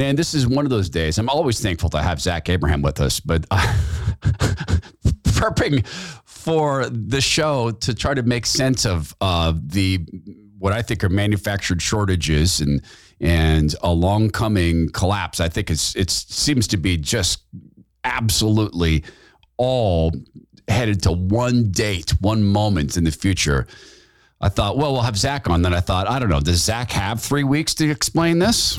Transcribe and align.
Man, 0.00 0.16
this 0.16 0.32
is 0.32 0.46
one 0.46 0.64
of 0.64 0.70
those 0.70 0.88
days. 0.88 1.18
I'm 1.18 1.28
always 1.28 1.60
thankful 1.60 1.90
to 1.90 2.00
have 2.00 2.22
Zach 2.22 2.48
Abraham 2.48 2.80
with 2.80 3.02
us, 3.02 3.20
but 3.20 3.44
uh, 3.50 3.58
prepping 5.24 5.86
for 6.24 6.88
the 6.88 7.20
show 7.20 7.70
to 7.70 7.94
try 7.94 8.14
to 8.14 8.22
make 8.22 8.46
sense 8.46 8.86
of 8.86 9.14
uh, 9.20 9.52
the 9.62 9.98
what 10.58 10.72
I 10.72 10.80
think 10.80 11.04
are 11.04 11.10
manufactured 11.10 11.82
shortages 11.82 12.60
and 12.60 12.80
and 13.20 13.74
a 13.82 13.92
long 13.92 14.30
coming 14.30 14.88
collapse. 14.88 15.38
I 15.38 15.50
think 15.50 15.70
it's 15.70 15.94
it 15.94 16.08
seems 16.08 16.66
to 16.68 16.78
be 16.78 16.96
just 16.96 17.42
absolutely 18.02 19.04
all 19.58 20.12
headed 20.66 21.02
to 21.02 21.12
one 21.12 21.70
date, 21.72 22.14
one 22.22 22.42
moment 22.42 22.96
in 22.96 23.04
the 23.04 23.12
future. 23.12 23.66
I 24.40 24.48
thought, 24.48 24.78
well, 24.78 24.94
we'll 24.94 25.02
have 25.02 25.18
Zach 25.18 25.50
on. 25.50 25.60
Then 25.60 25.74
I 25.74 25.80
thought, 25.80 26.08
I 26.08 26.18
don't 26.18 26.30
know, 26.30 26.40
does 26.40 26.64
Zach 26.64 26.90
have 26.92 27.20
three 27.20 27.44
weeks 27.44 27.74
to 27.74 27.90
explain 27.90 28.38
this? 28.38 28.78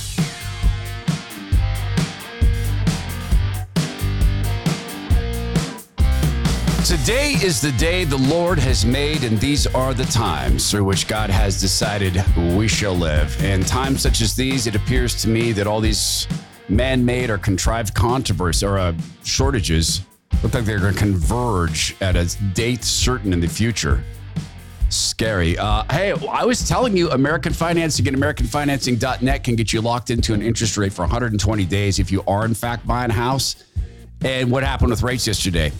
Today 6.85 7.33
is 7.43 7.61
the 7.61 7.71
day 7.73 8.05
the 8.05 8.17
Lord 8.17 8.57
has 8.57 8.83
made, 8.85 9.23
and 9.23 9.37
these 9.37 9.67
are 9.67 9.93
the 9.93 10.05
times 10.05 10.71
through 10.71 10.83
which 10.83 11.07
God 11.07 11.29
has 11.29 11.61
decided 11.61 12.23
we 12.57 12.67
shall 12.67 12.95
live. 12.95 13.39
And 13.43 13.65
times 13.67 14.01
such 14.01 14.19
as 14.21 14.35
these, 14.35 14.65
it 14.65 14.75
appears 14.75 15.21
to 15.21 15.29
me 15.29 15.51
that 15.51 15.67
all 15.67 15.79
these 15.79 16.27
man 16.69 17.05
made 17.05 17.29
or 17.29 17.37
contrived 17.37 17.93
controversies 17.93 18.63
or 18.63 18.79
uh, 18.79 18.95
shortages 19.23 20.01
look 20.41 20.55
like 20.55 20.65
they're 20.65 20.79
going 20.79 20.93
to 20.93 20.99
converge 20.99 21.95
at 22.01 22.15
a 22.15 22.25
date 22.53 22.83
certain 22.83 23.31
in 23.31 23.39
the 23.39 23.47
future. 23.47 24.03
Scary. 24.89 25.59
Uh, 25.59 25.83
hey, 25.91 26.13
I 26.31 26.45
was 26.45 26.67
telling 26.67 26.97
you, 26.97 27.11
American 27.11 27.53
Financing 27.53 28.07
and 28.07 28.17
AmericanFinancing.net 28.17 29.43
can 29.43 29.55
get 29.55 29.71
you 29.71 29.81
locked 29.81 30.09
into 30.09 30.33
an 30.33 30.41
interest 30.41 30.77
rate 30.77 30.93
for 30.93 31.03
120 31.03 31.63
days 31.65 31.99
if 31.99 32.11
you 32.11 32.23
are, 32.27 32.43
in 32.43 32.55
fact, 32.55 32.87
buying 32.87 33.11
a 33.11 33.13
house. 33.13 33.63
And 34.21 34.49
what 34.51 34.63
happened 34.63 34.89
with 34.89 35.03
rates 35.03 35.27
yesterday? 35.27 35.71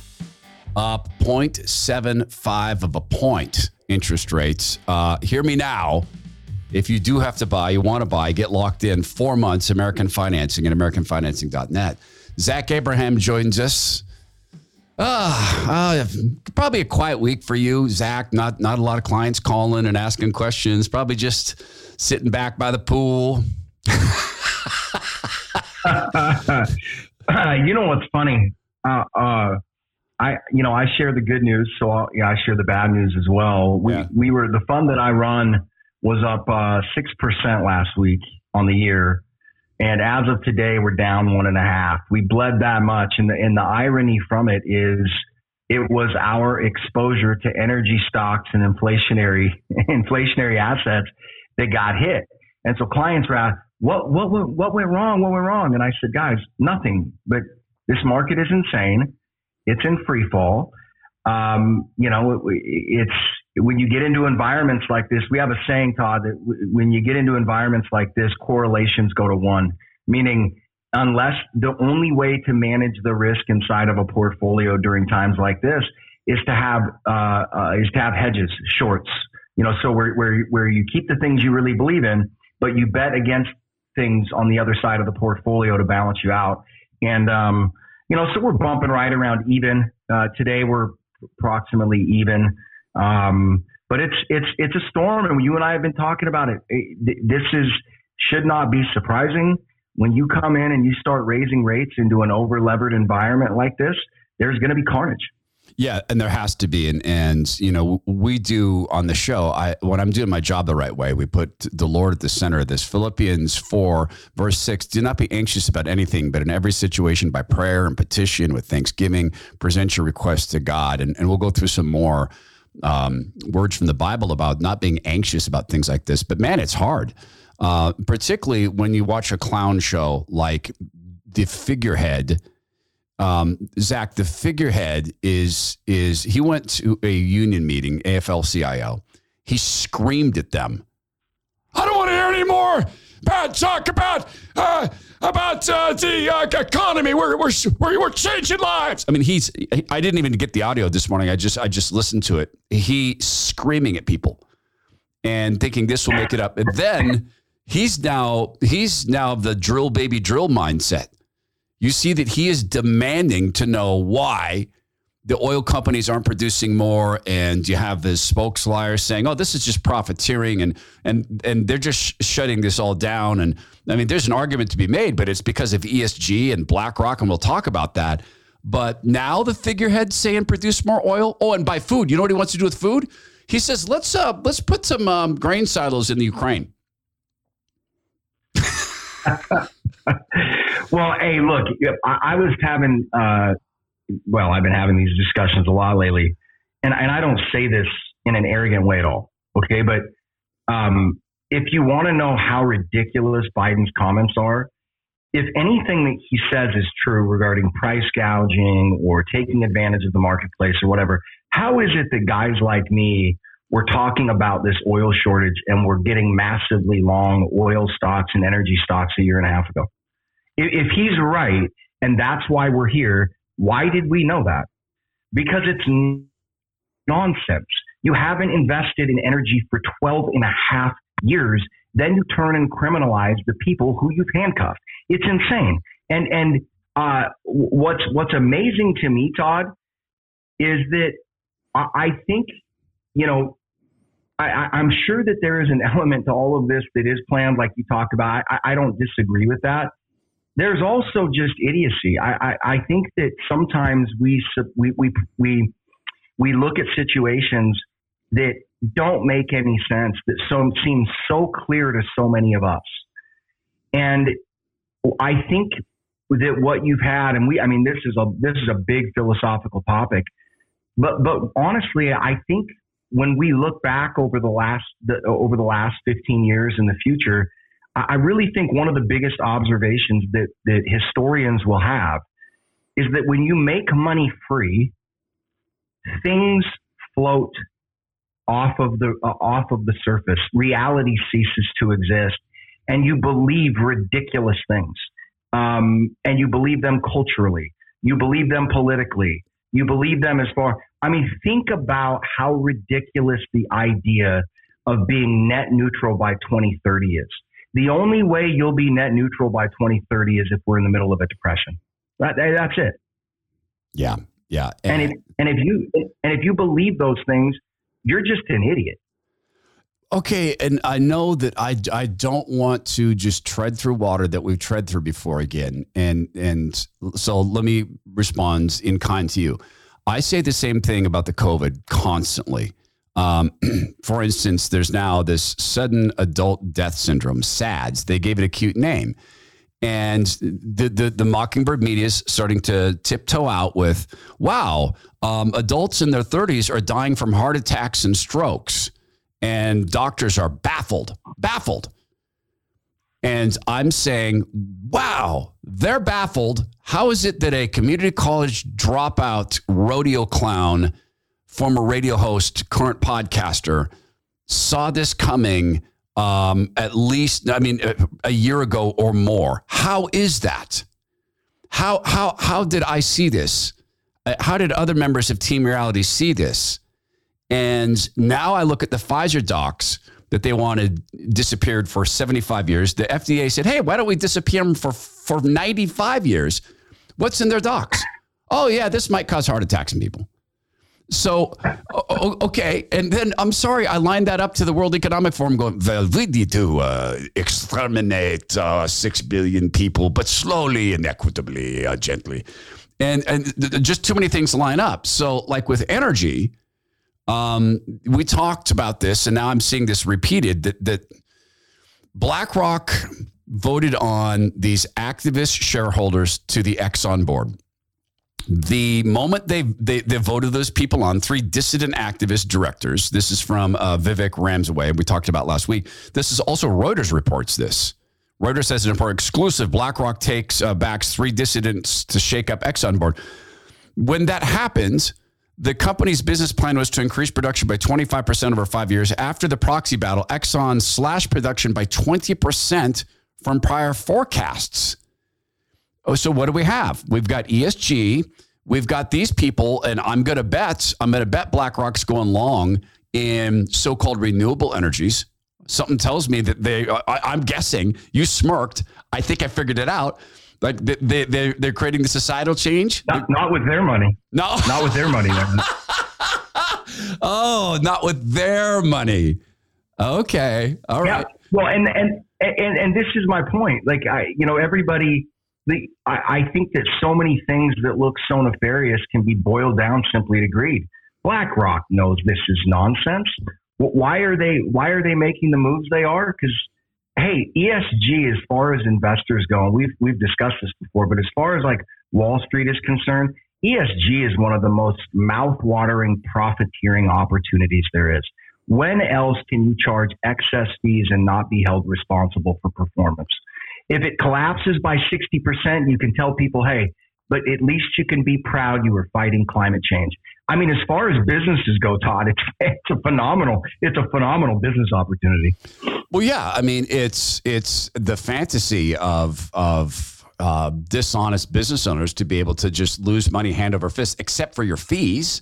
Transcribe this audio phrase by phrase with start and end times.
[0.75, 4.80] Up 0.75 of a point interest rates.
[4.88, 6.03] Uh, hear me now.
[6.72, 9.69] If you do have to buy, you want to buy, get locked in four months,
[9.69, 11.97] American Financing and AmericanFinancing.net.
[12.39, 14.03] Zach Abraham joins us.
[14.97, 16.05] Uh, uh,
[16.55, 18.31] probably a quiet week for you, Zach.
[18.31, 20.88] Not not a lot of clients calling and asking questions.
[20.88, 21.61] Probably just
[21.99, 23.44] sitting back by the pool.
[23.88, 23.94] you
[27.73, 28.53] know what's funny?
[28.88, 29.55] Uh, uh,
[30.22, 32.91] I, you know, I share the good news, so I'll, yeah, I share the bad
[32.91, 33.80] news as well.
[33.80, 34.05] We yeah.
[34.16, 35.67] we were the fund that I run
[36.03, 38.19] was up uh, six uh, percent last week
[38.53, 39.23] on the year,
[39.80, 42.02] and as of today, we're down one and a half.
[42.11, 45.09] We bled that much, and the and the irony from it is
[45.70, 49.48] it was our exposure to energy stocks and inflationary
[49.89, 51.08] inflationary assets
[51.58, 52.26] that got hit,
[52.64, 55.23] and so clients were asked, what what what went wrong?
[55.23, 55.73] What went wrong?
[55.73, 57.39] And I said, guys, nothing, but
[57.88, 59.17] this market is insane
[59.66, 60.72] it's in free fall.
[61.26, 63.11] Um, you know, it's
[63.58, 66.36] when you get into environments like this, we have a saying, Todd, that
[66.72, 69.71] when you get into environments like this, correlations go to one,
[70.08, 70.55] meaning
[70.94, 75.61] unless the only way to manage the risk inside of a portfolio during times like
[75.61, 75.83] this
[76.27, 79.10] is to have uh, uh, is to have hedges, shorts.
[79.55, 82.76] You know, so where where where you keep the things you really believe in, but
[82.77, 83.50] you bet against
[83.95, 86.64] things on the other side of the portfolio to balance you out.
[87.02, 87.73] And um,
[88.11, 89.89] you know, so we're bumping right around even.
[90.14, 90.89] Uh, today we're
[91.39, 92.58] approximately even.
[92.94, 96.50] Um, but it's it's it's a storm, and you and I have been talking about
[96.50, 96.60] it.
[97.00, 97.67] This is
[98.30, 99.55] should not be surprising
[99.95, 103.77] when you come in and you start raising rates into an over levered environment like
[103.77, 103.95] this.
[104.39, 105.26] There's going to be carnage.
[105.77, 109.49] Yeah, and there has to be, and and you know we do on the show.
[109.49, 112.30] I when I'm doing my job the right way, we put the Lord at the
[112.30, 112.83] center of this.
[112.83, 117.42] Philippians four verse six: Do not be anxious about anything, but in every situation by
[117.42, 121.02] prayer and petition with thanksgiving, present your requests to God.
[121.02, 122.30] And and we'll go through some more
[122.83, 126.23] um, words from the Bible about not being anxious about things like this.
[126.23, 127.14] But man, it's hard,
[127.59, 130.71] uh, particularly when you watch a clown show like
[131.25, 132.42] the figurehead
[133.21, 139.04] um, Zach, the figurehead is is he went to a union meeting, AFL-CIO.
[139.44, 140.86] He screamed at them.
[141.74, 142.83] I don't want to hear any more
[143.24, 144.88] bad talk about uh,
[145.21, 147.13] about uh, the uh, economy.
[147.13, 149.06] We're, we're we're we're changing lives.
[149.07, 149.51] I mean, he's.
[149.89, 151.30] I didn't even get the audio this morning.
[151.30, 152.57] I just I just listened to it.
[152.69, 154.39] He screaming at people
[155.24, 156.57] and thinking this will make it up.
[156.57, 157.30] And then
[157.65, 161.07] he's now he's now the drill baby drill mindset
[161.81, 164.68] you see that he is demanding to know why
[165.25, 169.53] the oil companies aren't producing more and you have the spokes liar saying oh this
[169.53, 173.39] is just profiteering and and and they're just sh- shutting this all down.
[173.41, 173.56] And
[173.89, 177.21] i mean there's an argument to be made but it's because of esg and blackrock
[177.21, 178.23] and we'll talk about that.
[178.63, 181.35] But now the figurehead saying produce more oil.
[181.41, 182.11] Oh and buy food.
[182.11, 183.09] You know what he wants to do with food?
[183.47, 186.73] He says let's uh let's put some um, grain silos in the ukraine
[190.92, 191.68] well, hey, look,
[192.06, 193.54] I, I was having, uh,
[194.25, 196.36] well, I've been having these discussions a lot lately,
[196.83, 197.88] and, and I don't say this
[198.25, 199.31] in an arrogant way at all.
[199.57, 199.81] Okay.
[199.81, 200.01] But
[200.72, 201.19] um,
[201.50, 204.69] if you want to know how ridiculous Biden's comments are,
[205.33, 210.19] if anything that he says is true regarding price gouging or taking advantage of the
[210.19, 213.38] marketplace or whatever, how is it that guys like me
[213.72, 218.75] we're talking about this oil shortage and we're getting massively long oil stocks and energy
[218.83, 219.86] stocks a year and a half ago.
[220.57, 221.69] If, if he's right,
[222.01, 224.65] and that's why we're here, why did we know that?
[225.33, 225.83] Because it's
[227.07, 227.68] nonsense.
[228.03, 231.63] You haven't invested in energy for 12 and a half years.
[231.94, 234.80] Then you turn and criminalize the people who you've handcuffed.
[235.09, 235.80] It's insane.
[236.09, 236.62] And, and,
[236.95, 239.68] uh, what's, what's amazing to me, Todd,
[240.59, 241.12] is that
[241.74, 242.47] I think,
[243.13, 243.57] you know,
[244.39, 247.57] I, am sure that there is an element to all of this that is planned,
[247.57, 248.44] like you talked about.
[248.50, 249.92] I, I don't disagree with that.
[250.61, 252.19] There's also just idiocy.
[252.21, 254.43] I, I, I think that sometimes we,
[254.75, 255.73] we, we, we,
[256.37, 257.81] we look at situations
[258.33, 258.53] that
[258.95, 262.83] don't make any sense, that so seem so clear to so many of us.
[263.91, 264.27] And
[265.19, 265.71] I think
[266.29, 269.05] that what you've had, and we, I mean, this is a this is a big
[269.15, 270.25] philosophical topic,
[270.95, 272.69] but but honestly, I think
[273.09, 276.95] when we look back over the last the, over the last 15 years in the
[277.03, 277.49] future,
[277.95, 282.21] I really think one of the biggest observations that that historians will have
[282.95, 284.93] is that when you make money free,
[286.23, 286.65] things
[287.15, 287.51] float
[288.47, 290.39] off of the uh, off of the surface.
[290.53, 292.38] Reality ceases to exist,
[292.88, 294.95] and you believe ridiculous things,
[295.53, 297.73] um, and you believe them culturally.
[298.01, 299.44] You believe them politically.
[299.71, 300.75] You believe them as far.
[301.01, 304.44] I mean, think about how ridiculous the idea
[304.85, 307.27] of being net neutral by 2030 is.
[307.73, 311.13] The only way you'll be net neutral by 2030 is if we're in the middle
[311.13, 311.79] of a depression.
[312.19, 313.00] That, that's it.
[313.94, 314.18] Yeah,
[314.50, 314.71] yeah.
[314.83, 315.89] And, and if and if you
[316.23, 317.56] and if you believe those things,
[318.03, 319.00] you're just an idiot.
[320.13, 324.41] Okay, and I know that I, I don't want to just tread through water that
[324.41, 329.57] we've tread through before again, and and so let me respond in kind to you.
[330.06, 332.73] I say the same thing about the COVID constantly.
[333.15, 333.51] Um,
[334.03, 338.05] for instance, there's now this sudden adult death syndrome, SADS.
[338.05, 339.15] They gave it a cute name.
[339.81, 344.05] And the, the, the Mockingbird media is starting to tiptoe out with,
[344.37, 344.93] wow,
[345.23, 348.91] um, adults in their 30s are dying from heart attacks and strokes.
[349.41, 351.89] And doctors are baffled, baffled.
[353.23, 354.45] And I'm saying,
[354.89, 356.65] wow, they're baffled.
[356.81, 360.93] How is it that a community college dropout rodeo clown,
[361.51, 363.89] former radio host, current podcaster,
[364.48, 365.83] saw this coming
[366.15, 369.63] um, at least, I mean, a, a year ago or more.
[369.68, 370.83] How is that?
[371.69, 373.74] How, how, how did I see this?
[374.25, 376.80] Uh, how did other members of Team Reality see this?
[377.50, 380.00] And now I look at the Pfizer docs
[380.30, 382.94] that they wanted disappeared for 75 years.
[382.94, 386.62] The FDA said, hey, why don't we disappear them for, for 95 years?
[387.18, 388.01] What's in their docs?
[388.50, 390.30] Oh, yeah, this might cause heart attacks in people.
[391.11, 391.53] So,
[392.41, 392.87] okay.
[392.93, 396.07] And then I'm sorry, I lined that up to the World Economic Forum going, well,
[396.07, 402.45] we need to uh, exterminate uh, 6 billion people, but slowly and equitably, uh, gently.
[403.01, 405.05] And, and th- just too many things line up.
[405.05, 406.53] So, like with energy,
[407.27, 411.13] um, we talked about this, and now I'm seeing this repeated that, that
[412.15, 412.93] BlackRock
[413.47, 417.53] voted on these activist shareholders to the Exxon board
[418.47, 423.09] the moment they, they they voted those people on, three dissident activist directors.
[423.09, 424.93] This is from uh, Vivek Ramaswamy.
[424.93, 425.88] We talked about last week.
[426.13, 427.94] This is also Reuters reports this.
[428.42, 429.71] Reuters says in an important exclusive.
[429.71, 433.18] BlackRock takes uh, backs three dissidents to shake up Exxon board.
[433.95, 435.13] When that happened,
[435.57, 439.11] the company's business plan was to increase production by 25% over five years.
[439.11, 443.06] After the proxy battle, Exxon slashed production by 20%
[443.44, 444.97] from prior forecasts.
[446.05, 447.03] Oh, so what do we have?
[447.07, 448.25] We've got ESG.
[448.65, 452.31] We've got these people, and I'm going to bet I'm going to bet BlackRock's going
[452.31, 452.81] long
[453.13, 455.25] in so-called renewable energies.
[455.67, 456.87] Something tells me that they.
[456.87, 457.95] I, am guessing.
[458.13, 458.83] You smirked.
[459.11, 460.19] I think I figured it out.
[460.61, 463.03] Like they, they, they're creating the societal change.
[463.07, 464.15] Not, not with their money.
[464.31, 465.29] No, not with their money.
[467.21, 469.39] oh, not with their money.
[469.99, 471.25] Okay, all right.
[471.27, 471.35] Yeah.
[471.51, 473.85] Well, and and and and this is my point.
[473.85, 475.27] Like I, you know, everybody
[475.68, 479.77] the, I, I think that so many things that look so nefarious can be boiled
[479.77, 480.87] down simply to greed.
[481.23, 483.27] BlackRock knows this is nonsense.
[483.77, 486.33] Why are they Why are they making the moves they are?
[486.33, 486.56] Because
[487.18, 491.25] hey, ESG as far as investors go, and we've we've discussed this before, but as
[491.35, 491.80] far as like
[492.11, 498.23] Wall Street is concerned, ESG is one of the most mouth-watering profiteering opportunities there is.
[498.68, 503.30] When else can you charge excess fees and not be held responsible for performance?
[503.92, 506.94] If it collapses by 60%, you can tell people, hey,
[507.28, 510.14] but at least you can be proud you were fighting climate change.
[510.48, 514.60] I mean, as far as businesses go, Todd, it's it's a phenomenal it's a phenomenal
[514.60, 515.56] business opportunity.
[516.10, 522.26] Well, yeah, I mean, it's it's the fantasy of of uh, dishonest business owners to
[522.26, 525.42] be able to just lose money hand over fist, except for your fees,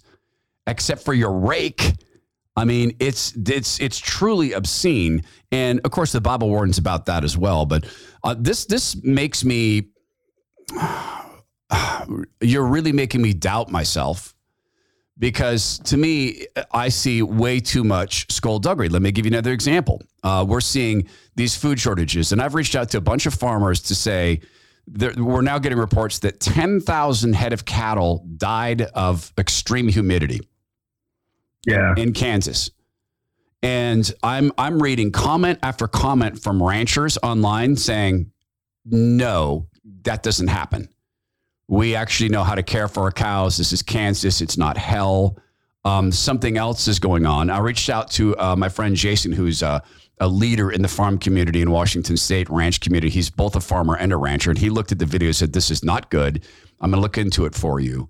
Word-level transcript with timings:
except 0.66 1.04
for 1.04 1.14
your 1.14 1.32
rake. 1.32 1.94
I 2.60 2.66
mean, 2.66 2.94
it's 3.00 3.34
it's 3.38 3.80
it's 3.80 3.98
truly 3.98 4.52
obscene, 4.52 5.24
and 5.50 5.80
of 5.86 5.92
course, 5.92 6.12
the 6.12 6.20
Bible 6.20 6.50
warns 6.50 6.78
about 6.78 7.06
that 7.06 7.24
as 7.24 7.38
well. 7.38 7.66
But 7.66 7.86
uh, 8.22 8.36
this 8.38 8.66
this 8.66 9.02
makes 9.02 9.46
me. 9.46 9.88
You're 12.42 12.66
really 12.66 12.92
making 12.92 13.22
me 13.22 13.34
doubt 13.34 13.72
myself 13.72 14.36
because 15.20 15.80
to 15.86 15.96
me, 15.96 16.48
I 16.72 16.90
see 16.90 17.22
way 17.22 17.62
too 17.62 17.84
much 17.86 18.30
skullduggery. 18.30 18.90
Let 18.90 19.02
me 19.04 19.12
give 19.12 19.26
you 19.26 19.32
another 19.32 19.54
example. 19.54 20.02
Uh, 20.24 20.46
we're 20.48 20.60
seeing 20.60 21.08
these 21.36 21.56
food 21.56 21.80
shortages, 21.80 22.34
and 22.34 22.42
I've 22.42 22.56
reached 22.56 22.76
out 22.76 22.90
to 22.90 22.98
a 22.98 23.02
bunch 23.02 23.26
of 23.26 23.34
farmers 23.34 23.80
to 23.84 23.96
say 23.96 24.42
we're 25.18 25.42
now 25.42 25.60
getting 25.60 25.78
reports 25.78 26.20
that 26.20 26.40
10,000 26.42 27.34
head 27.34 27.54
of 27.54 27.64
cattle 27.64 28.26
died 28.38 28.82
of 28.82 29.32
extreme 29.38 29.88
humidity. 29.88 30.42
Yeah. 31.66 31.94
In 31.98 32.14
Kansas. 32.14 32.72
And 33.62 34.10
I'm 34.24 34.52
I'm 34.58 34.82
reading 34.82 35.12
comment 35.12 35.60
after 35.62 35.88
comment 35.88 36.42
from 36.42 36.64
ranchers 36.64 37.18
online 37.22 37.76
saying, 37.76 38.32
no, 38.86 39.68
that 40.04 40.24
doesn't 40.24 40.48
happen. 40.48 40.90
We 41.68 41.96
actually 41.96 42.30
know 42.30 42.44
how 42.44 42.56
to 42.56 42.64
care 42.64 42.88
for 42.88 43.04
our 43.04 43.12
cows. 43.12 43.58
This 43.58 43.74
is 43.74 43.82
Kansas. 43.82 44.42
It's 44.42 44.58
not 44.58 44.78
hell. 44.78 45.38
Um, 45.86 46.12
something 46.12 46.58
else 46.58 46.88
is 46.88 47.00
going 47.00 47.26
on. 47.26 47.50
I 47.50 47.60
reached 47.60 47.90
out 47.90 48.10
to 48.12 48.36
uh, 48.38 48.56
my 48.56 48.70
friend 48.70 48.96
Jason, 48.96 49.32
who's 49.32 49.62
a, 49.62 49.82
a, 50.20 50.28
leader 50.28 50.72
in 50.72 50.82
the 50.82 50.88
farm 50.88 51.18
community 51.18 51.62
in 51.62 51.72
Washington 51.72 52.18
State, 52.18 52.50
ranch 52.50 52.82
community. 52.82 53.10
He's 53.10 53.30
both 53.30 53.56
a 53.56 53.62
farmer 53.62 53.96
and 53.96 54.12
a 54.12 54.18
rancher. 54.18 54.50
And 54.50 54.60
he 54.60 54.70
looked 54.70 54.92
at 54.92 55.00
the 55.00 55.06
video 55.06 55.28
and 55.28 55.36
said, 55.36 55.54
This 55.54 55.72
is 55.72 55.84
not 55.84 56.10
good. 56.10 56.44
I'm 56.82 56.92
going 56.92 56.98
to 56.98 57.02
look 57.02 57.18
into 57.18 57.46
it 57.46 57.56
for 57.56 57.80
you. 57.80 58.10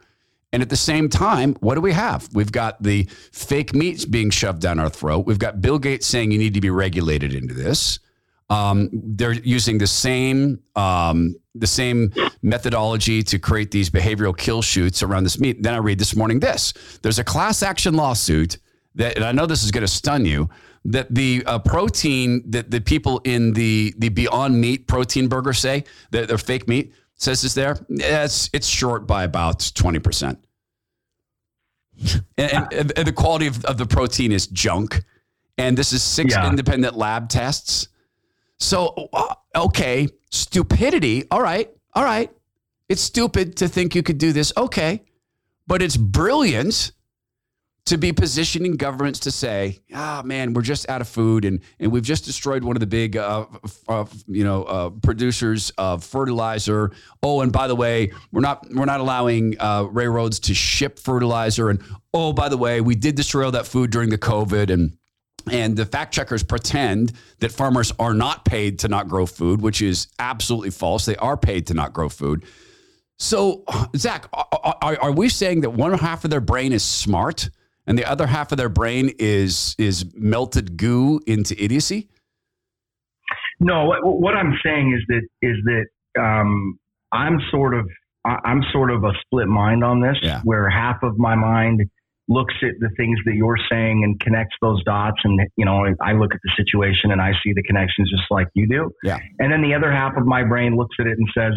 And 0.52 0.64
at 0.64 0.70
the 0.70 0.76
same 0.76 1.10
time, 1.10 1.56
what 1.60 1.76
do 1.76 1.82
we 1.82 1.94
have? 1.94 2.28
We've 2.34 2.52
got 2.52 2.82
the 2.82 3.04
fake 3.32 3.76
meats 3.76 4.06
being 4.06 4.32
shoved 4.32 4.62
down 4.62 4.80
our 4.80 4.90
throat. 4.90 5.26
We've 5.26 5.38
got 5.38 5.62
Bill 5.62 5.78
Gates 5.78 6.08
saying 6.08 6.32
you 6.32 6.40
need 6.40 6.56
to 6.56 6.62
be 6.62 6.72
regulated 6.72 7.34
into 7.34 7.54
this. 7.54 8.00
Um, 8.50 8.90
they're 8.92 9.34
using 9.34 9.78
the 9.78 9.86
same 9.86 10.60
um, 10.76 11.36
the 11.54 11.68
same 11.68 12.12
methodology 12.42 13.22
to 13.22 13.38
create 13.38 13.70
these 13.70 13.92
behavioral 13.92 14.36
kill 14.36 14.64
chutes 14.64 15.04
around 15.04 15.24
this 15.24 15.40
meat. 15.40 15.62
Then 15.62 15.76
I 15.76 15.78
read 15.78 16.00
this 16.00 16.16
morning 16.16 16.40
this: 16.40 16.74
there's 17.04 17.20
a 17.20 17.24
class 17.24 17.62
action 17.62 17.94
lawsuit 17.94 18.58
that, 18.96 19.18
and 19.18 19.24
I 19.26 19.32
know 19.34 19.46
this 19.46 19.64
is 19.64 19.70
going 19.70 19.86
to 19.86 19.88
stun 19.88 20.26
you, 20.26 20.50
that 20.86 21.14
the 21.14 21.44
uh, 21.46 21.60
protein 21.60 22.42
that 22.50 22.72
the 22.72 22.80
people 22.80 23.22
in 23.24 23.54
the 23.54 23.94
the 24.00 24.10
Beyond 24.10 24.60
Meat 24.60 24.88
protein 24.88 25.28
burger 25.28 25.54
say 25.54 25.84
that 26.10 26.28
they're 26.28 26.40
fake 26.40 26.68
meat 26.68 26.94
says 27.20 27.44
is 27.44 27.54
there. 27.54 27.78
It's 27.90 28.50
it's 28.54 28.68
short 28.68 29.06
by 29.06 29.24
about 29.24 29.72
twenty 29.76 30.00
percent. 30.00 30.40
And, 32.38 32.74
and, 32.74 32.98
and, 32.98 33.08
the 33.08 33.12
quality 33.12 33.48
of, 33.48 33.64
of 33.66 33.78
the 33.78 33.86
protein 33.86 34.32
is 34.32 34.48
junk. 34.48 35.04
And 35.58 35.78
this 35.78 35.92
is 35.92 36.02
six 36.02 36.34
yeah. 36.34 36.50
independent 36.50 36.96
lab 36.96 37.28
tests 37.28 37.90
so, 38.60 39.10
uh, 39.14 39.34
okay, 39.56 40.08
stupidity. 40.32 41.26
All 41.32 41.42
right. 41.42 41.70
All 41.94 42.04
right. 42.04 42.32
It's 42.90 43.02
stupid 43.02 43.56
to 43.58 43.68
think 43.68 43.96
you 43.96 44.04
could 44.04 44.18
do 44.18 44.34
this. 44.34 44.52
Okay. 44.58 45.04
But 45.66 45.82
it's 45.82 45.98
brilliant 45.98 46.92
to 47.86 47.98
be 47.98 48.14
positioning 48.14 48.76
governments 48.78 49.20
to 49.22 49.32
say, 49.32 49.80
ah, 49.94 50.22
man, 50.24 50.54
we're 50.54 50.62
just 50.62 50.88
out 50.90 51.02
of 51.02 51.08
food 51.08 51.44
and, 51.44 51.60
and 51.80 51.92
we've 51.92 52.04
just 52.04 52.24
destroyed 52.24 52.64
one 52.64 52.76
of 52.76 52.80
the 52.80 52.88
big, 52.88 53.18
uh, 53.18 53.46
uh, 53.88 54.06
you 54.28 54.44
know, 54.44 54.64
uh, 54.64 54.90
producers 54.90 55.72
of 55.78 56.04
fertilizer. 56.04 56.92
Oh, 57.24 57.42
and 57.42 57.52
by 57.52 57.68
the 57.68 57.76
way, 57.76 58.12
we're 58.32 58.42
not, 58.42 58.68
we're 58.72 58.86
not 58.86 59.00
allowing 59.00 59.60
uh, 59.60 59.84
railroads 59.90 60.40
to 60.42 60.54
ship 60.54 61.00
fertilizer. 61.00 61.70
And 61.70 61.82
oh, 62.14 62.32
by 62.32 62.48
the 62.48 62.58
way, 62.58 62.80
we 62.80 62.96
did 62.96 63.16
destroy 63.16 63.46
all 63.46 63.52
that 63.52 63.66
food 63.66 63.90
during 63.90 64.10
the 64.10 64.20
COVID 64.20 64.70
and 64.70 64.96
and 65.52 65.76
the 65.76 65.86
fact 65.86 66.14
checkers 66.14 66.44
pretend 66.44 67.14
that 67.40 67.52
farmers 67.52 67.92
are 67.98 68.14
not 68.14 68.46
paid 68.46 68.80
to 68.80 68.88
not 68.88 69.08
grow 69.08 69.26
food, 69.26 69.62
which 69.62 69.82
is 69.82 70.08
absolutely 70.20 70.70
false. 70.70 71.06
They 71.06 71.16
are 71.16 71.38
paid 71.38 71.66
to 71.68 71.74
not 71.74 71.94
grow 71.94 72.10
food. 72.10 72.46
So, 73.18 73.64
Zach, 73.96 74.28
are, 74.34 74.98
are, 75.02 75.12
we 75.12 75.28
saying 75.28 75.62
that 75.62 75.72
one 75.72 75.98
half 75.98 76.24
of 76.24 76.30
their 76.30 76.40
brain 76.40 76.72
is 76.72 76.84
smart 76.84 77.50
and 77.90 77.98
the 77.98 78.06
other 78.06 78.28
half 78.28 78.52
of 78.52 78.58
their 78.58 78.70
brain 78.70 79.12
is 79.20 79.76
is 79.78 80.06
melted 80.16 80.78
goo 80.78 81.20
into 81.28 81.62
idiocy? 81.62 82.10
No, 83.60 83.86
what, 83.86 84.00
what 84.04 84.36
I'm 84.36 84.54
saying 84.64 84.98
is 84.98 85.04
that 85.10 85.28
is 85.42 85.58
that 85.66 86.22
um, 86.22 86.80
I'm 87.12 87.40
sort 87.52 87.74
of 87.74 87.88
I'm 88.26 88.62
sort 88.72 88.92
of 88.92 89.04
a 89.04 89.12
split 89.22 89.48
mind 89.48 89.84
on 89.84 90.02
this, 90.02 90.18
yeah. 90.22 90.42
where 90.44 90.70
half 90.70 91.04
of 91.04 91.18
my 91.18 91.36
mind 91.36 91.82
looks 92.28 92.54
at 92.62 92.80
the 92.80 92.90
things 92.96 93.18
that 93.26 93.34
you're 93.34 93.58
saying 93.72 94.04
and 94.04 94.20
connects 94.20 94.56
those 94.62 94.84
dots. 94.84 95.18
And, 95.24 95.42
you 95.58 95.66
know, 95.66 95.84
I 96.00 96.14
look 96.14 96.36
at 96.36 96.40
the 96.44 96.52
situation 96.56 97.12
and 97.12 97.20
I 97.20 97.32
see 97.44 97.54
the 97.56 97.64
connections 97.64 98.12
just 98.12 98.30
like 98.30 98.48
you 98.54 98.68
do. 98.68 98.92
Yeah. 99.04 99.18
And 99.40 99.52
then 99.52 99.64
the 99.64 99.74
other 99.74 99.92
half 99.92 100.16
of 100.16 100.28
my 100.28 100.44
brain 100.44 100.78
looks 100.78 100.96
at 101.00 101.08
it 101.08 101.18
and 101.18 101.28
says, 101.36 101.54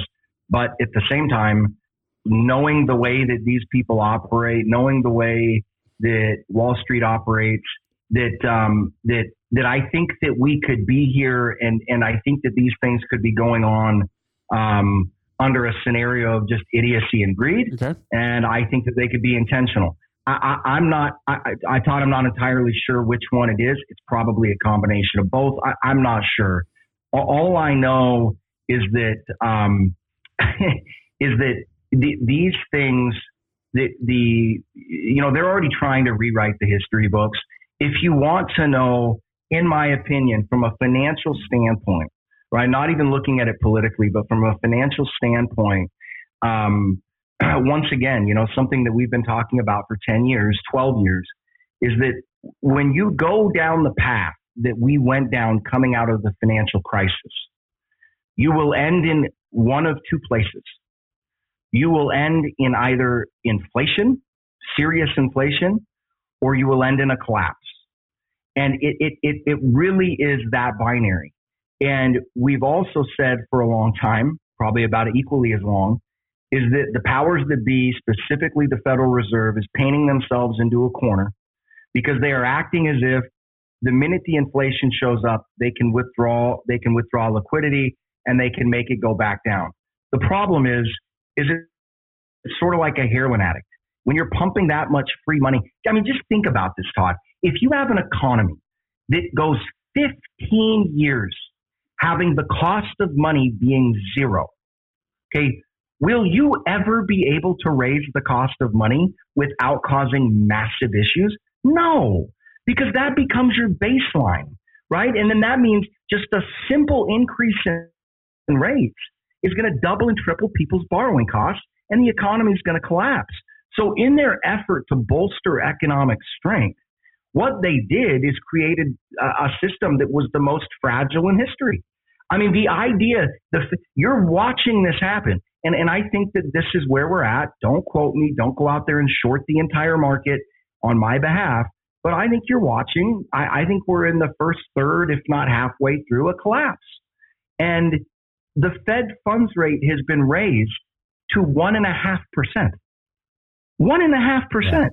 but 0.49 0.71
at 0.81 0.89
the 0.95 1.03
same 1.11 1.29
time, 1.29 1.77
knowing 2.25 2.87
the 2.87 2.97
way 2.97 3.23
that 3.23 3.43
these 3.45 3.61
people 3.71 4.01
operate, 4.01 4.65
knowing 4.67 5.03
the 5.03 5.11
way 5.11 5.63
that 6.03 6.45
Wall 6.49 6.77
Street 6.83 7.03
operates, 7.03 7.65
that, 8.11 8.39
um, 8.49 8.93
that, 9.05 9.25
that 9.53 9.67
I 9.67 9.89
think 9.91 10.11
that 10.21 10.37
we 10.39 10.61
could 10.65 10.87
be 10.87 11.11
here 11.15 11.57
and, 11.61 11.81
and 11.89 12.05
I 12.05 12.21
think 12.25 12.43
that 12.43 12.53
these 12.55 12.73
things 12.83 13.01
could 13.11 13.23
be 13.23 13.35
going 13.35 13.65
on, 13.65 14.09
um, 14.53 15.11
under 15.41 15.67
a 15.67 15.73
scenario 15.85 16.37
of 16.37 16.49
just 16.49 16.63
idiocy 16.73 17.23
and 17.23 17.37
greed. 17.37 17.75
Okay. 17.75 17.99
And 18.13 18.47
I 18.47 18.65
think 18.71 18.85
that 18.85 18.95
they 18.97 19.09
could 19.09 19.23
be 19.23 19.37
intentional. 19.37 19.97
I, 20.25 20.77
am 20.77 20.89
not. 20.89 21.15
I, 21.27 21.39
I, 21.69 21.81
thought 21.81 22.01
I'm 22.01 22.11
not 22.11 22.25
entirely 22.25 22.73
sure 22.87 23.03
which 23.03 23.23
one 23.31 23.51
it 23.51 23.61
is. 23.61 23.77
It's 23.89 24.01
probably 24.07 24.53
a 24.53 24.57
combination 24.65 25.19
of 25.19 25.29
both. 25.31 25.59
I, 25.65 25.91
am 25.91 26.01
not 26.03 26.23
sure. 26.37 26.65
All 27.13 27.57
I 27.57 27.75
know 27.75 28.37
is 28.69 28.83
that 28.93 29.17
um, 29.45 29.97
is 31.21 31.33
that 31.39 31.65
the, 31.91 32.17
these 32.25 32.55
things 32.71 33.15
that 33.75 33.89
the 34.05 34.61
you 34.75 35.23
know 35.23 35.33
they're 35.33 35.49
already 35.49 35.69
trying 35.79 36.05
to 36.07 36.13
rewrite 36.13 36.55
the 36.61 36.67
history 36.67 37.09
books. 37.09 37.39
If 37.81 37.93
you 38.03 38.13
want 38.13 38.51
to 38.57 38.69
know, 38.69 39.21
in 39.51 39.67
my 39.67 39.89
opinion, 39.89 40.47
from 40.49 40.65
a 40.65 40.73
financial 40.79 41.37
standpoint, 41.47 42.11
right? 42.51 42.69
Not 42.69 42.91
even 42.91 43.11
looking 43.11 43.41
at 43.41 43.49
it 43.49 43.57
politically, 43.61 44.09
but 44.13 44.29
from 44.29 44.45
a 44.45 44.57
financial 44.61 45.09
standpoint. 45.17 45.91
Um, 46.43 47.03
once 47.43 47.87
again, 47.93 48.27
you 48.27 48.35
know, 48.35 48.47
something 48.55 48.85
that 48.85 48.93
we've 48.93 49.11
been 49.11 49.25
talking 49.25 49.59
about 49.61 49.85
for 49.89 49.97
10 50.09 50.27
years, 50.27 50.59
12 50.71 50.97
years, 51.03 51.27
is 51.81 51.93
that 51.99 52.21
when 52.61 52.93
you 52.93 53.13
go 53.13 53.51
down 53.51 53.83
the 53.83 53.95
path 53.99 54.35
that 54.57 54.75
we 54.79 54.99
went 54.99 55.31
down 55.31 55.61
coming 55.69 55.95
out 55.95 56.11
of 56.11 56.23
the 56.23 56.33
financial 56.41 56.81
crisis, 56.83 57.13
you 58.37 58.53
will 58.53 58.75
end 58.75 59.05
in 59.05 59.27
one 59.51 59.87
of 59.87 59.99
two 60.11 60.19
places. 60.29 60.63
You 61.73 61.91
will 61.91 62.13
end 62.13 62.45
in 62.59 62.75
either 62.75 63.27
inflation, 63.45 64.23
serious 64.77 65.09
inflation, 65.17 65.87
or 66.41 66.55
you 66.55 66.67
will 66.67 66.85
end 66.85 67.01
in 67.01 67.11
a 67.11 67.17
collapse. 67.17 67.57
And 68.55 68.75
it, 68.81 68.97
it, 69.01 69.13
it, 69.23 69.37
it 69.47 69.59
really 69.63 70.17
is 70.19 70.41
that 70.51 70.73
binary. 70.79 71.33
And 71.81 72.19
we've 72.37 72.63
also 72.63 73.05
said 73.19 73.39
for 73.51 73.61
a 73.61 73.69
long 73.69 73.93
time, 74.01 74.39
probably 74.59 74.85
about 74.85 75.09
equally 75.17 75.53
as 75.53 75.61
long, 75.63 75.99
is 76.53 76.63
that 76.71 76.91
the 76.93 77.01
powers 77.07 77.43
that 77.49 77.65
be, 77.65 77.93
specifically 77.97 78.67
the 78.69 78.79
Federal 78.85 79.11
Reserve, 79.11 79.57
is 79.57 79.67
painting 79.75 80.07
themselves 80.07 80.59
into 80.61 80.85
a 80.85 80.91
corner 80.91 81.33
because 81.95 82.21
they 82.21 82.33
are 82.33 82.45
acting 82.45 82.89
as 82.89 82.97
if 83.01 83.25
the 83.81 83.91
minute 83.91 84.21
the 84.27 84.37
inflation 84.37 84.91
shows 84.93 85.23
up, 85.29 85.47
they 85.59 85.73
can 85.73 85.93
withdraw, 85.93 86.59
they 86.69 86.79
can 86.79 86.95
withdraw 86.95 87.29
liquidity 87.29 87.97
and 88.27 88.39
they 88.39 88.51
can 88.51 88.71
make 88.71 88.87
it 88.91 89.01
go 89.01 89.15
back 89.15 89.41
down. 89.45 89.71
The 90.13 90.19
problem 90.19 90.67
is, 90.67 90.87
is 91.37 91.47
it's 92.45 92.55
sort 92.59 92.75
of 92.75 92.81
like 92.81 92.99
a 92.99 93.07
heroin 93.07 93.41
addict. 93.41 93.67
When 94.05 94.17
you're 94.17 94.31
pumping 94.31 94.69
that 94.69 94.91
much 94.91 95.09
free 95.25 95.39
money, 95.39 95.61
I 95.87 95.93
mean, 95.93 96.05
just 96.05 96.21
think 96.29 96.47
about 96.47 96.73
this, 96.77 96.87
Todd. 96.97 97.15
If 97.43 97.55
you 97.61 97.71
have 97.73 97.91
an 97.91 97.99
economy 97.99 98.55
that 99.11 99.23
goes 99.37 99.59
15 99.95 100.93
years 100.95 101.37
having 102.01 102.35
the 102.35 102.45
cost 102.45 102.95
of 103.01 103.11
money 103.15 103.53
being 103.61 103.95
zero, 104.17 104.49
okay, 105.35 105.63
Will 106.03 106.27
you 106.27 106.53
ever 106.67 107.05
be 107.05 107.33
able 107.37 107.57
to 107.59 107.71
raise 107.71 108.03
the 108.13 108.21
cost 108.23 108.55
of 108.61 108.75
money 108.75 109.15
without 109.37 109.85
causing 109.85 110.49
massive 110.49 110.91
issues? 110.97 111.37
No, 111.63 112.27
because 112.67 112.89
that 112.95 113.15
becomes 113.15 113.55
your 113.57 113.69
baseline, 113.69 114.57
right? 114.91 115.15
And 115.15 115.31
then 115.31 115.39
that 115.43 115.61
means 115.61 115.87
just 116.11 116.27
a 116.35 116.41
simple 116.69 117.07
increase 117.09 117.55
in 117.67 118.57
rates 118.57 118.99
is 119.43 119.55
going 119.55 119.73
to 119.73 119.79
double 119.81 120.09
and 120.09 120.17
triple 120.17 120.51
people's 120.57 120.85
borrowing 120.91 121.27
costs 121.31 121.63
and 121.91 122.03
the 122.03 122.09
economy 122.09 122.53
is 122.53 122.63
going 122.65 122.81
to 122.81 122.87
collapse. 122.87 123.35
So, 123.75 123.95
in 123.97 124.17
their 124.17 124.39
effort 124.45 124.85
to 124.89 124.97
bolster 124.97 125.61
economic 125.61 126.19
strength, 126.37 126.79
what 127.33 127.63
they 127.63 127.81
did 127.89 128.25
is 128.25 128.35
created 128.49 128.89
a, 129.21 129.25
a 129.25 129.49
system 129.67 129.99
that 129.99 130.11
was 130.11 130.29
the 130.33 130.41
most 130.41 130.67
fragile 130.81 131.29
in 131.29 131.39
history. 131.39 131.83
I 132.31 132.39
mean, 132.39 132.53
the 132.53 132.69
idea, 132.69 133.27
the, 133.53 133.61
you're 133.95 134.25
watching 134.25 134.85
this 134.85 134.97
happen. 135.01 135.41
And, 135.65 135.75
and 135.75 135.89
I 135.89 136.09
think 136.11 136.33
that 136.35 136.51
this 136.53 136.65
is 136.75 136.83
where 136.89 137.09
we're 137.09 137.25
at. 137.25 137.51
Don't 137.61 137.85
quote 137.85 138.15
me. 138.15 138.35
Don't 138.37 138.57
go 138.57 138.69
out 138.69 138.85
there 138.87 139.01
and 139.01 139.09
short 139.25 139.43
the 139.47 139.59
entire 139.59 139.97
market 139.97 140.41
on 140.83 140.99
my 140.99 141.19
behalf. 141.19 141.67
But 142.03 142.15
I 142.15 142.29
think 142.29 142.45
you're 142.49 142.61
watching. 142.61 143.25
I, 143.33 143.63
I 143.63 143.65
think 143.67 143.85
we're 143.87 144.07
in 144.07 144.19
the 144.19 144.33
first 144.39 144.61
third, 144.77 145.11
if 145.11 145.21
not 145.29 145.49
halfway 145.49 146.03
through 146.09 146.31
a 146.31 146.35
collapse. 146.35 146.79
And 147.59 147.95
the 148.57 148.71
Fed 148.87 149.07
funds 149.25 149.53
rate 149.57 149.81
has 149.89 150.01
been 150.07 150.23
raised 150.23 150.73
to 151.31 151.41
one 151.41 151.77
and 151.77 151.87
a 151.87 151.93
half 151.93 152.21
percent. 152.33 152.73
One 153.79 154.03
and 154.03 154.15
a 154.15 154.19
half 154.19 154.49
percent. 154.51 154.93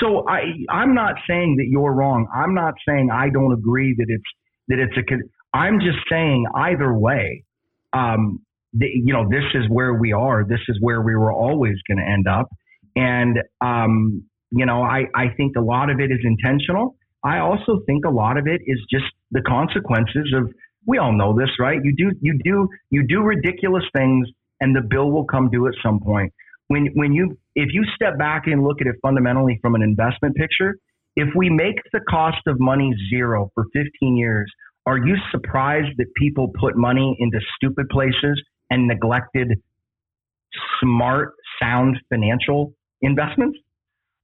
So 0.00 0.26
I, 0.28 0.40
I'm 0.70 0.94
not 0.94 1.14
saying 1.28 1.56
that 1.58 1.66
you're 1.68 1.92
wrong. 1.92 2.26
I'm 2.34 2.54
not 2.54 2.74
saying 2.88 3.10
I 3.12 3.28
don't 3.30 3.52
agree 3.52 3.94
that 3.96 4.06
it's 4.08 4.24
that 4.68 4.78
it's 4.78 4.96
a. 4.96 5.56
I'm 5.56 5.78
just 5.80 5.98
saying 6.10 6.46
either 6.54 6.92
way, 6.94 7.44
um, 7.92 8.40
the, 8.72 8.86
you 8.86 9.12
know, 9.12 9.28
this 9.28 9.44
is 9.54 9.64
where 9.68 9.94
we 9.94 10.12
are. 10.12 10.44
This 10.44 10.60
is 10.68 10.78
where 10.80 11.02
we 11.02 11.14
were 11.14 11.32
always 11.32 11.76
going 11.86 11.98
to 11.98 12.04
end 12.04 12.26
up. 12.26 12.48
And 12.96 13.38
um, 13.60 14.24
you 14.50 14.66
know, 14.66 14.82
I, 14.82 15.04
I 15.14 15.28
think 15.36 15.56
a 15.56 15.60
lot 15.60 15.90
of 15.90 16.00
it 16.00 16.10
is 16.10 16.20
intentional. 16.22 16.96
I 17.24 17.38
also 17.38 17.80
think 17.86 18.04
a 18.04 18.10
lot 18.10 18.36
of 18.36 18.46
it 18.46 18.60
is 18.66 18.78
just 18.90 19.06
the 19.30 19.42
consequences 19.42 20.32
of 20.36 20.52
we 20.86 20.98
all 20.98 21.12
know 21.12 21.36
this, 21.36 21.50
right? 21.58 21.78
You 21.82 21.94
do 21.96 22.10
you 22.20 22.38
do 22.44 22.68
you 22.90 23.06
do 23.06 23.22
ridiculous 23.22 23.84
things 23.94 24.28
and 24.60 24.74
the 24.74 24.80
bill 24.80 25.10
will 25.10 25.24
come 25.24 25.50
due 25.50 25.66
at 25.66 25.74
some 25.82 26.00
point. 26.00 26.32
When 26.68 26.88
when 26.94 27.12
you 27.12 27.36
if 27.54 27.68
you 27.72 27.84
step 27.94 28.18
back 28.18 28.46
and 28.46 28.64
look 28.64 28.80
at 28.80 28.86
it 28.86 28.96
fundamentally 29.02 29.58
from 29.62 29.74
an 29.74 29.82
investment 29.82 30.36
picture, 30.36 30.76
if 31.16 31.28
we 31.36 31.50
make 31.50 31.76
the 31.92 32.00
cost 32.08 32.40
of 32.46 32.58
money 32.60 32.92
zero 33.10 33.50
for 33.54 33.64
15 33.72 34.16
years, 34.16 34.50
are 34.86 34.98
you 34.98 35.16
surprised 35.30 35.96
that 35.98 36.06
people 36.16 36.50
put 36.58 36.76
money 36.76 37.16
into 37.20 37.38
stupid 37.56 37.88
places 37.88 38.42
and 38.70 38.86
neglected 38.88 39.52
smart, 40.80 41.34
sound 41.60 41.98
financial 42.10 42.72
investments? 43.02 43.58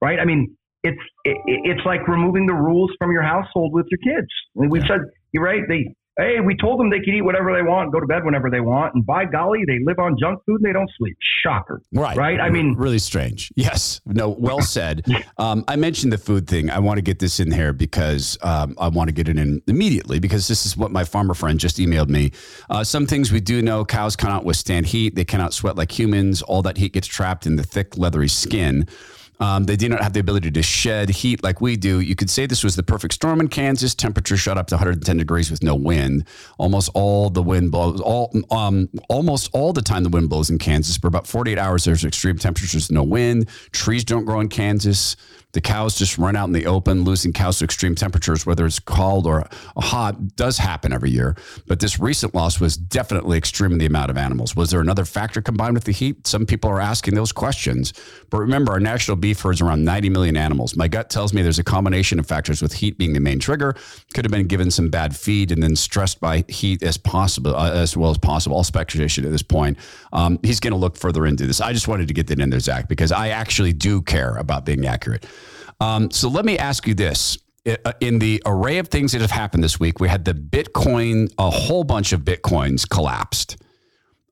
right? 0.01 0.19
I 0.19 0.25
mean, 0.25 0.55
it's 0.83 0.99
it, 1.23 1.37
it's 1.45 1.81
like 1.85 2.07
removing 2.07 2.47
the 2.47 2.53
rules 2.53 2.91
from 2.97 3.11
your 3.11 3.21
household 3.21 3.73
with 3.73 3.85
your 3.89 3.99
kids. 3.99 4.27
I 4.57 4.61
mean, 4.61 4.69
we 4.69 4.79
yeah. 4.79 4.87
said 4.87 4.99
you're 5.31 5.43
right. 5.43 5.61
They 5.67 5.93
hey, 6.17 6.39
we 6.43 6.55
told 6.57 6.79
them 6.79 6.89
they 6.89 6.99
could 6.99 7.09
eat 7.09 7.21
whatever 7.21 7.53
they 7.53 7.61
want, 7.61 7.91
go 7.91 7.99
to 7.99 8.05
bed 8.05 8.23
whenever 8.23 8.49
they 8.49 8.59
want, 8.59 8.93
and 8.95 9.05
by 9.05 9.25
golly, 9.25 9.59
they 9.65 9.79
live 9.83 9.99
on 9.99 10.17
junk 10.19 10.39
food 10.45 10.61
and 10.61 10.65
they 10.65 10.73
don't 10.73 10.89
sleep. 10.97 11.17
Shocker. 11.43 11.81
Right. 11.93 12.17
Right. 12.17 12.39
I 12.39 12.49
mean, 12.49 12.75
really 12.75 12.99
strange. 12.99 13.51
Yes. 13.55 14.01
No. 14.05 14.29
Well 14.29 14.61
said. 14.71 15.05
um, 15.37 15.63
I 15.67 15.75
mentioned 15.75 16.13
the 16.13 16.17
food 16.17 16.47
thing. 16.47 16.69
I 16.69 16.79
want 16.79 16.97
to 16.97 17.01
get 17.01 17.19
this 17.19 17.39
in 17.39 17.51
here 17.51 17.73
because 17.73 18.37
um, 18.41 18.75
I 18.79 18.89
want 18.89 19.07
to 19.07 19.13
get 19.13 19.27
it 19.27 19.37
in 19.37 19.61
immediately 19.67 20.19
because 20.19 20.47
this 20.47 20.65
is 20.65 20.77
what 20.77 20.91
my 20.91 21.03
farmer 21.03 21.33
friend 21.33 21.59
just 21.59 21.77
emailed 21.77 22.09
me. 22.09 22.31
Uh, 22.69 22.83
some 22.83 23.07
things 23.07 23.31
we 23.31 23.39
do 23.39 23.61
know: 23.61 23.85
cows 23.85 24.15
cannot 24.15 24.45
withstand 24.45 24.87
heat. 24.87 25.15
They 25.15 25.25
cannot 25.25 25.53
sweat 25.53 25.75
like 25.75 25.97
humans. 25.97 26.41
All 26.41 26.61
that 26.63 26.77
heat 26.77 26.93
gets 26.93 27.07
trapped 27.07 27.45
in 27.45 27.55
the 27.55 27.63
thick, 27.63 27.97
leathery 27.97 28.27
skin. 28.29 28.87
Um, 29.41 29.63
they 29.63 29.75
do 29.75 29.89
not 29.89 30.03
have 30.03 30.13
the 30.13 30.19
ability 30.19 30.51
to 30.51 30.61
shed 30.61 31.09
heat 31.09 31.43
like 31.43 31.61
we 31.61 31.75
do. 31.75 31.99
You 31.99 32.15
could 32.15 32.29
say 32.29 32.45
this 32.45 32.63
was 32.63 32.75
the 32.75 32.83
perfect 32.83 33.15
storm 33.15 33.41
in 33.41 33.47
Kansas. 33.47 33.95
Temperature 33.95 34.37
shot 34.37 34.55
up 34.55 34.67
to 34.67 34.75
110 34.75 35.17
degrees 35.17 35.49
with 35.49 35.63
no 35.63 35.73
wind. 35.73 36.25
Almost 36.59 36.91
all 36.93 37.31
the 37.31 37.41
wind 37.41 37.71
blows. 37.71 37.99
All 38.01 38.31
um, 38.51 38.87
almost 39.09 39.49
all 39.51 39.73
the 39.73 39.81
time 39.81 40.03
the 40.03 40.09
wind 40.09 40.29
blows 40.29 40.51
in 40.51 40.59
Kansas. 40.59 40.95
For 40.95 41.07
about 41.07 41.25
48 41.25 41.57
hours, 41.57 41.83
there's 41.85 42.05
extreme 42.05 42.37
temperatures, 42.37 42.91
no 42.91 43.01
wind. 43.01 43.49
Trees 43.71 44.05
don't 44.05 44.25
grow 44.25 44.39
in 44.41 44.47
Kansas. 44.47 45.15
The 45.53 45.61
cows 45.61 45.97
just 45.97 46.17
run 46.17 46.35
out 46.35 46.45
in 46.45 46.53
the 46.53 46.65
open, 46.65 47.03
losing 47.03 47.33
cows 47.33 47.59
to 47.59 47.65
extreme 47.65 47.95
temperatures, 47.95 48.45
whether 48.45 48.65
it's 48.65 48.79
cold 48.79 49.27
or 49.27 49.47
hot, 49.77 50.35
does 50.35 50.57
happen 50.57 50.93
every 50.93 51.11
year. 51.11 51.35
But 51.67 51.79
this 51.79 51.99
recent 51.99 52.33
loss 52.33 52.59
was 52.59 52.77
definitely 52.77 53.37
extreme 53.37 53.73
in 53.73 53.77
the 53.77 53.85
amount 53.85 54.11
of 54.11 54.17
animals. 54.17 54.55
Was 54.55 54.71
there 54.71 54.79
another 54.79 55.05
factor 55.05 55.41
combined 55.41 55.73
with 55.73 55.83
the 55.83 55.91
heat? 55.91 56.25
Some 56.27 56.45
people 56.45 56.69
are 56.69 56.79
asking 56.81 57.15
those 57.15 57.31
questions. 57.31 57.93
But 58.29 58.39
remember, 58.39 58.71
our 58.71 58.79
national 58.79 59.17
beef 59.17 59.41
herd 59.41 59.55
is 59.55 59.61
around 59.61 59.83
90 59.83 60.09
million 60.09 60.37
animals. 60.37 60.75
My 60.75 60.87
gut 60.87 61.09
tells 61.09 61.33
me 61.33 61.41
there's 61.41 61.59
a 61.59 61.63
combination 61.63 62.19
of 62.19 62.25
factors 62.25 62.61
with 62.61 62.73
heat 62.73 62.97
being 62.97 63.13
the 63.13 63.19
main 63.19 63.39
trigger. 63.39 63.75
Could 64.13 64.25
have 64.25 64.31
been 64.31 64.47
given 64.47 64.71
some 64.71 64.89
bad 64.89 65.15
feed 65.15 65.51
and 65.51 65.61
then 65.61 65.75
stressed 65.75 66.19
by 66.19 66.45
heat 66.47 66.81
as 66.83 66.97
possible, 66.97 67.55
uh, 67.55 67.71
as 67.71 67.97
well 67.97 68.11
as 68.11 68.17
possible. 68.17 68.55
All 68.55 68.63
speculation 68.63 69.25
at 69.25 69.31
this 69.31 69.43
point. 69.43 69.77
Um, 70.13 70.39
he's 70.43 70.59
going 70.59 70.71
to 70.71 70.77
look 70.77 70.95
further 70.97 71.25
into 71.25 71.45
this. 71.45 71.61
I 71.61 71.73
just 71.73 71.87
wanted 71.87 72.07
to 72.07 72.13
get 72.13 72.27
that 72.27 72.39
in 72.39 72.49
there, 72.49 72.59
Zach, 72.59 72.87
because 72.87 73.11
I 73.11 73.29
actually 73.29 73.73
do 73.73 74.01
care 74.01 74.35
about 74.35 74.65
being 74.65 74.85
accurate. 74.85 75.25
Um, 75.79 76.11
so 76.11 76.29
let 76.29 76.45
me 76.45 76.57
ask 76.57 76.87
you 76.87 76.93
this. 76.93 77.37
Uh, 77.65 77.93
in 77.99 78.17
the 78.17 78.41
array 78.45 78.79
of 78.79 78.87
things 78.87 79.11
that 79.11 79.21
have 79.21 79.31
happened 79.31 79.63
this 79.63 79.79
week, 79.79 79.99
we 79.99 80.07
had 80.07 80.25
the 80.25 80.33
Bitcoin, 80.33 81.31
a 81.37 81.49
whole 81.49 81.83
bunch 81.83 82.11
of 82.11 82.21
Bitcoins 82.21 82.89
collapsed. 82.89 83.57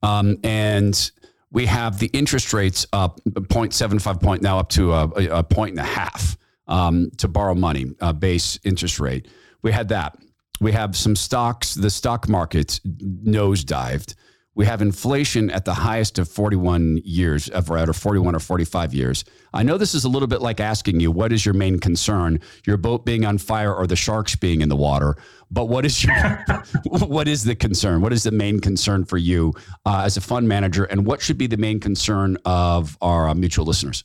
Um, 0.01 0.37
and 0.43 1.11
we 1.51 1.65
have 1.67 1.99
the 1.99 2.07
interest 2.07 2.53
rates 2.53 2.87
up 2.93 3.19
0.75 3.27 4.21
point 4.21 4.41
now 4.41 4.59
up 4.59 4.69
to 4.69 4.93
a, 4.93 5.03
a 5.39 5.43
point 5.43 5.71
and 5.71 5.79
a 5.79 5.83
half 5.83 6.37
um, 6.67 7.11
to 7.17 7.27
borrow 7.27 7.55
money, 7.55 7.87
uh, 8.01 8.13
base 8.13 8.59
interest 8.63 8.99
rate. 8.99 9.27
We 9.61 9.71
had 9.71 9.89
that. 9.89 10.17
We 10.61 10.71
have 10.73 10.95
some 10.95 11.15
stocks, 11.15 11.73
the 11.73 11.89
stock 11.89 12.27
market 12.27 12.79
nosedived. 12.85 14.15
We 14.55 14.65
have 14.65 14.81
inflation 14.81 15.49
at 15.51 15.63
the 15.63 15.73
highest 15.73 16.19
of 16.19 16.27
41 16.27 17.01
years, 17.03 17.49
ever 17.51 17.77
out 17.77 17.87
or 17.87 17.93
41 17.93 18.35
or 18.35 18.39
45 18.39 18.93
years. 18.93 19.23
I 19.53 19.63
know 19.63 19.77
this 19.77 19.93
is 19.93 20.03
a 20.03 20.09
little 20.09 20.27
bit 20.27 20.41
like 20.41 20.59
asking 20.59 20.99
you, 20.99 21.11
what 21.11 21.31
is 21.31 21.45
your 21.45 21.53
main 21.53 21.79
concern? 21.79 22.41
Your 22.65 22.77
boat 22.77 23.05
being 23.05 23.25
on 23.25 23.37
fire 23.37 23.73
or 23.73 23.87
the 23.87 23.95
sharks 23.95 24.35
being 24.35 24.61
in 24.61 24.67
the 24.67 24.75
water? 24.75 25.15
But 25.51 25.65
what 25.65 25.85
is 25.85 26.03
your, 26.03 26.13
what 26.85 27.27
is 27.27 27.43
the 27.43 27.55
concern? 27.55 28.01
What 28.01 28.11
is 28.11 28.23
the 28.23 28.31
main 28.31 28.59
concern 28.59 29.05
for 29.05 29.17
you 29.17 29.53
uh, 29.85 30.01
as 30.03 30.17
a 30.17 30.21
fund 30.21 30.47
manager? 30.47 30.83
And 30.83 31.05
what 31.05 31.21
should 31.21 31.37
be 31.37 31.47
the 31.47 31.57
main 31.57 31.79
concern 31.79 32.37
of 32.43 32.97
our 33.01 33.29
uh, 33.29 33.35
mutual 33.35 33.65
listeners? 33.65 34.03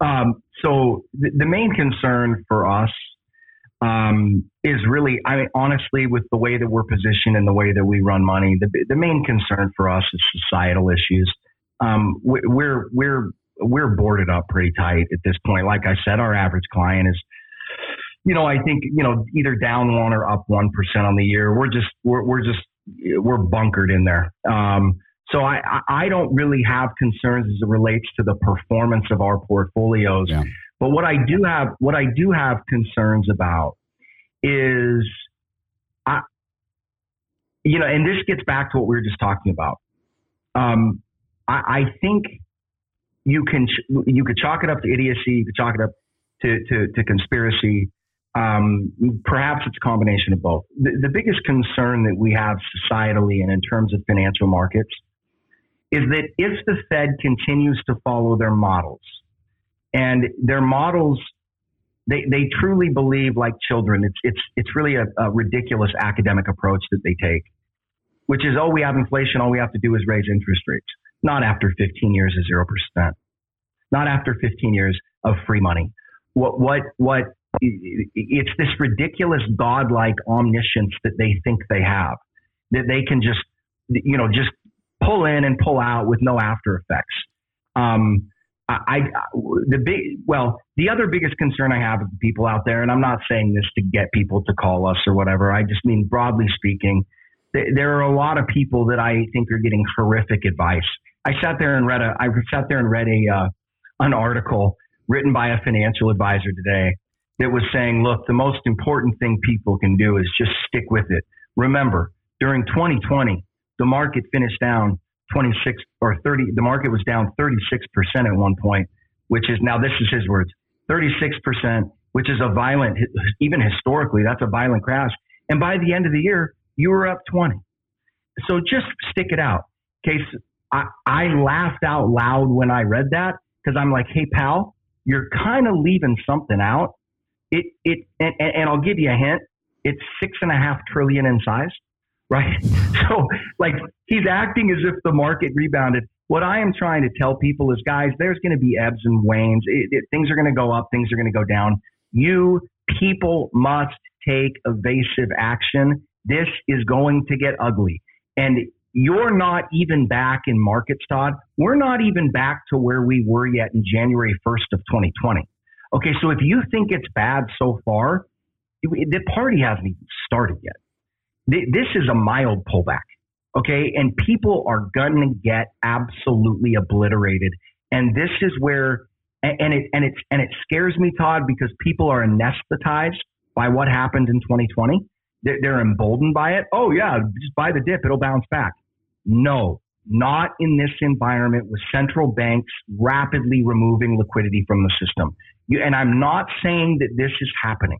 Um, 0.00 0.42
so 0.62 1.04
the, 1.14 1.30
the 1.36 1.46
main 1.46 1.72
concern 1.72 2.44
for 2.48 2.68
us 2.68 2.90
um, 3.82 4.48
is 4.62 4.80
really, 4.88 5.18
I 5.26 5.36
mean, 5.36 5.48
honestly, 5.54 6.06
with 6.06 6.22
the 6.30 6.38
way 6.38 6.56
that 6.56 6.68
we're 6.68 6.84
positioned 6.84 7.36
and 7.36 7.46
the 7.46 7.52
way 7.52 7.72
that 7.72 7.84
we 7.84 8.00
run 8.00 8.24
money, 8.24 8.56
the, 8.58 8.68
the 8.88 8.94
main 8.94 9.24
concern 9.24 9.72
for 9.76 9.90
us 9.90 10.04
is 10.12 10.20
societal 10.40 10.88
issues. 10.88 11.30
Um, 11.84 12.20
we're 12.22 12.88
we're 12.92 13.30
we're 13.60 13.88
boarded 13.96 14.30
up 14.30 14.48
pretty 14.48 14.70
tight 14.78 15.06
at 15.12 15.18
this 15.24 15.34
point. 15.44 15.66
Like 15.66 15.82
I 15.84 15.94
said, 16.04 16.20
our 16.20 16.32
average 16.32 16.64
client 16.72 17.08
is, 17.08 17.20
you 18.24 18.34
know, 18.34 18.46
I 18.46 18.62
think 18.62 18.84
you 18.84 19.02
know 19.02 19.24
either 19.36 19.56
down 19.56 19.92
one 20.00 20.12
or 20.12 20.30
up 20.30 20.44
one 20.46 20.70
percent 20.70 21.04
on 21.04 21.16
the 21.16 21.24
year. 21.24 21.58
We're 21.58 21.68
just 21.68 21.88
we're 22.04 22.22
we're 22.22 22.42
just 22.42 22.60
we're 23.16 23.38
bunkered 23.38 23.90
in 23.90 24.04
there. 24.04 24.32
Um, 24.48 25.00
so 25.30 25.40
I 25.40 25.60
I 25.88 26.08
don't 26.08 26.32
really 26.32 26.62
have 26.64 26.90
concerns 26.98 27.46
as 27.46 27.58
it 27.62 27.68
relates 27.68 28.06
to 28.16 28.22
the 28.22 28.36
performance 28.36 29.06
of 29.10 29.20
our 29.20 29.40
portfolios. 29.40 30.26
Yeah. 30.28 30.44
But 30.82 30.90
what 30.90 31.04
I 31.04 31.14
do 31.14 31.44
have, 31.44 31.68
what 31.78 31.94
I 31.94 32.06
do 32.06 32.32
have 32.32 32.56
concerns 32.68 33.28
about 33.30 33.76
is, 34.42 35.06
I, 36.04 36.22
you 37.62 37.78
know, 37.78 37.86
and 37.86 38.04
this 38.04 38.16
gets 38.26 38.42
back 38.48 38.72
to 38.72 38.78
what 38.78 38.88
we 38.88 38.96
were 38.96 39.02
just 39.02 39.20
talking 39.20 39.52
about. 39.52 39.76
Um, 40.56 41.00
I, 41.46 41.52
I 41.54 41.80
think 42.00 42.24
you 43.24 43.44
can 43.44 43.68
you 44.08 44.24
could 44.24 44.36
chalk 44.38 44.64
it 44.64 44.70
up 44.70 44.82
to 44.82 44.92
idiocy, 44.92 45.20
you 45.26 45.44
could 45.44 45.54
chalk 45.54 45.76
it 45.76 45.82
up 45.82 45.90
to 46.40 46.58
to, 46.68 46.88
to 46.96 47.04
conspiracy. 47.04 47.88
Um, 48.34 48.92
perhaps 49.24 49.62
it's 49.66 49.76
a 49.80 49.84
combination 49.88 50.32
of 50.32 50.42
both. 50.42 50.64
The, 50.80 50.98
the 51.00 51.10
biggest 51.10 51.44
concern 51.44 52.02
that 52.06 52.16
we 52.18 52.32
have 52.32 52.56
societally 52.90 53.40
and 53.40 53.52
in 53.52 53.60
terms 53.60 53.94
of 53.94 54.02
financial 54.08 54.48
markets 54.48 54.90
is 55.92 56.00
that 56.10 56.24
if 56.38 56.58
the 56.66 56.74
Fed 56.88 57.10
continues 57.20 57.80
to 57.86 57.94
follow 58.02 58.36
their 58.36 58.50
models, 58.50 59.02
and 59.92 60.24
their 60.42 60.60
models 60.60 61.18
they, 62.08 62.24
they 62.28 62.48
truly 62.60 62.88
believe 62.88 63.36
like 63.36 63.52
children 63.66 64.04
it's 64.04 64.18
it's 64.22 64.40
it's 64.56 64.70
really 64.74 64.96
a, 64.96 65.04
a, 65.18 65.30
ridiculous 65.30 65.90
academic 66.00 66.48
approach 66.48 66.82
that 66.90 67.00
they 67.04 67.14
take 67.22 67.42
which 68.26 68.40
is 68.40 68.56
oh 68.60 68.68
we 68.68 68.82
have 68.82 68.96
inflation 68.96 69.40
all 69.40 69.50
we 69.50 69.58
have 69.58 69.72
to 69.72 69.78
do 69.78 69.94
is 69.94 70.02
raise 70.06 70.24
interest 70.30 70.62
rates. 70.66 70.86
Not 71.24 71.44
after 71.44 71.72
15 71.78 72.14
years 72.14 72.36
of 72.36 72.44
0% 72.98 73.12
not 73.92 74.08
after 74.08 74.34
15 74.40 74.74
years 74.74 74.98
of 75.22 75.34
free 75.46 75.60
money. 75.60 75.92
What 76.32 76.58
what 76.58 76.80
what 76.96 77.24
it's 77.60 78.50
this 78.56 78.68
ridiculous 78.80 79.42
godlike 79.56 80.14
omniscience 80.26 80.94
that 81.04 81.12
they 81.18 81.40
think 81.44 81.60
they 81.68 81.82
have 81.82 82.16
that 82.70 82.84
they 82.88 83.04
can 83.06 83.20
just 83.20 83.40
you 83.88 84.16
know 84.16 84.28
just 84.28 84.50
pull 85.04 85.26
in 85.26 85.44
and 85.44 85.58
pull 85.62 85.78
out 85.78 86.06
with 86.06 86.20
no 86.22 86.40
after 86.40 86.76
effects. 86.76 87.14
Um, 87.76 88.30
I, 88.68 88.78
I 88.86 88.98
the 89.68 89.78
big 89.84 90.20
well 90.26 90.58
the 90.76 90.88
other 90.88 91.06
biggest 91.06 91.36
concern 91.36 91.72
I 91.72 91.80
have 91.80 92.00
the 92.00 92.18
people 92.20 92.46
out 92.46 92.62
there, 92.64 92.82
and 92.82 92.90
I'm 92.90 93.00
not 93.00 93.18
saying 93.30 93.54
this 93.54 93.64
to 93.76 93.82
get 93.82 94.10
people 94.12 94.42
to 94.44 94.54
call 94.54 94.86
us 94.86 94.96
or 95.06 95.14
whatever. 95.14 95.52
I 95.52 95.62
just 95.62 95.84
mean 95.84 96.06
broadly 96.08 96.46
speaking, 96.54 97.04
th- 97.54 97.68
there 97.74 97.96
are 97.96 98.02
a 98.02 98.14
lot 98.14 98.38
of 98.38 98.46
people 98.46 98.86
that 98.86 98.98
I 98.98 99.26
think 99.32 99.50
are 99.50 99.58
getting 99.58 99.84
horrific 99.96 100.44
advice, 100.44 100.86
I 101.24 101.32
sat 101.40 101.56
there 101.58 101.76
and 101.76 101.86
read 101.86 102.00
a 102.00 102.14
I 102.18 102.26
sat 102.50 102.64
there 102.68 102.78
and 102.78 102.90
read 102.90 103.06
a 103.06 103.34
uh, 103.34 103.48
an 104.00 104.12
article 104.12 104.76
written 105.08 105.32
by 105.32 105.48
a 105.48 105.58
financial 105.64 106.10
advisor 106.10 106.50
today 106.52 106.96
that 107.38 107.50
was 107.50 107.62
saying, 107.72 108.02
look, 108.02 108.26
the 108.26 108.32
most 108.32 108.60
important 108.66 109.18
thing 109.18 109.38
people 109.44 109.78
can 109.78 109.96
do 109.96 110.16
is 110.16 110.26
just 110.38 110.50
stick 110.66 110.84
with 110.90 111.06
it. 111.10 111.24
Remember, 111.56 112.12
during 112.40 112.64
2020, 112.66 113.44
the 113.78 113.84
market 113.84 114.24
finished 114.32 114.58
down 114.60 114.98
26 115.32 115.82
or 116.00 116.16
30. 116.24 116.44
The 116.54 116.62
market 116.62 116.90
was 116.90 117.02
down 117.04 117.32
36 117.38 117.86
percent 117.94 118.26
at 118.26 118.34
one 118.34 118.54
point, 118.60 118.88
which 119.28 119.48
is 119.48 119.58
now 119.62 119.78
this 119.78 119.92
is 120.00 120.08
his 120.10 120.28
words, 120.28 120.50
36 120.88 121.36
percent, 121.44 121.86
which 122.12 122.28
is 122.28 122.36
a 122.42 122.52
violent, 122.52 122.98
even 123.40 123.60
historically, 123.60 124.22
that's 124.24 124.42
a 124.42 124.46
violent 124.46 124.82
crash. 124.82 125.10
And 125.48 125.58
by 125.58 125.76
the 125.78 125.92
end 125.92 126.06
of 126.06 126.12
the 126.12 126.20
year, 126.20 126.54
you 126.76 126.90
were 126.90 127.06
up 127.06 127.20
20. 127.30 127.56
So 128.48 128.60
just 128.60 128.86
stick 129.10 129.26
it 129.30 129.38
out. 129.38 129.62
Case 130.04 130.20
I, 130.72 130.84
I 131.06 131.24
laughed 131.26 131.84
out 131.84 132.08
loud 132.08 132.48
when 132.48 132.70
I 132.70 132.82
read 132.82 133.06
that 133.10 133.34
because 133.62 133.78
I'm 133.78 133.92
like, 133.92 134.06
hey 134.12 134.26
pal, 134.26 134.74
you're 135.04 135.28
kind 135.30 135.68
of 135.68 135.74
leaving 135.78 136.16
something 136.26 136.60
out. 136.60 136.94
It 137.50 137.66
it 137.84 138.06
and, 138.18 138.34
and 138.40 138.68
I'll 138.68 138.80
give 138.80 138.98
you 138.98 139.10
a 139.10 139.16
hint. 139.16 139.42
It's 139.84 140.00
six 140.20 140.38
and 140.40 140.50
a 140.50 140.54
half 140.54 140.80
trillion 140.90 141.26
in 141.26 141.40
size, 141.44 141.70
right? 142.32 142.56
So 143.08 143.26
like 143.58 143.74
he's 144.06 144.26
acting 144.30 144.70
as 144.70 144.78
if 144.84 144.94
the 145.02 145.12
market 145.12 145.52
rebounded. 145.54 146.04
What 146.28 146.42
I 146.42 146.60
am 146.60 146.72
trying 146.72 147.02
to 147.02 147.08
tell 147.18 147.36
people 147.36 147.72
is, 147.72 147.82
guys, 147.84 148.10
there's 148.18 148.38
going 148.38 148.52
to 148.52 148.58
be 148.58 148.78
ebbs 148.78 149.00
and 149.04 149.22
wanes. 149.24 149.64
It, 149.66 149.88
it, 149.90 150.04
things 150.10 150.30
are 150.30 150.36
going 150.36 150.46
to 150.46 150.54
go 150.54 150.72
up. 150.72 150.88
Things 150.92 151.08
are 151.12 151.16
going 151.16 151.30
to 151.30 151.36
go 151.36 151.44
down. 151.44 151.82
You 152.12 152.60
people 153.00 153.50
must 153.52 153.98
take 154.26 154.52
evasive 154.64 155.30
action. 155.36 156.06
This 156.24 156.46
is 156.68 156.84
going 156.84 157.24
to 157.28 157.36
get 157.36 157.54
ugly. 157.60 158.00
And 158.36 158.58
you're 158.92 159.36
not 159.36 159.64
even 159.72 160.06
back 160.06 160.42
in 160.46 160.62
markets, 160.62 161.04
Todd. 161.10 161.32
We're 161.56 161.76
not 161.76 162.00
even 162.00 162.30
back 162.30 162.62
to 162.72 162.78
where 162.78 163.02
we 163.02 163.24
were 163.26 163.46
yet 163.46 163.70
in 163.74 163.82
January 163.84 164.34
1st 164.46 164.72
of 164.74 164.80
2020. 164.90 165.48
Okay, 165.94 166.12
so 166.22 166.30
if 166.30 166.38
you 166.40 166.62
think 166.70 166.92
it's 166.92 167.08
bad 167.14 167.44
so 167.58 167.80
far, 167.84 168.26
the 168.82 169.20
party 169.34 169.60
hasn't 169.60 169.86
even 169.86 170.06
started 170.26 170.58
yet. 170.62 170.76
This 171.46 171.86
is 171.94 172.08
a 172.10 172.14
mild 172.14 172.64
pullback. 172.64 173.00
Okay, 173.56 173.92
and 173.94 174.16
people 174.16 174.64
are 174.66 174.88
going 174.94 175.20
to 175.20 175.48
get 175.48 175.66
absolutely 175.82 176.74
obliterated. 176.74 177.52
And 177.90 178.14
this 178.14 178.30
is 178.40 178.52
where, 178.58 179.02
and 179.42 179.74
it 179.74 179.90
and 179.92 180.04
it 180.04 180.14
and 180.30 180.40
it 180.40 180.48
scares 180.62 180.96
me, 180.96 181.12
Todd, 181.18 181.42
because 181.46 181.70
people 181.80 182.08
are 182.08 182.24
anesthetized 182.24 183.18
by 183.54 183.68
what 183.68 183.88
happened 183.88 184.28
in 184.30 184.40
2020. 184.40 185.00
They're 185.42 185.80
emboldened 185.80 186.34
by 186.34 186.52
it. 186.52 186.64
Oh 186.72 186.92
yeah, 186.92 187.18
just 187.42 187.54
buy 187.54 187.72
the 187.72 187.82
dip; 187.84 188.00
it'll 188.04 188.18
bounce 188.18 188.44
back. 188.50 188.72
No, 189.26 189.80
not 190.06 190.50
in 190.58 190.76
this 190.76 190.90
environment 191.00 191.66
with 191.68 191.80
central 191.94 192.32
banks 192.32 192.72
rapidly 192.98 193.62
removing 193.64 194.16
liquidity 194.18 194.64
from 194.66 194.82
the 194.82 194.90
system. 195.04 195.36
You, 195.66 195.82
and 195.84 195.94
I'm 195.94 196.20
not 196.20 196.46
saying 196.62 196.98
that 197.00 197.10
this 197.16 197.32
is 197.40 197.50
happening, 197.62 197.98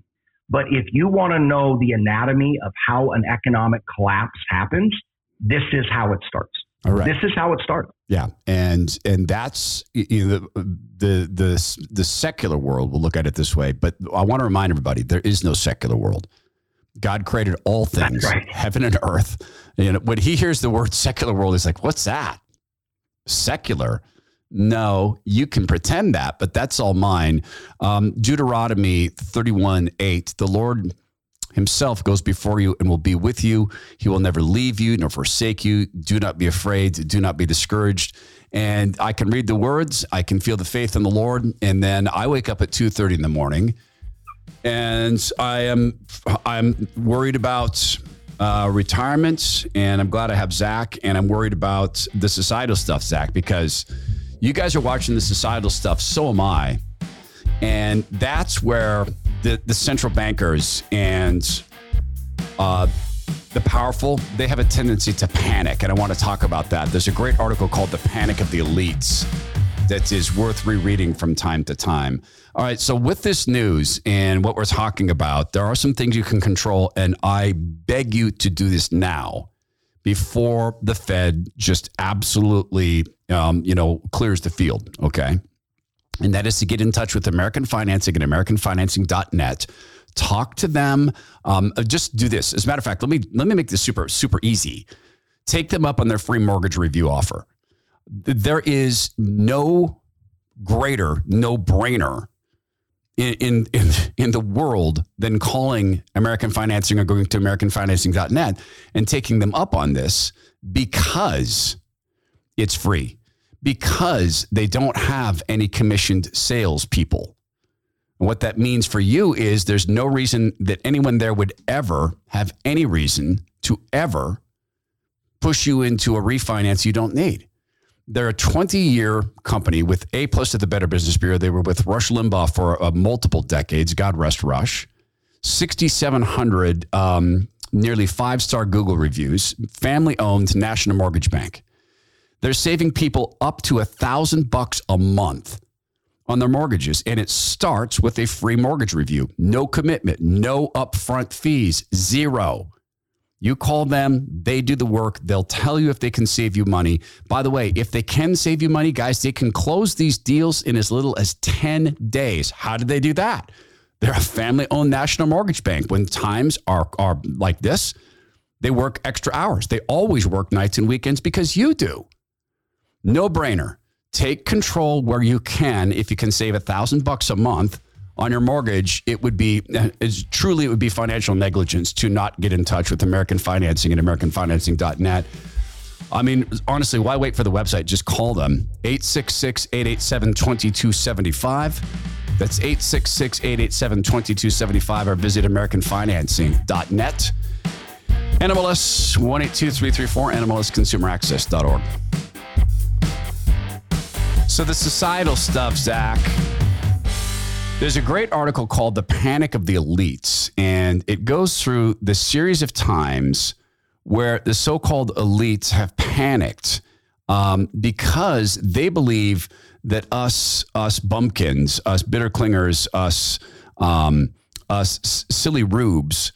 but 0.53 0.67
if 0.71 0.85
you 0.93 1.09
want 1.09 1.33
to 1.33 1.39
know 1.39 1.79
the 1.81 1.93
anatomy 1.93 2.59
of 2.65 2.73
how 2.87 3.13
an 3.13 3.23
economic 3.25 3.81
collapse 3.97 4.39
happens, 4.51 4.95
this 5.41 5.63
is 5.73 5.87
how 5.91 6.13
it 6.13 6.19
starts. 6.29 6.53
All 6.85 6.93
right. 6.93 7.07
This 7.07 7.17
is 7.23 7.31
how 7.35 7.55
it 7.55 7.61
starts. 7.63 7.91
Yeah, 8.09 8.27
and 8.47 8.99
and 9.07 9.27
that's 9.27 9.83
you 9.95 10.27
know, 10.27 10.39
the, 10.55 10.79
the 10.99 11.31
the 11.33 11.87
the 11.91 12.05
secular 12.05 12.59
world 12.59 12.93
will 12.93 13.01
look 13.01 13.17
at 13.17 13.27
it 13.27 13.35
this 13.35 13.57
way, 13.57 13.73
but 13.73 13.95
I 14.15 14.23
want 14.23 14.41
to 14.41 14.45
remind 14.45 14.73
everybody 14.73 15.03
there 15.03 15.21
is 15.21 15.43
no 15.43 15.55
secular 15.55 15.97
world. 15.97 16.29
God 17.01 17.25
created 17.25 17.57
all 17.65 17.87
things, 17.87 18.23
right. 18.25 18.47
heaven 18.53 18.85
and 18.85 18.99
earth. 19.03 19.41
And 19.79 20.07
when 20.07 20.19
he 20.19 20.37
hears 20.37 20.61
the 20.61 20.69
word 20.69 20.93
secular 20.93 21.33
world, 21.33 21.55
he's 21.55 21.65
like, 21.65 21.83
what's 21.83 22.05
that? 22.05 22.39
Secular? 23.27 24.03
No, 24.53 25.19
you 25.25 25.47
can 25.47 25.67
pretend 25.67 26.15
that, 26.15 26.39
but 26.39 26.53
that's 26.53 26.79
all 26.79 26.95
mine. 26.95 27.43
Um, 27.81 28.13
Deuteronomy 28.21 29.09
31 29.09 29.91
8, 29.99 30.35
the 30.37 30.47
Lord 30.47 30.95
himself 31.55 32.03
goes 32.03 32.23
before 32.23 32.61
you 32.61 32.77
and 32.81 32.89
will 32.89 32.99
be 32.99 33.15
with 33.15 33.45
you. 33.45 33.71
He 33.99 34.09
will 34.09 34.21
never 34.21 34.41
leave 34.41 34.81
you 34.81 34.97
nor 34.97 35.11
forsake 35.11 35.65
you. 35.65 35.87
Do 35.87 36.19
not 36.19 36.39
be 36.39 36.47
afraid. 36.47 37.09
Do 37.09 37.21
not 37.21 37.37
be 37.37 37.47
discouraged. 37.47 38.17
And 38.53 38.97
I 39.01 39.13
can 39.13 39.31
read 39.31 39.47
the 39.47 39.55
words. 39.55 40.05
I 40.13 40.23
can 40.23 40.41
feel 40.41 40.57
the 40.57 40.65
faith 40.65 40.97
in 40.97 41.03
the 41.03 41.11
Lord. 41.11 41.45
And 41.63 41.83
then 41.83 42.09
I 42.09 42.27
wake 42.27 42.49
up 42.49 42.61
at 42.63 42.71
2.30 42.71 43.17
in 43.17 43.23
the 43.23 43.29
morning 43.29 43.75
and 44.65 45.31
I 45.39 45.61
am 45.61 45.99
I'm 46.47 46.89
worried 46.97 47.37
about 47.37 47.97
uh, 48.41 48.69
retirement, 48.73 49.67
and 49.75 50.01
I'm 50.01 50.11
glad 50.11 50.31
I 50.31 50.35
have 50.35 50.53
Zach, 50.53 50.99
and 51.05 51.17
I'm 51.17 51.29
worried 51.29 51.53
about 51.53 52.05
the 52.15 52.29
societal 52.29 52.77
stuff, 52.77 53.03
Zach, 53.03 53.33
because 53.33 53.87
you 54.43 54.53
guys 54.53 54.75
are 54.75 54.81
watching 54.81 55.15
the 55.15 55.21
societal 55.21 55.71
stuff. 55.71 56.01
So 56.01 56.29
am 56.29 56.41
I, 56.41 56.81
and 57.63 58.03
that's 58.11 58.61
where 58.61 59.07
the 59.43 59.63
the 59.65 59.73
central 59.73 60.13
bankers 60.13 60.83
and 60.91 61.63
uh, 62.59 62.89
the 63.55 63.61
powerful 63.61 64.17
they 64.37 64.49
have 64.49 64.59
a 64.59 64.65
tendency 64.65 65.13
to 65.13 65.29
panic, 65.29 65.85
and 65.85 65.93
I 65.93 65.95
want 65.95 66.13
to 66.13 66.19
talk 66.19 66.43
about 66.43 66.69
that. 66.71 66.89
There's 66.89 67.07
a 67.07 67.13
great 67.13 67.39
article 67.39 67.69
called 67.69 67.91
"The 67.91 68.09
Panic 68.09 68.41
of 68.41 68.51
the 68.51 68.59
Elites." 68.59 69.27
that 69.89 70.13
is 70.13 70.35
worth 70.35 70.65
rereading 70.65 71.13
from 71.13 71.35
time 71.35 71.65
to 71.65 71.75
time. 71.75 72.23
All 72.55 72.65
right. 72.65 72.81
So, 72.81 72.95
with 72.95 73.23
this 73.23 73.47
news 73.47 74.01
and 74.07 74.45
what 74.45 74.57
we're 74.57 74.65
talking 74.65 75.11
about, 75.11 75.53
there 75.53 75.67
are 75.67 75.75
some 75.75 75.93
things 75.93 76.17
you 76.17 76.23
can 76.23 76.41
control. 76.41 76.93
And 76.97 77.17
I 77.23 77.53
beg 77.57 78.15
you 78.15 78.31
to 78.31 78.49
do 78.49 78.71
this 78.71 78.91
now 78.91 79.52
before 80.03 80.77
the 80.83 80.95
Fed 80.95 81.49
just 81.57 81.91
absolutely, 81.99 83.05
um, 83.29 83.63
you 83.65 83.75
know, 83.75 84.03
clears 84.13 84.41
the 84.41 84.51
field. 84.51 84.97
Okay. 85.03 85.39
And 86.21 86.35
that 86.35 86.47
is 86.47 86.59
to 86.59 86.67
get 86.67 86.81
in 86.81 86.93
touch 86.93 87.15
with 87.15 87.27
American 87.27 87.65
Financing 87.65 88.21
and 88.21 88.31
AmericanFinancing.net. 88.31 89.67
Talk 90.15 90.57
to 90.57 90.69
them. 90.69 91.13
Um, 91.45 91.73
just 91.87 92.17
do 92.17 92.29
this. 92.29 92.53
As 92.53 92.65
a 92.65 92.67
matter 92.69 92.79
of 92.79 92.85
fact, 92.85 93.03
let 93.03 93.09
me 93.09 93.23
let 93.33 93.49
me 93.49 93.55
make 93.55 93.69
this 93.69 93.81
super 93.81 94.09
super 94.09 94.39
easy. 94.43 94.87
Take 95.47 95.71
them 95.71 95.87
up 95.87 96.01
on 96.01 96.09
their 96.09 96.19
free 96.19 96.39
mortgage 96.39 96.77
review 96.77 97.09
offer 97.09 97.47
there 98.13 98.61
is 98.61 99.11
no 99.19 100.03
greater 100.63 101.23
no 101.27 101.57
brainer 101.57 102.27
in, 103.17 103.67
in, 103.73 103.91
in, 104.17 104.31
the 104.31 104.41
world 104.41 105.05
than 105.19 105.39
calling 105.39 106.03
American 106.15 106.51
Financing 106.51 106.99
or 106.99 107.05
going 107.05 107.27
to 107.27 107.39
AmericanFinancing.net 107.39 108.59
and 108.95 109.07
taking 109.07 109.39
them 109.39 109.55
up 109.55 109.75
on 109.75 109.93
this 109.93 110.33
because 110.73 111.77
it's 112.57 112.75
free, 112.75 113.19
because 113.63 114.47
they 114.51 114.67
don't 114.67 114.97
have 114.97 115.43
any 115.49 115.69
commissioned 115.69 116.35
salespeople. 116.35 117.37
And 118.19 118.29
what 118.29 118.41
that 118.41 118.57
means 118.57 118.87
for 118.87 119.01
you 119.01 119.35
is 119.35 119.65
there's 119.65 119.89
no 119.89 120.07
reason 120.07 120.53
that 120.61 120.81
anyone 120.85 121.19
there 121.19 121.35
would 121.35 121.53
ever 121.69 122.15
have 122.29 122.53
any 122.65 122.87
reason 122.87 123.45
to 123.63 123.81
ever 123.93 124.41
push 125.41 125.67
you 125.67 125.83
into 125.83 126.17
a 126.17 126.21
refinance 126.21 126.85
you 126.85 126.93
don't 126.93 127.15
need. 127.15 127.49
They're 128.09 128.29
a 128.29 128.35
20 128.35 128.79
year 128.79 129.23
company 129.45 129.83
with 129.83 130.07
A 130.13 130.27
plus 130.27 130.55
at 130.55 130.61
the 130.61 130.67
Better 130.67 130.87
Business 130.87 131.17
Bureau. 131.17 131.39
They 131.39 131.51
were 131.51 131.63
with 131.63 131.87
Rush 131.87 132.11
Limbaugh 132.11 132.55
for 132.55 132.83
uh, 132.83 132.91
multiple 132.91 133.43
decades. 133.43 133.95
God 133.95 134.17
rest 134.17 134.43
Rush. 134.43 134.89
6,700 135.43 136.87
um, 136.93 137.49
nearly 137.73 138.07
five 138.07 138.43
star 138.43 138.65
Google 138.65 138.97
reviews. 138.97 139.55
Family 139.71 140.19
owned 140.19 140.55
National 140.55 140.97
Mortgage 140.97 141.31
Bank. 141.31 141.63
They're 142.41 142.53
saving 142.53 142.93
people 142.93 143.37
up 143.41 143.63
to 143.63 143.79
a 143.79 143.85
thousand 143.85 144.51
bucks 144.51 144.81
a 144.89 144.99
month 144.99 145.61
on 146.27 146.39
their 146.39 146.49
mortgages, 146.49 147.03
and 147.07 147.21
it 147.21 147.31
starts 147.31 148.01
with 148.01 148.19
a 148.19 148.27
free 148.27 148.57
mortgage 148.57 148.95
review. 148.95 149.29
No 149.39 149.67
commitment, 149.67 150.21
no 150.21 150.69
upfront 150.69 151.33
fees, 151.33 151.85
zero. 151.95 152.72
You 153.43 153.57
call 153.57 153.87
them, 153.87 154.25
they 154.45 154.63
do 154.63 154.77
the 154.77 154.87
work. 154.87 155.19
They'll 155.21 155.43
tell 155.43 155.81
you 155.81 155.91
if 155.91 155.99
they 155.99 156.13
can 156.13 156.29
save 156.29 156.57
you 156.57 156.65
money. 156.65 157.01
By 157.27 157.43
the 157.43 157.51
way, 157.51 157.73
if 157.75 157.91
they 157.91 158.01
can 158.01 158.37
save 158.37 158.63
you 158.63 158.69
money, 158.69 158.93
guys, 158.93 159.21
they 159.21 159.33
can 159.33 159.51
close 159.51 159.97
these 159.97 160.17
deals 160.17 160.63
in 160.63 160.77
as 160.77 160.93
little 160.93 161.19
as 161.19 161.35
10 161.35 161.97
days. 162.09 162.53
How 162.53 162.77
did 162.77 162.87
they 162.87 163.01
do 163.01 163.13
that? 163.15 163.51
They're 163.99 164.13
a 164.13 164.21
family 164.21 164.69
owned 164.71 164.91
national 164.91 165.27
mortgage 165.27 165.65
bank. 165.65 165.91
When 165.91 166.07
times 166.07 166.57
are, 166.69 166.89
are 167.01 167.21
like 167.25 167.59
this, 167.59 167.95
they 168.61 168.71
work 168.71 169.01
extra 169.05 169.35
hours. 169.35 169.67
They 169.67 169.81
always 169.89 170.25
work 170.25 170.53
nights 170.53 170.79
and 170.79 170.87
weekends 170.87 171.21
because 171.21 171.57
you 171.57 171.75
do. 171.75 172.07
No 173.03 173.29
brainer. 173.29 173.79
Take 174.13 174.47
control 174.47 175.03
where 175.03 175.23
you 175.23 175.41
can. 175.41 175.91
If 175.91 176.13
you 176.13 176.17
can 176.17 176.31
save 176.31 176.55
a 176.55 176.61
thousand 176.61 177.03
bucks 177.03 177.29
a 177.29 177.35
month, 177.35 177.81
on 178.17 178.31
your 178.31 178.41
mortgage, 178.41 179.03
it 179.07 179.23
would 179.23 179.37
be 179.37 179.63
uh, 179.75 179.91
it's, 180.01 180.25
truly 180.31 180.65
it 180.65 180.69
would 180.69 180.79
be 180.79 180.89
financial 180.89 181.35
negligence 181.35 181.93
to 181.95 182.09
not 182.09 182.39
get 182.41 182.53
in 182.53 182.65
touch 182.65 182.91
with 182.91 183.03
American 183.03 183.39
Financing 183.39 183.93
and 183.93 184.01
AmericanFinancing.net. 184.01 185.25
I 186.11 186.23
mean, 186.23 186.47
honestly, 186.69 186.99
why 186.99 187.17
wait 187.17 187.35
for 187.35 187.43
the 187.43 187.51
website? 187.51 187.87
Just 187.87 188.05
call 188.05 188.35
them 188.35 188.69
866 188.85 189.69
887 189.73 190.35
2275. 190.35 191.81
That's 192.39 192.59
866 192.59 193.41
887 193.41 194.03
2275 194.03 195.09
or 195.09 195.15
visit 195.15 195.45
AmericanFinancing.net. 195.45 197.33
NMLS 198.41 199.17
182334, 199.17 200.33
NMLSConsumerAccess.org. 200.33 201.83
So 204.49 204.65
the 204.65 204.75
societal 204.75 205.37
stuff, 205.37 205.77
Zach. 205.77 206.19
There's 207.83 207.97
a 207.97 208.01
great 208.01 208.33
article 208.33 208.69
called 208.69 208.95
The 208.95 209.03
Panic 209.03 209.57
of 209.57 209.67
the 209.67 209.75
Elites, 209.75 210.53
and 210.57 211.03
it 211.09 211.25
goes 211.25 211.61
through 211.61 211.99
the 212.01 212.15
series 212.15 212.63
of 212.63 212.73
times 212.73 213.55
where 214.05 214.39
the 214.39 214.55
so 214.55 214.79
called 214.79 215.13
elites 215.17 215.71
have 215.71 215.97
panicked 215.97 216.81
um, 217.29 217.69
because 217.81 218.55
they 218.55 218.89
believe 218.89 219.49
that 219.83 220.07
us, 220.13 220.65
us 220.77 221.01
bumpkins, 221.01 221.81
us 221.85 222.05
bitter 222.05 222.31
clingers, 222.31 222.87
us, 222.95 223.41
um, 223.79 224.33
us 224.71 225.25
silly 225.29 225.65
rubes, 225.65 226.31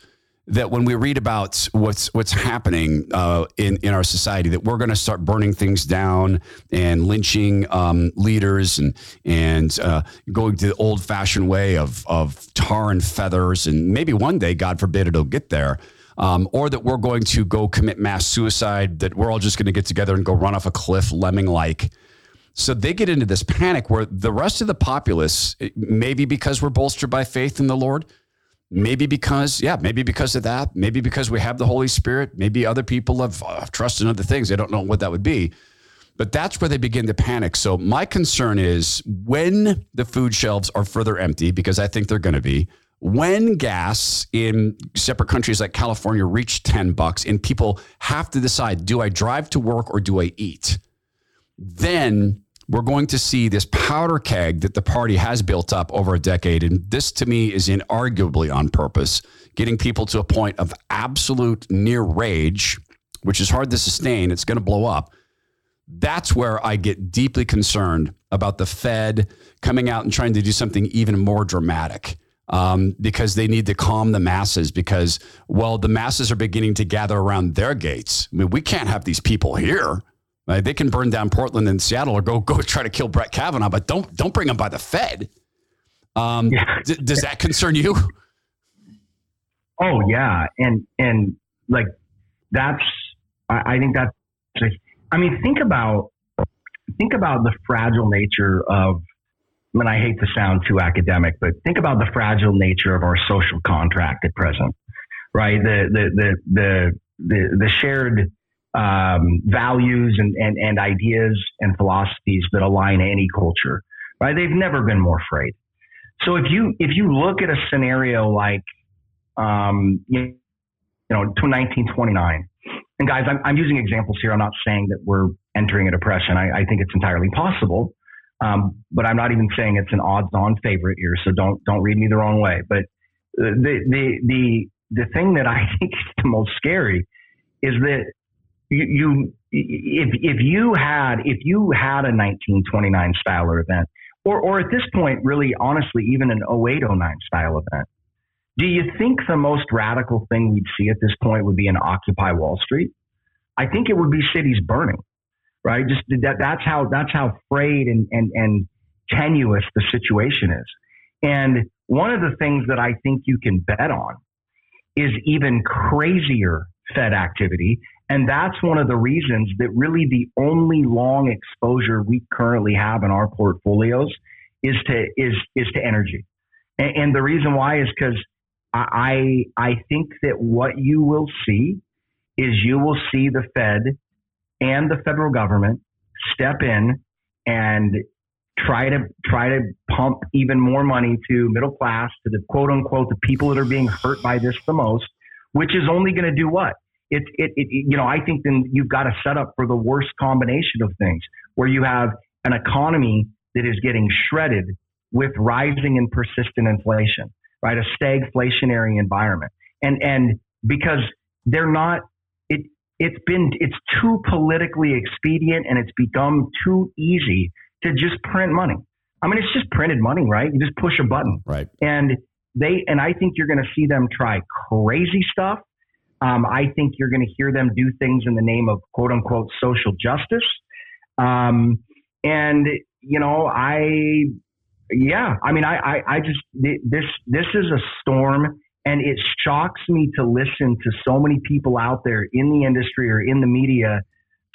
that 0.49 0.71
when 0.71 0.85
we 0.85 0.95
read 0.95 1.19
about 1.19 1.69
what's 1.73 2.13
what's 2.15 2.33
happening 2.33 3.09
uh, 3.13 3.47
in 3.57 3.79
in 3.83 3.93
our 3.93 4.05
society, 4.05 4.49
that 4.51 4.65
we're 4.65 4.77
going 4.77 4.91
to 4.91 4.97
start 4.97 5.25
burning 5.25 5.53
things 5.53 5.85
down 5.85 6.41
and 6.71 7.07
lynching 7.07 7.67
um, 7.71 8.13
leaders 8.15 8.79
and 8.79 8.95
and 9.25 9.79
uh, 9.81 10.03
going 10.33 10.57
to 10.57 10.69
the 10.69 10.75
old 10.75 11.03
fashioned 11.03 11.49
way 11.49 11.77
of 11.77 12.07
of 12.07 12.53
tar 12.55 12.91
and 12.91 13.05
feathers, 13.05 13.67
and 13.67 13.89
maybe 13.89 14.13
one 14.13 14.39
day, 14.39 14.55
God 14.55 14.79
forbid, 14.79 15.09
it'll 15.09 15.25
get 15.25 15.51
there. 15.51 15.79
Um, 16.19 16.49
or 16.53 16.71
that 16.71 16.83
we're 16.83 16.97
going 16.97 17.25
to 17.25 17.45
go 17.45 17.69
commit 17.69 17.99
mass 17.99 18.25
suicide, 18.25 19.01
that 19.01 19.15
we're 19.15 19.31
all 19.31 19.39
just 19.39 19.59
going 19.59 19.67
to 19.67 19.73
get 19.73 19.85
together 19.85 20.15
and 20.15 20.25
go 20.25 20.33
run 20.33 20.55
off 20.55 20.65
a 20.65 20.71
cliff, 20.71 21.13
lemming 21.13 21.47
like. 21.47 21.91
So 22.55 22.73
they 22.73 22.95
get 22.95 23.11
into 23.11 23.27
this 23.27 23.43
panic 23.43 23.91
where 23.91 24.07
the 24.07 24.33
rest 24.33 24.63
of 24.63 24.67
the 24.67 24.75
populace, 24.75 25.57
maybe 25.77 26.25
because 26.25 26.63
we're 26.63 26.71
bolstered 26.71 27.11
by 27.11 27.25
faith 27.25 27.61
in 27.61 27.67
the 27.67 27.77
Lord, 27.77 28.07
Maybe 28.71 29.07
because, 29.07 29.61
yeah, 29.61 29.77
maybe 29.81 30.03
because 30.03 30.35
of 30.35 30.43
that. 30.43 30.75
Maybe 30.75 31.01
because 31.01 31.31
we 31.31 31.41
have 31.41 31.59
the 31.59 31.67
Holy 31.67 31.89
Spirit. 31.89 32.33
Maybe 32.37 32.67
other 32.67 32.83
people 32.83 33.23
have, 33.23 33.43
uh, 33.43 33.67
trust 33.71 34.01
in 34.01 34.09
other 34.09 34.25
things. 34.25 34.49
They 34.49 34.57
don't 34.57 34.71
know 34.71 34.81
what 34.81 35.01
that 35.01 35.11
would 35.11 35.23
be. 35.23 35.53
But 36.17 36.33
that's 36.33 36.61
where 36.61 36.69
they 36.69 36.79
begin 36.79 37.07
to 37.07 37.15
panic. 37.15 37.57
So 37.57 37.77
my 37.77 38.05
concern 38.07 38.59
is 38.59 39.03
when 39.07 39.85
the 39.95 40.05
food 40.05 40.35
shelves 40.35 40.71
are 40.71 40.85
further 40.85 41.19
empty, 41.19 41.51
because 41.51 41.79
I 41.79 41.87
think 41.87 42.09
they're 42.09 42.19
going 42.19 42.35
to 42.35 42.41
be, 42.41 42.69
when 42.99 43.57
gas 43.57 44.27
in 44.33 44.77
separate 44.95 45.29
countries 45.29 45.61
like 45.61 45.73
California 45.73 46.25
reach 46.25 46.63
10 46.63 46.93
bucks 46.93 47.25
and 47.25 47.43
people 47.43 47.79
have 47.99 48.31
to 48.31 48.41
decide, 48.41 48.87
do 48.87 49.01
I 49.01 49.11
drive 49.11 49.51
to 49.51 49.61
work 49.61 49.93
or 49.93 50.01
do 50.01 50.21
I 50.21 50.33
eat? 50.37 50.79
Then 51.59 52.43
we're 52.69 52.83
going 52.83 53.07
to 53.07 53.19
see 53.19 53.49
this 53.49 53.67
powder 53.67 54.19
keg 54.19 54.61
that 54.63 54.75
the 54.75 54.83
party 54.83 55.17
has 55.17 55.41
built 55.43 55.73
up 55.73 55.93
over 55.93 56.15
a 56.15 56.19
decade. 56.19 56.65
And 56.65 56.89
this 56.91 57.13
to 57.13 57.27
me 57.27 57.53
is 57.53 57.69
inarguably 57.69 58.53
on 58.53 58.69
purpose, 58.69 59.23
getting 59.55 59.79
people 59.79 60.07
to 60.07 60.19
a 60.19 60.25
point 60.25 60.59
of 60.59 60.75
absolute 60.91 61.71
near 61.71 62.03
rage, 62.03 62.79
which 63.23 63.41
is 63.41 63.51
hard 63.51 63.71
to 63.71 63.79
sustain. 63.79 64.31
It's 64.31 64.45
going 64.45 64.57
to 64.57 64.65
blow 64.65 64.85
up. 64.85 65.13
That's 65.89 66.35
where 66.35 66.65
I 66.67 66.75
get 66.75 67.13
deeply 67.13 67.45
concerned 67.45 68.13
about 68.33 68.59
the 68.59 68.67
Fed 68.67 69.33
coming 69.63 69.89
out 69.89 70.03
and 70.03 70.13
trying 70.13 70.33
to 70.33 70.43
do 70.43 70.51
something 70.51 70.87
even 70.87 71.19
more 71.19 71.45
dramatic. 71.45 72.17
Um, 72.49 72.95
because 73.01 73.35
they 73.35 73.49
need 73.49 73.67
to 73.67 73.75
calm 73.75 74.13
the 74.13 74.21
masses 74.21 74.71
because, 74.71 75.19
well, 75.49 75.79
the 75.79 75.89
masses 75.89 76.31
are 76.31 76.37
beginning 76.37 76.75
to 76.75 76.85
gather 76.85 77.19
around 77.19 77.57
their 77.57 77.75
gates. 77.75 78.29
I 78.33 78.37
mean, 78.37 78.51
we 78.51 78.61
can't 78.61 78.89
have 78.89 79.05
these 79.05 79.19
people 79.19 79.57
here. 79.57 80.05
Right? 80.47 80.63
They 80.63 80.75
can 80.75 80.91
burn 80.91 81.11
down 81.11 81.29
Portland 81.31 81.69
and 81.69 81.83
Seattle 81.83 82.15
or 82.15 82.23
go 82.23 82.41
go 82.41 82.59
try 82.63 82.83
to 82.83 82.91
kill 82.91 83.09
Brett 83.09 83.33
Kavanaugh, 83.33 83.69
but 83.69 83.87
don't 83.87 84.15
don't 84.17 84.33
bring 84.33 84.49
them 84.49 84.57
by 84.57 84.69
the 84.69 84.79
Fed. 84.79 85.29
Um, 86.15 86.51
yeah. 86.51 86.81
d- 86.85 86.95
does 86.95 87.23
that 87.23 87.39
concern 87.39 87.75
you? 87.75 87.95
Oh 89.81 90.01
yeah, 90.09 90.47
and 90.59 90.87
and 90.99 91.37
like 91.69 91.87
that's 92.51 92.83
I, 93.49 93.75
I 93.75 93.79
think 93.79 93.95
that's 93.95 94.13
I 95.13 95.19
mean 95.19 95.41
think 95.43 95.59
about 95.61 96.13
think 96.99 97.13
about 97.13 97.43
the 97.43 97.53
fragile 97.67 98.09
nature 98.09 98.63
of 98.63 99.03
I 99.75 99.79
mean 99.79 99.87
I 99.87 99.99
hate 99.99 100.19
to 100.21 100.27
sound 100.35 100.63
too 100.67 100.81
academic, 100.81 101.35
but 101.41 101.51
think 101.65 101.77
about 101.77 101.99
the 101.99 102.07
fragile 102.13 102.55
nature 102.55 102.95
of 102.95 103.03
our 103.03 103.17
social 103.29 103.61
contract 103.67 104.25
at 104.25 104.35
present, 104.35 104.75
right? 105.35 105.63
The 105.63 105.89
the 105.93 106.11
the 106.15 106.37
the 106.53 106.93
the, 107.19 107.57
the 107.59 107.69
shared 107.69 108.33
um, 108.77 109.41
values 109.45 110.17
and, 110.19 110.35
and, 110.37 110.59
and 110.59 110.79
ideas 110.79 111.43
and 111.61 111.77
philosophies 111.77 112.45
that 112.53 112.63
align 112.63 113.01
any 113.01 113.27
culture, 113.35 113.83
right? 114.21 114.37
They've 114.37 114.51
never 114.51 114.83
been 114.83 115.01
more 115.01 115.19
afraid. 115.19 115.55
So 116.25 116.37
if 116.37 116.45
you 116.51 116.75
if 116.79 116.91
you 116.95 117.13
look 117.13 117.43
at 117.43 117.51
a 117.51 117.57
scenario 117.71 118.29
like 118.31 118.63
um, 119.37 120.05
you 120.09 120.37
know 121.11 121.25
to 121.25 121.45
1929, 121.45 122.49
and 122.99 123.09
guys, 123.09 123.25
I'm, 123.29 123.39
I'm 123.45 123.57
using 123.57 123.77
examples 123.77 124.17
here. 124.23 124.33
I'm 124.33 124.39
not 124.39 124.53
saying 124.67 124.89
that 124.91 124.99
we're 125.05 125.29
entering 125.57 125.89
a 125.89 125.91
depression. 125.91 126.37
I, 126.37 126.61
I 126.61 126.65
think 126.65 126.81
it's 126.81 126.93
entirely 126.95 127.29
possible, 127.35 127.93
um, 128.43 128.83
but 128.91 129.07
I'm 129.07 129.17
not 129.17 129.31
even 129.33 129.49
saying 129.57 129.77
it's 129.77 129.93
an 129.93 130.01
odds-on 130.01 130.57
favorite 130.63 130.97
here. 130.99 131.15
So 131.25 131.33
don't 131.37 131.63
don't 131.65 131.83
read 131.83 131.99
me 131.99 132.09
the 132.09 132.17
wrong 132.17 132.41
way. 132.41 132.63
But 132.67 132.85
the 133.35 133.81
the 133.89 134.21
the 134.27 134.69
the 134.91 135.07
thing 135.13 135.35
that 135.35 135.47
I 135.47 135.67
think 135.79 135.93
is 135.93 136.23
the 136.23 136.29
most 136.29 136.51
scary 136.57 137.07
is 137.63 137.75
that 137.81 138.05
you, 138.71 139.33
if 139.53 140.09
if 140.13 140.37
you 140.41 140.75
had 140.75 141.21
if 141.25 141.39
you 141.43 141.71
had 141.73 142.05
a 142.05 142.13
1929 142.15 143.13
style 143.21 143.51
event, 143.53 143.89
or 144.25 144.41
or 144.41 144.61
at 144.61 144.67
this 144.71 144.83
point, 144.95 145.21
really 145.25 145.55
honestly, 145.59 146.05
even 146.13 146.31
an 146.31 146.41
0809 146.49 147.15
style 147.27 147.59
event, 147.59 147.89
do 148.59 148.67
you 148.67 148.93
think 148.99 149.21
the 149.29 149.37
most 149.37 149.65
radical 149.73 150.27
thing 150.31 150.53
we'd 150.53 150.65
see 150.79 150.89
at 150.89 150.97
this 151.01 151.13
point 151.23 151.45
would 151.45 151.57
be 151.57 151.69
an 151.69 151.77
Occupy 151.77 152.33
Wall 152.33 152.59
Street? 152.63 152.91
I 153.57 153.67
think 153.67 153.89
it 153.89 153.97
would 153.97 154.11
be 154.11 154.21
cities 154.35 154.59
burning, 154.65 154.99
right? 155.65 155.85
Just 155.87 156.03
that 156.23 156.37
that's 156.39 156.63
how 156.65 156.89
that's 156.91 157.13
how 157.13 157.33
frayed 157.49 157.87
and 157.87 158.09
and 158.11 158.31
and 158.35 158.69
tenuous 159.11 159.65
the 159.75 159.83
situation 159.93 160.51
is. 160.51 160.67
And 161.23 161.71
one 161.87 162.13
of 162.13 162.21
the 162.21 162.37
things 162.39 162.65
that 162.69 162.79
I 162.79 162.95
think 163.03 163.23
you 163.27 163.39
can 163.43 163.61
bet 163.61 163.91
on 163.91 164.17
is 164.97 165.11
even 165.25 165.63
crazier 165.63 166.67
Fed 166.95 167.13
activity 167.13 167.81
and 168.09 168.29
that's 168.29 168.63
one 168.63 168.79
of 168.79 168.87
the 168.87 168.97
reasons 168.97 169.51
that 169.59 169.69
really 169.75 170.07
the 170.09 170.29
only 170.41 170.85
long 170.85 171.29
exposure 171.31 172.03
we 172.03 172.23
currently 172.33 172.75
have 172.75 173.03
in 173.03 173.11
our 173.11 173.29
portfolios 173.29 174.13
is 174.63 174.77
to 174.87 175.07
is 175.17 175.35
is 175.57 175.67
to 175.75 175.85
energy. 175.85 176.25
And, 176.79 176.97
and 176.97 177.15
the 177.15 177.23
reason 177.23 177.55
why 177.55 177.81
is 177.81 177.89
because 177.99 178.17
I 178.73 179.45
I 179.57 179.83
think 179.89 180.11
that 180.23 180.39
what 180.39 180.73
you 180.77 181.03
will 181.03 181.27
see 181.47 181.79
is 182.37 182.51
you 182.65 182.79
will 182.79 182.99
see 183.13 183.29
the 183.29 183.43
Fed 183.55 183.99
and 184.61 184.91
the 184.91 185.03
federal 185.05 185.33
government 185.33 185.81
step 186.33 186.57
in 186.63 187.01
and 187.47 187.97
try 188.59 188.89
to 188.89 188.99
try 189.25 189.49
to 189.49 189.61
pump 189.91 190.19
even 190.33 190.61
more 190.61 190.85
money 190.85 191.17
to 191.29 191.49
middle 191.51 191.73
class 191.73 192.11
to 192.25 192.31
the 192.31 192.43
quote 192.49 192.71
unquote 192.71 193.09
the 193.09 193.17
people 193.23 193.49
that 193.49 193.59
are 193.59 193.67
being 193.67 193.89
hurt 194.03 194.23
by 194.23 194.39
this 194.39 194.55
the 194.67 194.73
most, 194.73 195.07
which 195.53 195.71
is 195.71 195.89
only 195.91 196.13
going 196.13 196.25
to 196.25 196.35
do 196.35 196.49
what? 196.49 196.75
It, 197.11 197.23
it, 197.35 197.53
it, 197.57 197.69
you 197.71 197.97
know, 197.97 198.07
I 198.07 198.19
think 198.25 198.43
then 198.45 198.65
you've 198.73 198.89
got 198.89 199.05
to 199.05 199.13
set 199.25 199.37
up 199.37 199.53
for 199.57 199.67
the 199.67 199.77
worst 199.77 200.09
combination 200.21 200.83
of 200.83 200.93
things 200.99 201.23
where 201.55 201.69
you 201.69 201.85
have 201.85 202.11
an 202.45 202.53
economy 202.53 203.27
that 203.55 203.65
is 203.65 203.79
getting 203.83 204.09
shredded 204.29 204.65
with 205.13 205.31
rising 205.39 205.99
and 205.99 206.11
persistent 206.11 206.69
inflation, 206.69 207.33
right? 207.63 207.79
A 207.79 207.85
stagflationary 208.03 208.99
environment. 208.99 209.53
And, 209.83 210.03
and 210.03 210.41
because 210.67 211.01
they're 211.45 211.71
not, 211.71 212.01
it, 212.49 212.63
it's 212.99 213.17
been, 213.27 213.51
it's 213.55 213.77
too 214.01 214.21
politically 214.29 214.95
expedient 214.95 215.67
and 215.69 215.79
it's 215.79 215.93
become 215.97 216.51
too 216.65 216.93
easy 216.99 217.53
to 217.85 217.93
just 217.93 218.23
print 218.25 218.53
money. 218.53 218.75
I 219.23 219.29
mean, 219.29 219.39
it's 219.39 219.53
just 219.55 219.71
printed 219.71 219.99
money, 220.01 220.23
right? 220.29 220.51
You 220.53 220.59
just 220.59 220.77
push 220.77 220.99
a 221.01 221.05
button. 221.05 221.41
Right. 221.47 221.69
And 221.81 222.13
they, 222.55 222.85
and 222.87 223.01
I 223.01 223.13
think 223.13 223.35
you're 223.37 223.47
going 223.47 223.63
to 223.63 223.71
see 223.75 223.87
them 223.87 224.09
try 224.15 224.41
crazy 224.69 225.21
stuff 225.31 225.61
um, 226.21 226.47
I 226.47 226.73
think 226.75 226.95
you're 226.99 227.11
going 227.11 227.27
to 227.27 227.33
hear 227.37 227.53
them 227.53 227.71
do 227.77 227.93
things 227.99 228.25
in 228.27 228.35
the 228.35 228.43
name 228.43 228.69
of 228.69 228.81
quote 228.93 229.13
unquote 229.13 229.49
social 229.63 229.93
justice. 230.01 230.47
Um, 231.19 231.81
and, 232.25 232.67
you 233.01 233.21
know, 233.21 233.47
I, 233.47 234.25
yeah, 234.91 235.37
I 235.43 235.53
mean, 235.53 235.65
I, 235.65 235.77
I, 235.77 236.17
I 236.17 236.21
just, 236.21 236.41
this, 236.55 237.05
this 237.27 237.47
is 237.55 237.67
a 237.67 237.79
storm 238.01 238.61
and 238.85 239.01
it 239.01 239.19
shocks 239.45 239.81
me 239.89 240.11
to 240.17 240.25
listen 240.25 240.77
to 240.83 240.91
so 241.07 241.19
many 241.19 241.41
people 241.45 241.77
out 241.77 242.03
there 242.05 242.27
in 242.33 242.51
the 242.51 242.65
industry 242.65 243.11
or 243.11 243.21
in 243.21 243.41
the 243.41 243.47
media 243.47 244.01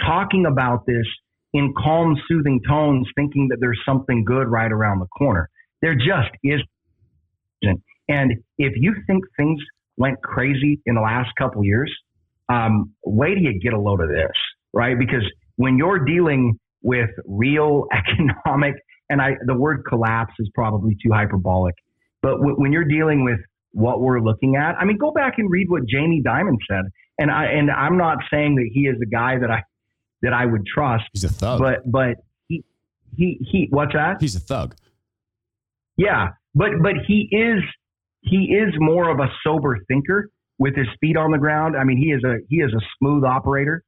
talking 0.06 0.46
about 0.46 0.86
this 0.86 1.06
in 1.54 1.74
calm, 1.78 2.16
soothing 2.28 2.62
tones, 2.68 3.08
thinking 3.16 3.50
that 3.50 3.58
there's 3.60 3.80
something 3.86 4.24
good 4.24 4.48
right 4.48 4.72
around 4.72 5.00
the 5.00 5.08
corner. 5.08 5.50
There 5.82 5.96
just 5.96 6.32
isn't. 6.44 7.84
And 8.08 8.34
if 8.58 8.74
you 8.76 8.96
think 9.06 9.24
things 9.38 9.60
went 9.98 10.22
crazy 10.22 10.82
in 10.86 10.96
the 10.96 11.02
last 11.02 11.30
couple 11.38 11.64
years, 11.64 11.92
um, 12.50 12.94
wait 13.06 13.36
till 13.36 13.44
you 13.44 13.60
get 13.60 13.74
a 13.74 13.80
load 13.80 14.02
of 14.02 14.10
this, 14.10 14.32
right? 14.74 14.98
Because 14.98 15.24
when 15.56 15.78
you're 15.78 16.00
dealing 16.00 16.60
with 16.82 17.10
real 17.26 17.86
economic, 17.94 18.76
and 19.10 19.22
I, 19.22 19.32
the 19.46 19.56
word 19.56 19.84
collapse 19.88 20.34
is 20.40 20.50
probably 20.54 20.96
too 21.04 21.12
hyperbolic, 21.12 21.76
but 22.22 22.38
w- 22.38 22.56
when 22.56 22.72
you're 22.72 22.86
dealing 22.86 23.24
with 23.24 23.40
what 23.72 24.02
we're 24.02 24.20
looking 24.20 24.56
at, 24.56 24.76
I 24.80 24.86
mean, 24.86 24.98
go 24.98 25.12
back 25.12 25.36
and 25.38 25.50
read 25.50 25.70
what 25.70 25.86
Jamie 25.86 26.22
Dimon 26.26 26.58
said. 26.70 26.86
And 27.20 27.30
I, 27.30 27.46
and 27.46 27.70
I'm 27.70 27.98
not 27.98 28.18
saying 28.32 28.56
that 28.56 28.70
he 28.72 28.82
is 28.82 28.96
a 29.02 29.06
guy 29.06 29.38
that 29.38 29.52
I, 29.52 29.64
that 30.22 30.34
I 30.34 30.46
would 30.46 30.66
trust. 30.66 31.04
He's 31.14 31.24
a 31.24 31.30
thug. 31.30 31.60
But, 31.60 31.80
but 31.90 32.18
he, 32.48 32.64
he 33.16 33.40
he 33.42 33.68
what's 33.70 33.94
that? 33.94 34.18
He's 34.20 34.36
a 34.36 34.40
thug. 34.40 34.76
Yeah, 35.98 36.30
but 36.56 36.70
but 36.82 36.94
he 37.08 37.28
is 37.32 37.62
he 38.22 38.56
is 38.56 38.74
more 38.78 39.10
of 39.10 39.20
a 39.20 39.28
sober 39.44 39.78
thinker 39.88 40.30
with 40.60 40.76
his 40.76 40.88
feet 41.00 41.18
on 41.18 41.32
the 41.32 41.38
ground. 41.38 41.76
I 41.76 41.84
mean, 41.84 41.98
he 41.98 42.12
is 42.12 42.24
a 42.24 42.38
he 42.50 42.58
is 42.58 42.72
a 42.74 42.82
smooth 42.98 43.24
operator. 43.24 43.84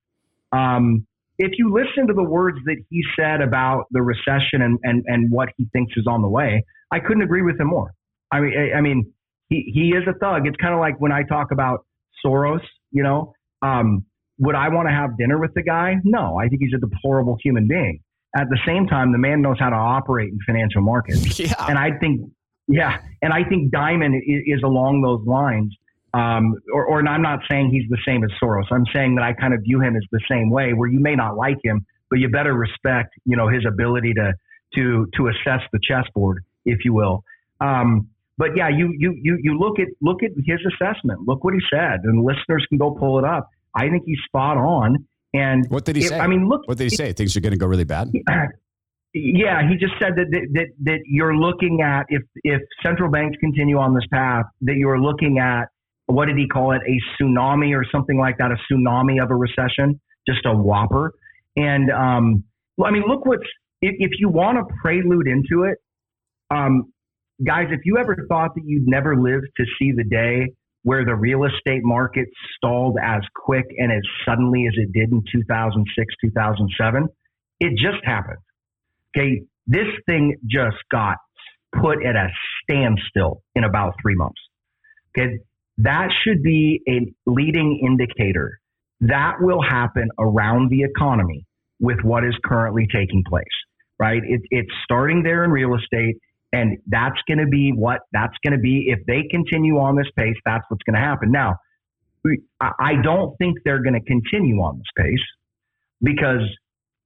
Um, 0.51 1.05
if 1.39 1.51
you 1.57 1.73
listen 1.73 2.07
to 2.07 2.13
the 2.13 2.23
words 2.23 2.57
that 2.65 2.77
he 2.89 3.03
said 3.19 3.41
about 3.41 3.85
the 3.91 4.01
recession 4.01 4.61
and, 4.61 4.77
and, 4.83 5.03
and 5.07 5.31
what 5.31 5.49
he 5.57 5.67
thinks 5.73 5.93
is 5.97 6.05
on 6.07 6.21
the 6.21 6.27
way, 6.27 6.63
I 6.91 6.99
couldn't 6.99 7.23
agree 7.23 7.41
with 7.41 7.59
him 7.59 7.67
more. 7.67 7.91
I 8.31 8.39
mean, 8.39 8.53
I, 8.57 8.77
I 8.77 8.81
mean, 8.81 9.11
he, 9.49 9.71
he 9.73 9.89
is 9.89 10.03
a 10.07 10.17
thug. 10.19 10.47
It's 10.47 10.57
kind 10.57 10.73
of 10.73 10.79
like 10.79 10.99
when 10.99 11.11
I 11.11 11.23
talk 11.23 11.51
about 11.51 11.85
Soros, 12.23 12.61
you 12.91 13.03
know, 13.03 13.33
um, 13.61 14.05
would 14.39 14.55
I 14.55 14.69
want 14.69 14.87
to 14.87 14.93
have 14.93 15.17
dinner 15.17 15.39
with 15.39 15.53
the 15.55 15.63
guy? 15.63 15.95
No, 16.03 16.37
I 16.39 16.47
think 16.47 16.61
he's 16.61 16.73
a 16.75 16.79
deplorable 16.79 17.37
human 17.43 17.67
being. 17.67 17.99
At 18.35 18.49
the 18.49 18.59
same 18.65 18.87
time, 18.87 19.11
the 19.11 19.19
man 19.19 19.41
knows 19.41 19.57
how 19.59 19.69
to 19.69 19.75
operate 19.75 20.31
in 20.31 20.39
financial 20.45 20.81
markets. 20.81 21.39
Yeah. 21.39 21.53
And 21.67 21.77
I 21.77 21.97
think, 21.99 22.21
yeah, 22.67 22.97
and 23.21 23.33
I 23.33 23.43
think 23.43 23.73
Dimon 23.73 24.15
is, 24.15 24.43
is 24.45 24.63
along 24.63 25.01
those 25.01 25.25
lines. 25.27 25.75
Um, 26.13 26.55
or, 26.71 26.85
or 26.85 27.07
I'm 27.07 27.23
not 27.23 27.39
saying 27.49 27.71
he's 27.71 27.89
the 27.89 27.97
same 28.07 28.23
as 28.23 28.29
Soros. 28.41 28.65
I'm 28.71 28.85
saying 28.93 29.15
that 29.15 29.23
I 29.23 29.33
kind 29.33 29.53
of 29.53 29.61
view 29.63 29.81
him 29.81 29.95
as 29.95 30.03
the 30.11 30.21
same 30.29 30.51
way, 30.51 30.73
where 30.73 30.87
you 30.87 30.99
may 30.99 31.15
not 31.15 31.35
like 31.35 31.57
him, 31.63 31.85
but 32.09 32.19
you 32.19 32.29
better 32.29 32.53
respect, 32.53 33.15
you 33.25 33.35
know, 33.35 33.47
his 33.47 33.65
ability 33.67 34.13
to 34.13 34.33
to 34.75 35.07
to 35.15 35.27
assess 35.27 35.61
the 35.71 35.79
chessboard, 35.83 36.43
if 36.65 36.85
you 36.85 36.93
will. 36.93 37.23
Um, 37.59 38.09
but 38.37 38.49
yeah, 38.55 38.69
you 38.69 38.93
you 38.97 39.17
you 39.21 39.39
you 39.41 39.57
look 39.57 39.79
at 39.79 39.87
look 40.01 40.21
at 40.23 40.31
his 40.45 40.59
assessment. 40.73 41.21
Look 41.27 41.43
what 41.43 41.53
he 41.53 41.59
said, 41.71 42.01
and 42.03 42.23
listeners 42.23 42.65
can 42.69 42.77
go 42.77 42.91
pull 42.91 43.19
it 43.19 43.25
up. 43.25 43.49
I 43.75 43.89
think 43.89 44.03
he's 44.05 44.19
spot 44.27 44.57
on. 44.57 45.07
And 45.35 45.65
what 45.69 45.85
did 45.85 45.95
he 45.95 46.05
it, 46.05 46.09
say? 46.09 46.19
I 46.19 46.27
mean, 46.27 46.47
look. 46.47 46.67
What 46.67 46.77
did 46.77 46.91
he 46.91 46.95
say? 46.95 47.11
Things 47.13 47.35
are 47.35 47.41
going 47.41 47.53
to 47.53 47.57
go 47.57 47.65
really 47.65 47.83
bad. 47.83 48.11
Yeah, 49.13 49.61
he 49.69 49.75
just 49.75 49.93
said 50.01 50.13
that, 50.15 50.25
that 50.31 50.47
that 50.53 50.67
that 50.85 50.99
you're 51.05 51.35
looking 51.35 51.81
at 51.81 52.05
if 52.09 52.23
if 52.43 52.61
central 52.83 53.11
banks 53.11 53.37
continue 53.39 53.77
on 53.77 53.93
this 53.93 54.05
path, 54.11 54.45
that 54.61 54.75
you're 54.75 54.99
looking 54.99 55.37
at 55.37 55.65
what 56.07 56.25
did 56.25 56.37
he 56.37 56.47
call 56.47 56.71
it? 56.71 56.81
A 56.87 57.21
tsunami 57.21 57.77
or 57.77 57.85
something 57.91 58.17
like 58.17 58.37
that, 58.39 58.51
a 58.51 58.57
tsunami 58.71 59.23
of 59.23 59.29
a 59.29 59.35
recession, 59.35 59.99
just 60.27 60.45
a 60.45 60.53
whopper. 60.53 61.13
And 61.55 61.91
um, 61.91 62.43
I 62.83 62.91
mean, 62.91 63.03
look 63.07 63.25
what's 63.25 63.43
if, 63.81 63.95
if 63.99 64.11
you 64.19 64.29
want 64.29 64.57
to 64.57 64.75
prelude 64.81 65.27
into 65.27 65.65
it, 65.65 65.77
um, 66.49 66.91
guys. 67.45 67.67
If 67.69 67.81
you 67.85 67.97
ever 67.97 68.15
thought 68.27 68.55
that 68.55 68.63
you'd 68.65 68.87
never 68.87 69.15
live 69.15 69.41
to 69.57 69.63
see 69.77 69.91
the 69.91 70.03
day 70.03 70.53
where 70.83 71.05
the 71.05 71.15
real 71.15 71.45
estate 71.45 71.81
market 71.83 72.27
stalled 72.57 72.97
as 73.01 73.21
quick 73.35 73.65
and 73.77 73.91
as 73.91 74.01
suddenly 74.27 74.65
as 74.67 74.73
it 74.75 74.91
did 74.91 75.11
in 75.11 75.23
2006, 75.31 76.13
2007, 76.19 77.07
it 77.59 77.71
just 77.77 78.03
happened. 78.03 78.39
Okay, 79.15 79.43
this 79.67 79.87
thing 80.07 80.35
just 80.45 80.77
got 80.91 81.17
put 81.81 82.03
at 82.05 82.15
a 82.15 82.27
standstill 82.63 83.41
in 83.55 83.63
about 83.63 83.93
three 84.01 84.15
months. 84.15 84.39
Okay, 85.17 85.39
that 85.79 86.09
should 86.23 86.43
be 86.43 86.81
a 86.87 87.13
leading 87.29 87.81
indicator. 87.85 88.59
That 89.01 89.35
will 89.39 89.61
happen 89.61 90.09
around 90.19 90.69
the 90.71 90.83
economy 90.83 91.45
with 91.79 91.97
what 92.03 92.23
is 92.23 92.33
currently 92.45 92.87
taking 92.93 93.23
place, 93.27 93.45
right? 93.99 94.21
It, 94.23 94.41
it's 94.49 94.71
starting 94.83 95.23
there 95.23 95.43
in 95.43 95.51
real 95.51 95.75
estate, 95.75 96.15
and 96.53 96.77
that's 96.87 97.19
going 97.27 97.39
to 97.39 97.47
be 97.47 97.71
what 97.75 98.01
that's 98.13 98.35
going 98.43 98.53
to 98.53 98.59
be. 98.59 98.85
If 98.87 99.05
they 99.05 99.27
continue 99.29 99.77
on 99.77 99.95
this 99.95 100.07
pace, 100.17 100.35
that's 100.45 100.63
what's 100.69 100.83
going 100.83 100.95
to 100.95 101.01
happen. 101.01 101.31
Now, 101.31 101.55
I 102.61 102.93
don't 103.03 103.35
think 103.37 103.57
they're 103.65 103.83
going 103.83 103.99
to 103.99 104.05
continue 104.05 104.61
on 104.61 104.77
this 104.77 105.05
pace 105.05 105.25
because 106.01 106.41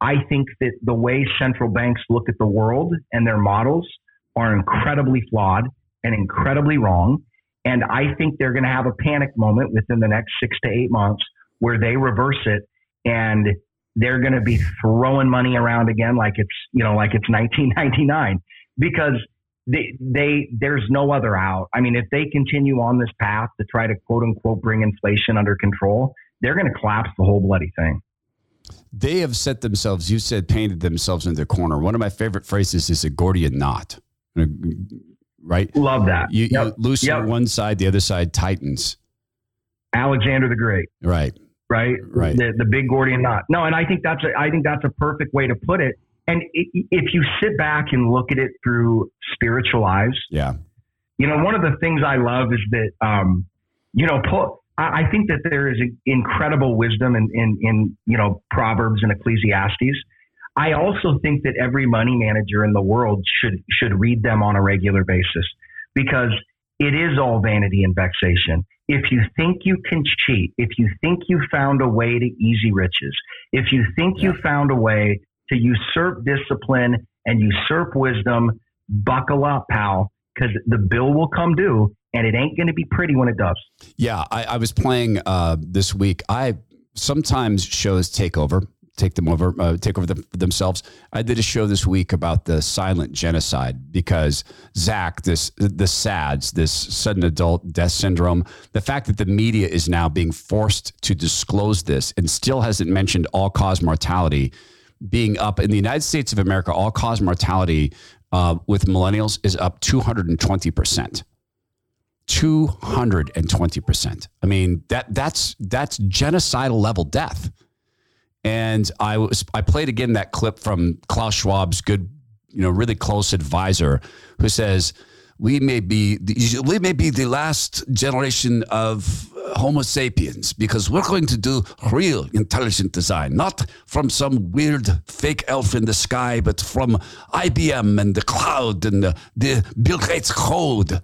I 0.02 0.16
think 0.30 0.48
that 0.60 0.72
the 0.84 0.94
way 0.94 1.26
central 1.40 1.72
banks 1.72 2.02
look 2.10 2.30
at 2.30 2.36
the 2.40 2.48
world 2.48 2.94
and 3.12 3.26
their 3.26 3.38
models 3.38 3.88
are 4.36 4.54
incredibly 4.56 5.22
flawed 5.30 5.66
and 6.04 6.14
incredibly 6.14 6.78
wrong. 6.78 7.24
And 7.66 7.84
I 7.84 8.14
think 8.18 8.36
they're 8.38 8.54
going 8.54 8.64
to 8.64 8.70
have 8.70 8.86
a 8.86 8.94
panic 8.94 9.32
moment 9.36 9.74
within 9.74 10.00
the 10.00 10.08
next 10.08 10.32
six 10.40 10.56
to 10.64 10.70
eight 10.70 10.92
months 10.92 11.24
where 11.60 11.80
they 11.80 11.98
reverse 11.98 12.40
it 12.46 12.64
and 13.04 13.48
they're 13.96 14.20
going 14.20 14.34
to 14.34 14.42
be 14.42 14.60
throwing 14.82 15.30
money 15.30 15.56
around 15.56 15.90
again 15.90 16.16
like 16.16 16.34
it's, 16.36 16.50
you 16.72 16.84
know, 16.84 16.96
like 16.96 17.12
it's 17.16 17.28
1999 17.28 18.40
because 18.78 19.16
they, 19.66 19.98
they, 20.00 20.50
there's 20.58 20.84
no 20.90 21.12
other 21.12 21.36
out. 21.36 21.68
I 21.74 21.82
mean, 21.82 21.96
if 21.96 22.06
they 22.12 22.26
continue 22.32 22.78
on 22.78 23.00
this 23.00 23.10
path 23.20 23.50
to 23.60 23.66
try 23.70 23.88
to 23.88 23.96
quote 24.06 24.24
unquote 24.24 24.62
bring 24.62 24.84
inflation 24.84 25.38
under 25.38 25.56
control, 25.56 26.14
they're 26.42 26.56
going 26.56 26.72
to 26.72 26.80
collapse 26.80 27.10
the 27.18 27.26
whole 27.26 27.42
bloody 27.42 27.72
thing. 27.76 28.00
They 28.94 29.20
have 29.20 29.36
set 29.36 29.62
themselves, 29.62 30.12
you 30.12 30.20
said, 30.20 30.48
painted 30.48 30.80
themselves 30.80 31.28
in 31.28 31.36
the 31.36 31.46
corner. 31.46 31.78
One 31.78 31.96
of 31.96 32.00
my 32.00 32.10
favorite 32.10 32.46
phrases 32.46 32.90
is 32.90 33.04
a 33.04 33.10
Gordian 33.10 33.58
knot 33.58 34.00
right? 35.48 35.74
Love 35.76 36.06
that. 36.06 36.32
You, 36.32 36.48
yep. 36.52 36.68
you 36.68 36.74
loosen 36.78 37.08
yep. 37.08 37.26
one 37.26 37.48
side, 37.48 37.80
the 37.80 37.88
other 37.88 38.00
side 38.00 38.34
tightens. 38.34 38.98
Alexander 39.96 40.50
the 40.50 40.56
Great. 40.56 40.90
Right. 41.02 41.34
Right. 41.70 41.96
Right. 42.04 42.36
The, 42.36 42.54
the 42.58 42.66
big 42.66 42.90
Gordian 42.90 43.22
knot. 43.22 43.44
No, 43.50 43.66
and 43.66 43.74
I 43.74 43.86
think 43.86 44.02
that's 44.04 44.24
a, 44.24 44.38
I 44.38 44.50
think 44.50 44.64
that's 44.64 44.84
a 44.84 44.90
perfect 44.90 45.34
way 45.34 45.48
to 45.48 45.56
put 45.56 45.82
it. 45.82 45.96
And 46.28 46.44
if 46.54 47.14
you 47.14 47.24
sit 47.42 47.58
back 47.58 47.88
and 47.94 48.12
look 48.12 48.32
at 48.32 48.38
it 48.38 48.52
through 48.64 49.10
spiritual 49.34 49.86
eyes, 49.86 50.12
yeah. 50.30 50.54
You 51.18 51.26
know, 51.26 51.44
one 51.44 51.56
of 51.56 51.62
the 51.62 51.78
things 51.80 52.02
I 52.06 52.18
love 52.18 52.54
is 52.54 52.60
that, 52.72 52.92
um, 53.02 53.46
you 53.94 54.06
know, 54.06 54.22
I 54.78 55.10
think 55.10 55.28
that 55.30 55.40
there 55.44 55.70
is 55.70 55.78
incredible 56.06 56.78
wisdom 56.78 57.16
in, 57.16 57.30
in, 57.34 57.58
in, 57.62 57.98
you 58.06 58.18
know, 58.18 58.44
Proverbs 58.52 59.02
and 59.02 59.12
Ecclesiastes 59.12 60.04
I 60.58 60.74
also 60.74 61.20
think 61.22 61.44
that 61.44 61.54
every 61.62 61.86
money 61.86 62.16
manager 62.16 62.66
in 62.66 62.74
the 62.74 62.82
world 62.82 63.24
should 63.40 63.64
should 63.70 63.98
read 64.00 64.24
them 64.24 64.42
on 64.42 64.56
a 64.56 64.62
regular 64.62 65.04
basis 65.04 65.46
because 65.94 66.32
it 66.80 66.96
is 66.96 67.20
all 67.20 67.40
vanity 67.42 67.84
and 67.84 67.94
vexation. 67.94 68.66
If 68.88 69.12
you 69.12 69.22
think 69.36 69.62
you 69.66 69.78
can 69.88 70.04
cheat, 70.26 70.54
if 70.58 70.70
you 70.80 70.90
think 71.02 71.24
you 71.28 71.42
found 71.52 71.82
a 71.84 71.88
way 71.88 72.18
to 72.18 72.26
easy 72.26 72.72
riches, 72.72 73.16
if 73.52 73.72
you 73.72 73.86
think 73.96 74.18
yeah. 74.18 74.32
you 74.32 74.42
found 74.42 74.72
a 74.72 74.76
way 74.76 75.20
to 75.50 75.56
usurp 75.56 76.26
discipline 76.26 77.08
and 77.26 77.40
usurp 77.40 77.96
wisdom, 77.96 78.60
buckle 78.90 79.46
up, 79.46 79.68
pal, 79.70 80.12
because 80.34 80.56
the 80.66 80.80
bill 80.80 81.14
will 81.14 81.28
come 81.28 81.54
due 81.56 81.96
and 82.18 82.26
it 82.26 82.36
ain't 82.36 82.58
going 82.58 82.68
to 82.68 82.74
be 82.74 82.86
pretty 82.86 83.16
when 83.16 83.28
it 83.28 83.38
does. 83.38 83.58
Yeah, 83.96 84.24
I, 84.32 84.44
I 84.44 84.58
was 84.58 84.72
playing 84.72 85.20
uh, 85.26 85.58
this 85.60 85.94
week. 85.94 86.24
I 86.28 86.58
sometimes 86.96 87.64
shows 87.64 88.10
take 88.10 88.38
over 88.38 88.64
take 88.98 89.14
them 89.14 89.30
over, 89.30 89.54
uh, 89.60 89.78
take 89.78 89.98
over 89.98 90.12
themselves. 90.36 90.84
I 91.14 91.22
did 91.22 91.40
a 91.40 91.42
show 91.42 91.68
this 91.68 91.86
week 91.86 92.14
about 92.14 92.46
the 92.46 92.62
silent 92.62 93.14
genocide 93.14 93.92
because 93.92 94.44
Zach, 94.76 95.22
this 95.22 95.52
the 95.58 95.88
SADS, 95.88 96.52
this 96.52 96.72
sudden 96.72 97.24
adult 97.24 97.72
death 97.72 97.92
syndrome, 97.92 98.44
the 98.74 98.82
fact 98.82 99.08
that 99.08 99.18
the 99.18 99.26
media 99.26 99.68
is 99.68 99.88
now 99.88 100.10
being 100.10 100.32
forced 100.32 101.00
to 101.04 101.16
disclose 101.16 101.84
this 101.84 102.14
and 102.18 102.30
still 102.30 102.62
hasn't 102.62 102.90
mentioned 102.90 103.28
all 103.34 103.50
cause 103.50 103.82
mortality 103.82 104.52
being 105.10 105.38
up 105.38 105.60
in 105.60 105.70
the 105.70 105.76
United 105.76 106.02
States 106.02 106.34
of 106.34 106.40
America, 106.40 106.74
all 106.74 106.90
cause 106.90 107.22
mortality 107.22 107.94
uh, 108.32 108.56
with 108.66 108.86
millennials 108.86 109.40
is 109.44 109.56
up 109.58 109.80
220 109.80 110.72
percent. 110.72 111.24
220%. 112.28 114.28
I 114.44 114.46
mean, 114.46 114.84
that 114.90 115.14
that's 115.14 115.56
that's 115.60 115.98
genocidal 115.98 116.80
level 116.80 117.04
death. 117.04 117.50
And 118.44 118.90
I 119.00 119.18
was 119.18 119.44
I 119.54 119.62
played 119.62 119.90
again 119.90 120.14
that 120.14 120.32
clip 120.32 120.60
from 120.60 121.00
Klaus 121.08 121.36
Schwab's 121.36 121.82
good, 121.82 122.10
you 122.50 122.62
know, 122.62 122.70
really 122.70 122.96
close 122.96 123.34
advisor 123.34 124.02
who 124.40 124.50
says 124.50 124.94
we 125.40 125.60
may 125.60 125.80
be 125.80 126.18
the, 126.18 126.62
we 126.66 126.80
may 126.80 126.94
be 126.94 127.10
the 127.10 127.26
last 127.26 127.84
generation 127.94 128.64
of 128.70 129.30
Homo 129.56 129.82
sapiens 129.82 130.54
because 130.54 130.90
we're 130.90 131.04
going 131.04 131.26
to 131.28 131.38
do 131.38 131.64
real 131.92 132.28
intelligent 132.34 132.92
design, 132.92 133.36
not 133.36 133.70
from 133.86 134.10
some 134.10 134.52
weird 134.52 134.88
fake 135.06 135.44
elf 135.48 135.76
in 135.76 135.86
the 135.86 135.94
sky, 135.94 136.42
but 136.42 136.60
from 136.60 136.98
IBM 137.34 138.02
and 138.02 138.16
the 138.16 138.22
cloud 138.22 138.86
and 138.86 139.04
the, 139.04 139.16
the 139.36 139.64
Bill 139.82 139.98
Gates 139.98 140.32
code. 140.32 141.02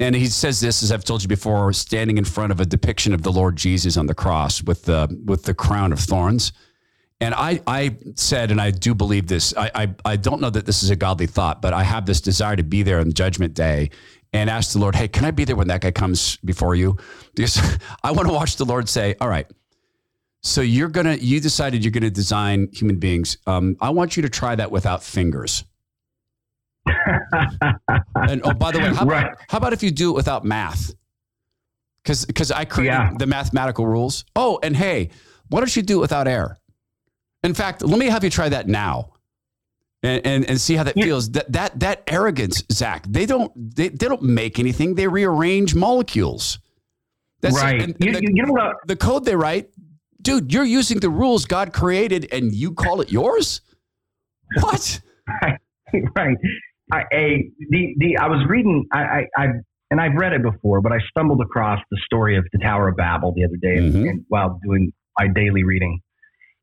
And 0.00 0.14
he 0.14 0.26
says 0.26 0.60
this, 0.60 0.82
as 0.82 0.92
I've 0.92 1.04
told 1.04 1.22
you 1.22 1.28
before, 1.28 1.72
standing 1.72 2.18
in 2.18 2.24
front 2.24 2.52
of 2.52 2.60
a 2.60 2.66
depiction 2.66 3.12
of 3.12 3.22
the 3.22 3.32
Lord 3.32 3.56
Jesus 3.56 3.96
on 3.96 4.06
the 4.06 4.14
cross 4.14 4.62
with 4.62 4.84
the 4.84 5.08
with 5.24 5.42
the 5.42 5.54
crown 5.54 5.92
of 5.92 5.98
thorns. 5.98 6.52
And 7.20 7.34
I, 7.34 7.60
I 7.66 7.96
said, 8.14 8.52
and 8.52 8.60
I 8.60 8.70
do 8.70 8.94
believe 8.94 9.26
this. 9.26 9.52
I, 9.56 9.70
I, 9.74 9.94
I 10.04 10.16
don't 10.16 10.40
know 10.40 10.50
that 10.50 10.66
this 10.66 10.84
is 10.84 10.90
a 10.90 10.96
godly 10.96 11.26
thought, 11.26 11.60
but 11.60 11.72
I 11.72 11.82
have 11.82 12.06
this 12.06 12.20
desire 12.20 12.54
to 12.54 12.62
be 12.62 12.84
there 12.84 13.00
on 13.00 13.12
Judgment 13.12 13.54
Day 13.54 13.90
and 14.32 14.48
ask 14.48 14.72
the 14.72 14.78
Lord, 14.78 14.94
"Hey, 14.94 15.08
can 15.08 15.24
I 15.24 15.32
be 15.32 15.44
there 15.44 15.56
when 15.56 15.68
that 15.68 15.80
guy 15.80 15.90
comes 15.90 16.36
before 16.38 16.76
you?" 16.76 16.96
Because 17.34 17.60
I 18.04 18.12
want 18.12 18.28
to 18.28 18.34
watch 18.34 18.56
the 18.56 18.64
Lord 18.64 18.88
say, 18.88 19.16
"All 19.20 19.28
right, 19.28 19.46
so 20.42 20.60
you're 20.60 20.88
gonna, 20.88 21.14
you 21.14 21.40
decided 21.40 21.82
you're 21.82 21.90
gonna 21.90 22.10
design 22.10 22.68
human 22.72 22.98
beings. 22.98 23.38
Um, 23.48 23.76
I 23.80 23.90
want 23.90 24.16
you 24.16 24.22
to 24.22 24.28
try 24.28 24.54
that 24.54 24.70
without 24.70 25.02
fingers." 25.02 25.64
and 28.14 28.40
oh, 28.44 28.54
by 28.54 28.72
the 28.72 28.78
way, 28.78 28.94
how, 28.94 29.06
right. 29.06 29.26
about, 29.26 29.38
how 29.48 29.58
about 29.58 29.72
if 29.72 29.82
you 29.82 29.90
do 29.90 30.10
it 30.10 30.14
without 30.14 30.44
math? 30.44 30.92
Because 32.02 32.24
because 32.24 32.50
I 32.50 32.64
created 32.64 32.92
yeah. 32.92 33.12
the 33.18 33.26
mathematical 33.26 33.86
rules. 33.86 34.24
Oh, 34.34 34.58
and 34.62 34.76
hey, 34.76 35.10
why 35.48 35.60
don't 35.60 35.74
you 35.74 35.82
do 35.82 35.98
it 35.98 36.00
without 36.00 36.26
air? 36.26 36.58
In 37.42 37.54
fact, 37.54 37.82
let 37.82 37.98
me 37.98 38.06
have 38.06 38.24
you 38.24 38.30
try 38.30 38.48
that 38.48 38.68
now. 38.68 39.12
and, 40.02 40.24
and, 40.24 40.48
and 40.48 40.60
see 40.60 40.74
how 40.74 40.84
that 40.84 40.96
yeah. 40.96 41.04
feels. 41.04 41.30
That 41.30 41.50
that 41.52 41.80
that 41.80 42.02
arrogance, 42.06 42.62
Zach. 42.72 43.04
They 43.08 43.26
don't 43.26 43.52
they, 43.74 43.88
they 43.88 44.06
don't 44.06 44.22
make 44.22 44.58
anything. 44.58 44.94
They 44.94 45.08
rearrange 45.08 45.74
molecules. 45.74 46.58
That's 47.40 47.56
right. 47.56 47.80
And, 47.80 47.96
you, 48.00 48.12
the, 48.12 48.22
you 48.22 48.46
know 48.46 48.52
what? 48.52 48.76
The 48.86 48.96
code 48.96 49.24
they 49.24 49.36
write, 49.36 49.70
dude. 50.22 50.52
You're 50.52 50.64
using 50.64 51.00
the 51.00 51.10
rules 51.10 51.44
God 51.44 51.72
created, 51.72 52.28
and 52.32 52.54
you 52.54 52.72
call 52.72 53.00
it 53.00 53.10
yours. 53.10 53.60
What? 54.62 55.02
right. 56.16 56.36
I, 56.90 57.02
a, 57.12 57.50
the 57.70 57.94
the 57.98 58.16
I 58.18 58.28
was 58.28 58.44
reading. 58.48 58.86
I, 58.92 59.00
I 59.00 59.26
I 59.36 59.46
and 59.90 60.00
I've 60.00 60.14
read 60.14 60.32
it 60.32 60.42
before, 60.42 60.80
but 60.80 60.92
I 60.92 60.98
stumbled 61.10 61.40
across 61.40 61.80
the 61.90 61.98
story 62.04 62.36
of 62.36 62.44
the 62.52 62.58
Tower 62.58 62.88
of 62.88 62.96
Babel 62.96 63.32
the 63.34 63.44
other 63.44 63.56
day, 63.56 63.78
mm-hmm. 63.78 63.96
and, 63.96 64.08
and 64.08 64.24
while 64.28 64.60
doing 64.62 64.92
my 65.18 65.28
daily 65.28 65.64
reading. 65.64 66.00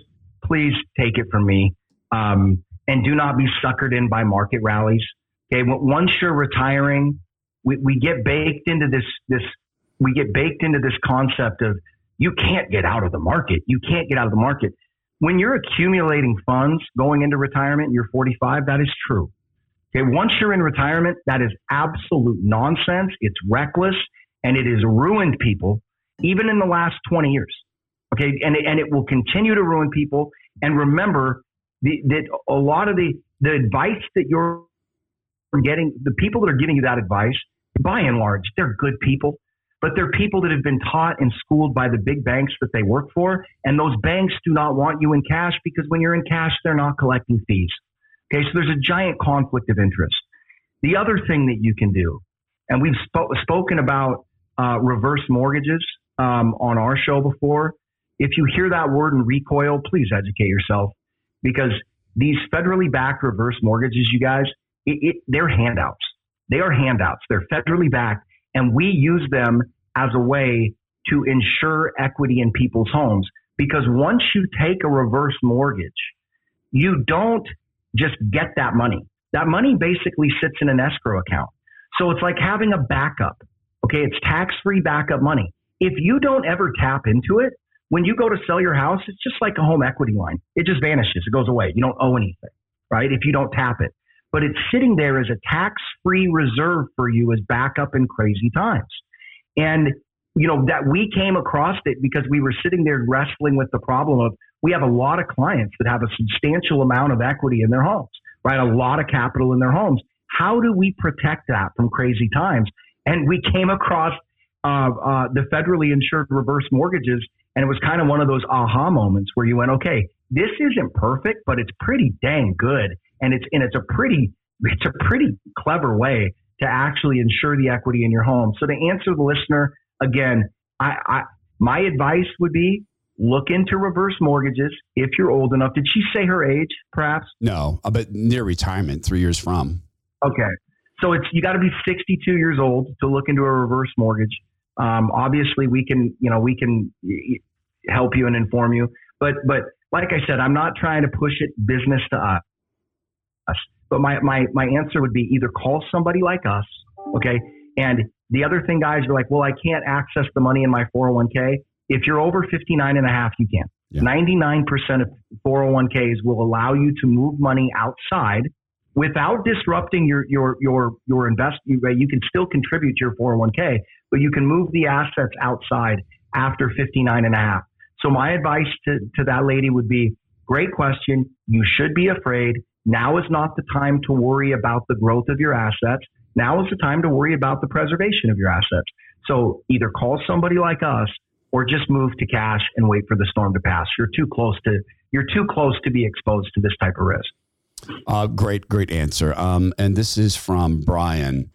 please 0.45 0.75
take 0.99 1.17
it 1.17 1.27
from 1.31 1.47
me. 1.47 1.75
Um, 2.11 2.65
and 2.93 3.03
do 3.03 3.15
not 3.15 3.39
be 3.39 3.47
suckered 3.65 3.97
in 3.97 4.11
by 4.11 4.23
market 4.23 4.61
rallies. 4.63 5.03
Okay. 5.51 5.63
Once 5.67 6.11
you're 6.21 6.35
retiring, 6.35 7.19
we, 7.65 7.79
we 7.79 7.99
get 7.99 8.23
baked 8.23 8.69
into 8.69 8.87
this, 8.91 9.05
this, 9.29 9.41
we 9.99 10.13
get 10.13 10.35
baked 10.35 10.63
into 10.63 10.79
this 10.79 10.93
concept 11.03 11.63
of 11.63 11.79
you 12.19 12.33
can't 12.37 12.71
get 12.71 12.85
out 12.85 13.03
of 13.03 13.11
the 13.11 13.19
market. 13.19 13.63
You 13.67 13.81
can't 13.81 14.11
get 14.11 14.19
out 14.19 14.27
of 14.27 14.31
the 14.31 14.41
market. 14.41 14.75
When 15.21 15.39
you're 15.39 15.55
accumulating 15.55 16.37
funds 16.45 16.83
going 16.99 17.23
into 17.23 17.39
retirement, 17.39 17.93
you're 17.93 18.09
45, 18.13 18.67
that 18.67 18.81
is 18.81 18.93
true. 19.07 19.31
Okay. 19.97 20.05
Once 20.07 20.33
you're 20.39 20.53
in 20.53 20.61
retirement, 20.61 21.17
that 21.25 21.41
is 21.41 21.51
absolute 21.71 22.41
nonsense. 22.43 23.13
It's 23.21 23.37
reckless 23.51 23.95
and 24.45 24.59
it 24.59 24.67
has 24.67 24.85
ruined 24.85 25.39
people 25.39 25.81
even 26.21 26.51
in 26.51 26.59
the 26.59 26.67
last 26.67 26.97
20 27.09 27.31
years. 27.31 27.55
Okay. 28.15 28.33
And, 28.43 28.55
and 28.55 28.79
it 28.79 28.87
will 28.91 29.05
continue 29.05 29.55
to 29.55 29.63
ruin 29.63 29.89
people. 29.89 30.31
And 30.61 30.77
remember, 30.77 31.43
the, 31.83 32.03
that 32.09 32.23
a 32.49 32.55
lot 32.55 32.89
of 32.89 32.97
the, 32.97 33.15
the 33.41 33.53
advice 33.53 34.03
that 34.15 34.25
you're 34.29 34.65
getting, 35.63 35.93
the 36.03 36.13
people 36.13 36.41
that 36.43 36.51
are 36.51 36.57
giving 36.57 36.77
you 36.77 36.83
that 36.83 36.99
advice, 36.99 37.37
by 37.81 38.01
and 38.01 38.19
large, 38.19 38.43
they're 38.57 38.75
good 38.79 38.95
people, 39.01 39.35
but 39.81 39.93
they're 39.97 40.11
people 40.13 40.41
that 40.43 40.51
have 40.51 40.63
been 40.63 40.79
taught 40.91 41.17
and 41.21 41.33
schooled 41.41 41.75
by 41.75 41.89
the 41.89 41.99
big 41.99 42.25
banks 42.25 42.53
that 42.61 42.69
they 42.73 42.83
work 42.83 43.09
for. 43.15 43.45
And 43.65 43.79
those 43.79 43.95
banks 44.03 44.33
do 44.45 44.53
not 44.53 44.77
want 44.77 44.99
you 45.01 45.13
in 45.13 45.23
cash 45.29 45.53
because 45.65 45.85
when 45.89 46.01
you're 46.01 46.15
in 46.15 46.23
cash, 46.29 46.53
they're 46.65 46.77
not 46.77 46.97
collecting 46.99 47.41
fees. 47.49 47.71
Okay, 48.33 48.45
so 48.45 48.51
there's 48.55 48.71
a 48.71 48.81
giant 48.81 49.19
conflict 49.21 49.69
of 49.71 49.79
interest. 49.79 50.15
The 50.83 50.97
other 50.97 51.19
thing 51.27 51.47
that 51.47 51.59
you 51.61 51.75
can 51.75 51.93
do 51.93 52.21
And 52.69 52.81
we've 52.81 52.97
sp- 53.07 53.35
spoken 53.43 53.79
about 53.79 54.27
uh, 54.59 54.79
reverse 54.81 55.23
mortgages 55.29 55.85
um, 56.19 56.55
on 56.61 56.79
our 56.79 56.97
show 56.97 57.21
before. 57.21 57.75
If 58.19 58.31
you 58.37 58.47
hear 58.55 58.71
that 58.71 58.91
word 58.91 59.15
and 59.15 59.27
recoil, 59.27 59.81
please 59.85 60.09
educate 60.17 60.47
yourself 60.47 60.93
because 61.43 61.73
these 62.17 62.37
federally 62.53 62.91
backed 62.91 63.23
reverse 63.23 63.57
mortgages, 63.63 64.09
you 64.13 64.21
guys, 64.21 64.45
it, 64.87 64.99
it, 65.03 65.17
they're 65.29 65.49
handouts. 65.49 66.05
They 66.51 66.59
are 66.59 66.73
handouts. 66.73 67.23
They're 67.29 67.47
federally 67.53 67.91
backed, 67.91 68.27
and 68.55 68.75
we 68.75 68.87
use 68.87 69.27
them 69.31 69.63
as 69.97 70.11
a 70.15 70.21
way 70.21 70.75
to 71.09 71.25
ensure 71.25 71.93
equity 71.99 72.41
in 72.41 72.53
people's 72.53 72.89
homes. 72.93 73.29
Because 73.57 73.83
once 73.87 74.23
you 74.35 74.47
take 74.61 74.85
a 74.85 74.89
reverse 74.89 75.37
mortgage, 75.43 75.93
you 76.71 77.05
don't 77.07 77.47
just 77.95 78.15
get 78.31 78.55
that 78.57 78.75
money. 78.75 79.07
That 79.33 79.47
money 79.47 79.77
basically 79.79 80.29
sits 80.41 80.55
in 80.61 80.69
an 80.69 80.81
escrow 80.81 81.21
account. 81.21 81.51
So 81.99 82.11
it's 82.11 82.23
like 82.23 82.37
having 82.39 82.73
a 82.73 82.79
backup. 82.79 83.43
Okay, 83.85 83.99
it's 83.99 84.17
tax 84.23 84.55
free 84.63 84.81
backup 84.81 85.23
money. 85.23 85.53
If 85.81 85.95
you 85.97 86.21
don't 86.21 86.47
ever 86.47 86.73
tap 86.79 87.03
into 87.07 87.41
it, 87.41 87.53
when 87.93 88.07
you 88.07 88.17
go 88.17 88.31
to 88.31 88.37
sell 88.47 88.59
your 88.59 88.73
house, 88.73 89.01
it's 89.07 89.23
just 89.23 89.37
like 89.43 89.53
a 89.59 89.61
home 89.61 89.83
equity 89.83 90.15
line. 90.17 90.41
It 90.57 90.65
just 90.65 90.81
vanishes, 90.81 91.25
it 91.27 91.31
goes 91.31 91.47
away. 91.47 91.73
You 91.75 91.83
don't 91.83 91.97
owe 92.01 92.17
anything, 92.17 92.49
right? 92.91 93.13
If 93.13 93.21
you 93.27 93.33
don't 93.33 93.51
tap 93.53 93.77
it. 93.81 93.93
But 94.33 94.43
it's 94.43 94.59
sitting 94.73 94.97
there 94.97 95.21
as 95.21 95.27
a 95.29 95.37
tax 95.53 95.75
free 96.03 96.27
reserve 96.33 96.87
for 96.97 97.11
you 97.11 97.31
as 97.35 97.41
backup 97.47 97.95
in 97.95 98.09
crazy 98.09 98.49
times. 98.57 98.89
And 99.59 99.89
you 100.35 100.49
know, 100.49 100.65
that 100.69 100.89
we 100.91 101.11
came 101.15 101.37
across 101.37 101.77
it 101.85 101.99
because 102.01 102.23
we 102.31 102.41
were 102.41 102.55
sitting 102.63 102.83
there 102.85 103.05
wrestling 103.07 103.57
with 103.57 103.69
the 103.73 103.79
problem 103.81 104.21
of 104.21 104.33
we 104.63 104.73
have 104.73 104.81
a 104.81 104.91
lot 104.91 105.19
of 105.19 105.27
clients 105.27 105.75
that 105.79 105.87
have 105.87 106.01
a 106.01 106.09
substantial 106.17 106.81
amount 106.81 107.13
of 107.13 107.21
equity 107.21 107.61
in 107.63 107.69
their 107.69 107.83
homes, 107.83 108.09
right? 108.43 108.59
A 108.59 108.65
lot 108.65 109.01
of 109.01 109.07
capital 109.09 109.53
in 109.53 109.59
their 109.59 109.73
homes. 109.73 110.01
How 110.31 110.63
do 110.63 110.73
we 110.75 110.95
protect 110.99 111.49
that 111.49 111.73
from 111.77 111.91
crazy 111.91 112.31
times? 112.33 112.71
And 113.05 113.29
we 113.29 113.43
came 113.53 113.69
across 113.69 114.15
uh, 114.65 114.89
uh, 114.89 115.29
the 115.35 115.45
federally 115.53 115.93
insured 115.93 116.29
reverse 116.31 116.65
mortgages, 116.73 117.21
and 117.55 117.63
it 117.65 117.69
was 117.69 117.79
kind 117.85 118.01
of 118.01 118.09
one 118.09 118.21
of 118.21 118.29
those 118.29 118.43
aha 118.49 118.91
moments 118.91 119.31
where 119.35 119.47
you 119.47 119.57
went, 119.57 119.71
okay, 119.71 120.09
this 120.31 120.51
isn't 120.59 120.95
perfect, 120.95 121.41
but 121.47 121.59
it's 121.59 121.71
pretty 121.81 122.13
dang 122.23 122.55
good, 122.57 122.97
and 123.21 123.35
it's 123.35 123.45
and 123.53 123.63
it's 123.63 123.77
a 123.77 123.93
pretty 123.93 124.33
it's 124.61 124.85
a 124.87 125.05
pretty 125.05 125.39
clever 125.59 125.97
way 125.97 126.35
to 126.61 126.67
actually 126.69 127.19
insure 127.19 127.57
the 127.57 127.69
equity 127.69 128.05
in 128.05 128.11
your 128.11 128.23
home. 128.23 128.53
So 128.59 128.67
to 128.67 128.73
answer 128.73 129.15
the 129.17 129.23
listener, 129.23 129.75
again, 130.01 130.45
I, 130.81 130.95
I 131.07 131.23
my 131.59 131.81
advice 131.81 132.27
would 132.41 132.53
be 132.53 132.85
look 133.19 133.51
into 133.51 133.77
reverse 133.77 134.15
mortgages 134.21 134.73
if 134.97 135.11
you're 135.19 135.31
old 135.31 135.53
enough. 135.53 135.75
Did 135.75 135.87
she 135.87 136.01
say 136.15 136.27
her 136.27 136.45
age, 136.45 136.71
perhaps? 136.93 137.27
No, 137.41 137.81
but 137.91 138.13
near 138.13 138.45
retirement, 138.45 139.05
three 139.05 139.21
years 139.21 139.39
from. 139.39 139.83
Okay, 140.25 140.51
so 141.01 141.13
it's 141.13 141.27
you 141.33 141.43
got 141.43 141.53
to 141.53 141.59
be 141.59 141.71
62 141.87 142.33
years 142.33 142.59
old 142.59 142.89
to 143.01 143.09
look 143.09 143.25
into 143.29 143.43
a 143.43 143.51
reverse 143.53 143.91
mortgage. 143.99 144.37
Um, 144.77 145.11
obviously, 145.13 145.67
we 145.67 145.85
can 145.85 146.15
you 146.21 146.31
know 146.31 146.41
we 146.41 146.57
can 146.57 146.93
help 147.89 148.17
you 148.17 148.27
and 148.27 148.37
inform 148.37 148.73
you, 148.73 148.89
but 149.21 149.35
but 149.47 149.63
like 149.91 150.09
I 150.09 150.27
said, 150.27 150.41
I'm 150.41 150.55
not 150.55 150.73
trying 150.77 151.03
to 151.03 151.09
push 151.09 151.33
it 151.41 151.51
business 151.65 152.01
to 152.11 152.17
us. 152.17 152.43
But 153.91 154.01
my 154.01 154.21
my 154.21 154.47
my 154.53 154.65
answer 154.65 155.01
would 155.01 155.13
be 155.13 155.29
either 155.33 155.49
call 155.49 155.85
somebody 155.91 156.21
like 156.23 156.47
us, 156.47 156.65
okay, 157.17 157.39
and 157.77 158.11
the 158.33 158.45
other 158.45 158.63
thing, 158.67 158.81
guys, 158.81 159.03
are 159.09 159.15
like, 159.15 159.31
well, 159.31 159.43
I 159.43 159.53
can't 159.53 159.85
access 159.87 160.25
the 160.35 160.41
money 160.41 160.63
in 160.63 160.71
my 160.71 160.85
401k. 160.97 161.57
If 161.91 162.07
you're 162.07 162.21
over 162.21 162.47
59 162.51 162.97
and 162.97 163.07
a 163.07 163.11
half, 163.11 163.33
you 163.39 163.47
can. 163.47 163.65
Yeah. 163.91 164.01
99% 164.03 164.65
of 165.03 165.11
401ks 165.47 166.25
will 166.25 166.43
allow 166.43 166.73
you 166.73 166.95
to 167.03 167.07
move 167.07 167.39
money 167.39 167.71
outside 167.77 168.45
without 168.95 169.45
disrupting 169.45 170.07
your 170.07 170.25
your 170.29 170.57
your 170.61 170.93
your 171.07 171.29
invest. 171.29 171.59
You, 171.65 171.79
you 171.95 172.09
can 172.09 172.21
still 172.27 172.47
contribute 172.47 172.97
to 172.97 173.05
your 173.05 173.15
401k, 173.17 173.81
but 174.13 174.21
you 174.21 174.31
can 174.31 174.47
move 174.47 174.71
the 174.71 174.87
assets 174.87 175.33
outside 175.41 176.03
after 176.35 176.71
59 176.77 177.25
and 177.25 177.35
a 177.35 177.39
half. 177.39 177.63
So 178.01 178.11
my 178.11 178.33
advice 178.33 178.67
to, 178.85 178.99
to 179.17 179.25
that 179.25 179.47
lady 179.47 179.71
would 179.71 179.89
be, 179.89 180.15
great 180.47 180.71
question. 180.73 181.31
You 181.49 181.65
should 181.77 181.95
be 181.95 182.09
afraid. 182.09 182.57
Now 182.85 183.19
is 183.19 183.25
not 183.31 183.57
the 183.57 183.63
time 183.73 184.01
to 184.07 184.13
worry 184.13 184.53
about 184.53 184.83
the 184.89 184.95
growth 184.95 185.29
of 185.29 185.41
your 185.41 185.55
assets. 185.55 186.05
Now 186.37 186.63
is 186.63 186.71
the 186.71 186.77
time 186.77 187.03
to 187.03 187.09
worry 187.09 187.35
about 187.35 187.61
the 187.61 187.69
preservation 187.69 188.31
of 188.31 188.39
your 188.39 188.49
assets. 188.49 188.87
So 189.27 189.63
either 189.69 189.91
call 189.91 190.21
somebody 190.27 190.59
like 190.59 190.83
us 190.83 191.09
or 191.53 191.65
just 191.65 191.89
move 191.89 192.13
to 192.19 192.27
cash 192.27 192.63
and 192.77 192.89
wait 192.89 193.05
for 193.09 193.17
the 193.17 193.27
storm 193.31 193.55
to 193.55 193.61
pass. 193.61 193.87
You're 193.99 194.11
too 194.15 194.27
close 194.33 194.61
to 194.65 194.81
you're 195.13 195.27
too 195.35 195.47
close 195.51 195.79
to 195.85 195.91
be 195.91 196.07
exposed 196.07 196.49
to 196.55 196.61
this 196.61 196.73
type 196.81 196.95
of 196.99 197.05
risk. 197.05 198.01
Uh, 198.07 198.27
great, 198.27 198.67
great 198.69 198.91
answer. 198.91 199.39
Um, 199.39 199.75
and 199.79 199.95
this 199.95 200.17
is 200.17 200.37
from 200.37 200.81
Brian. 200.81 201.51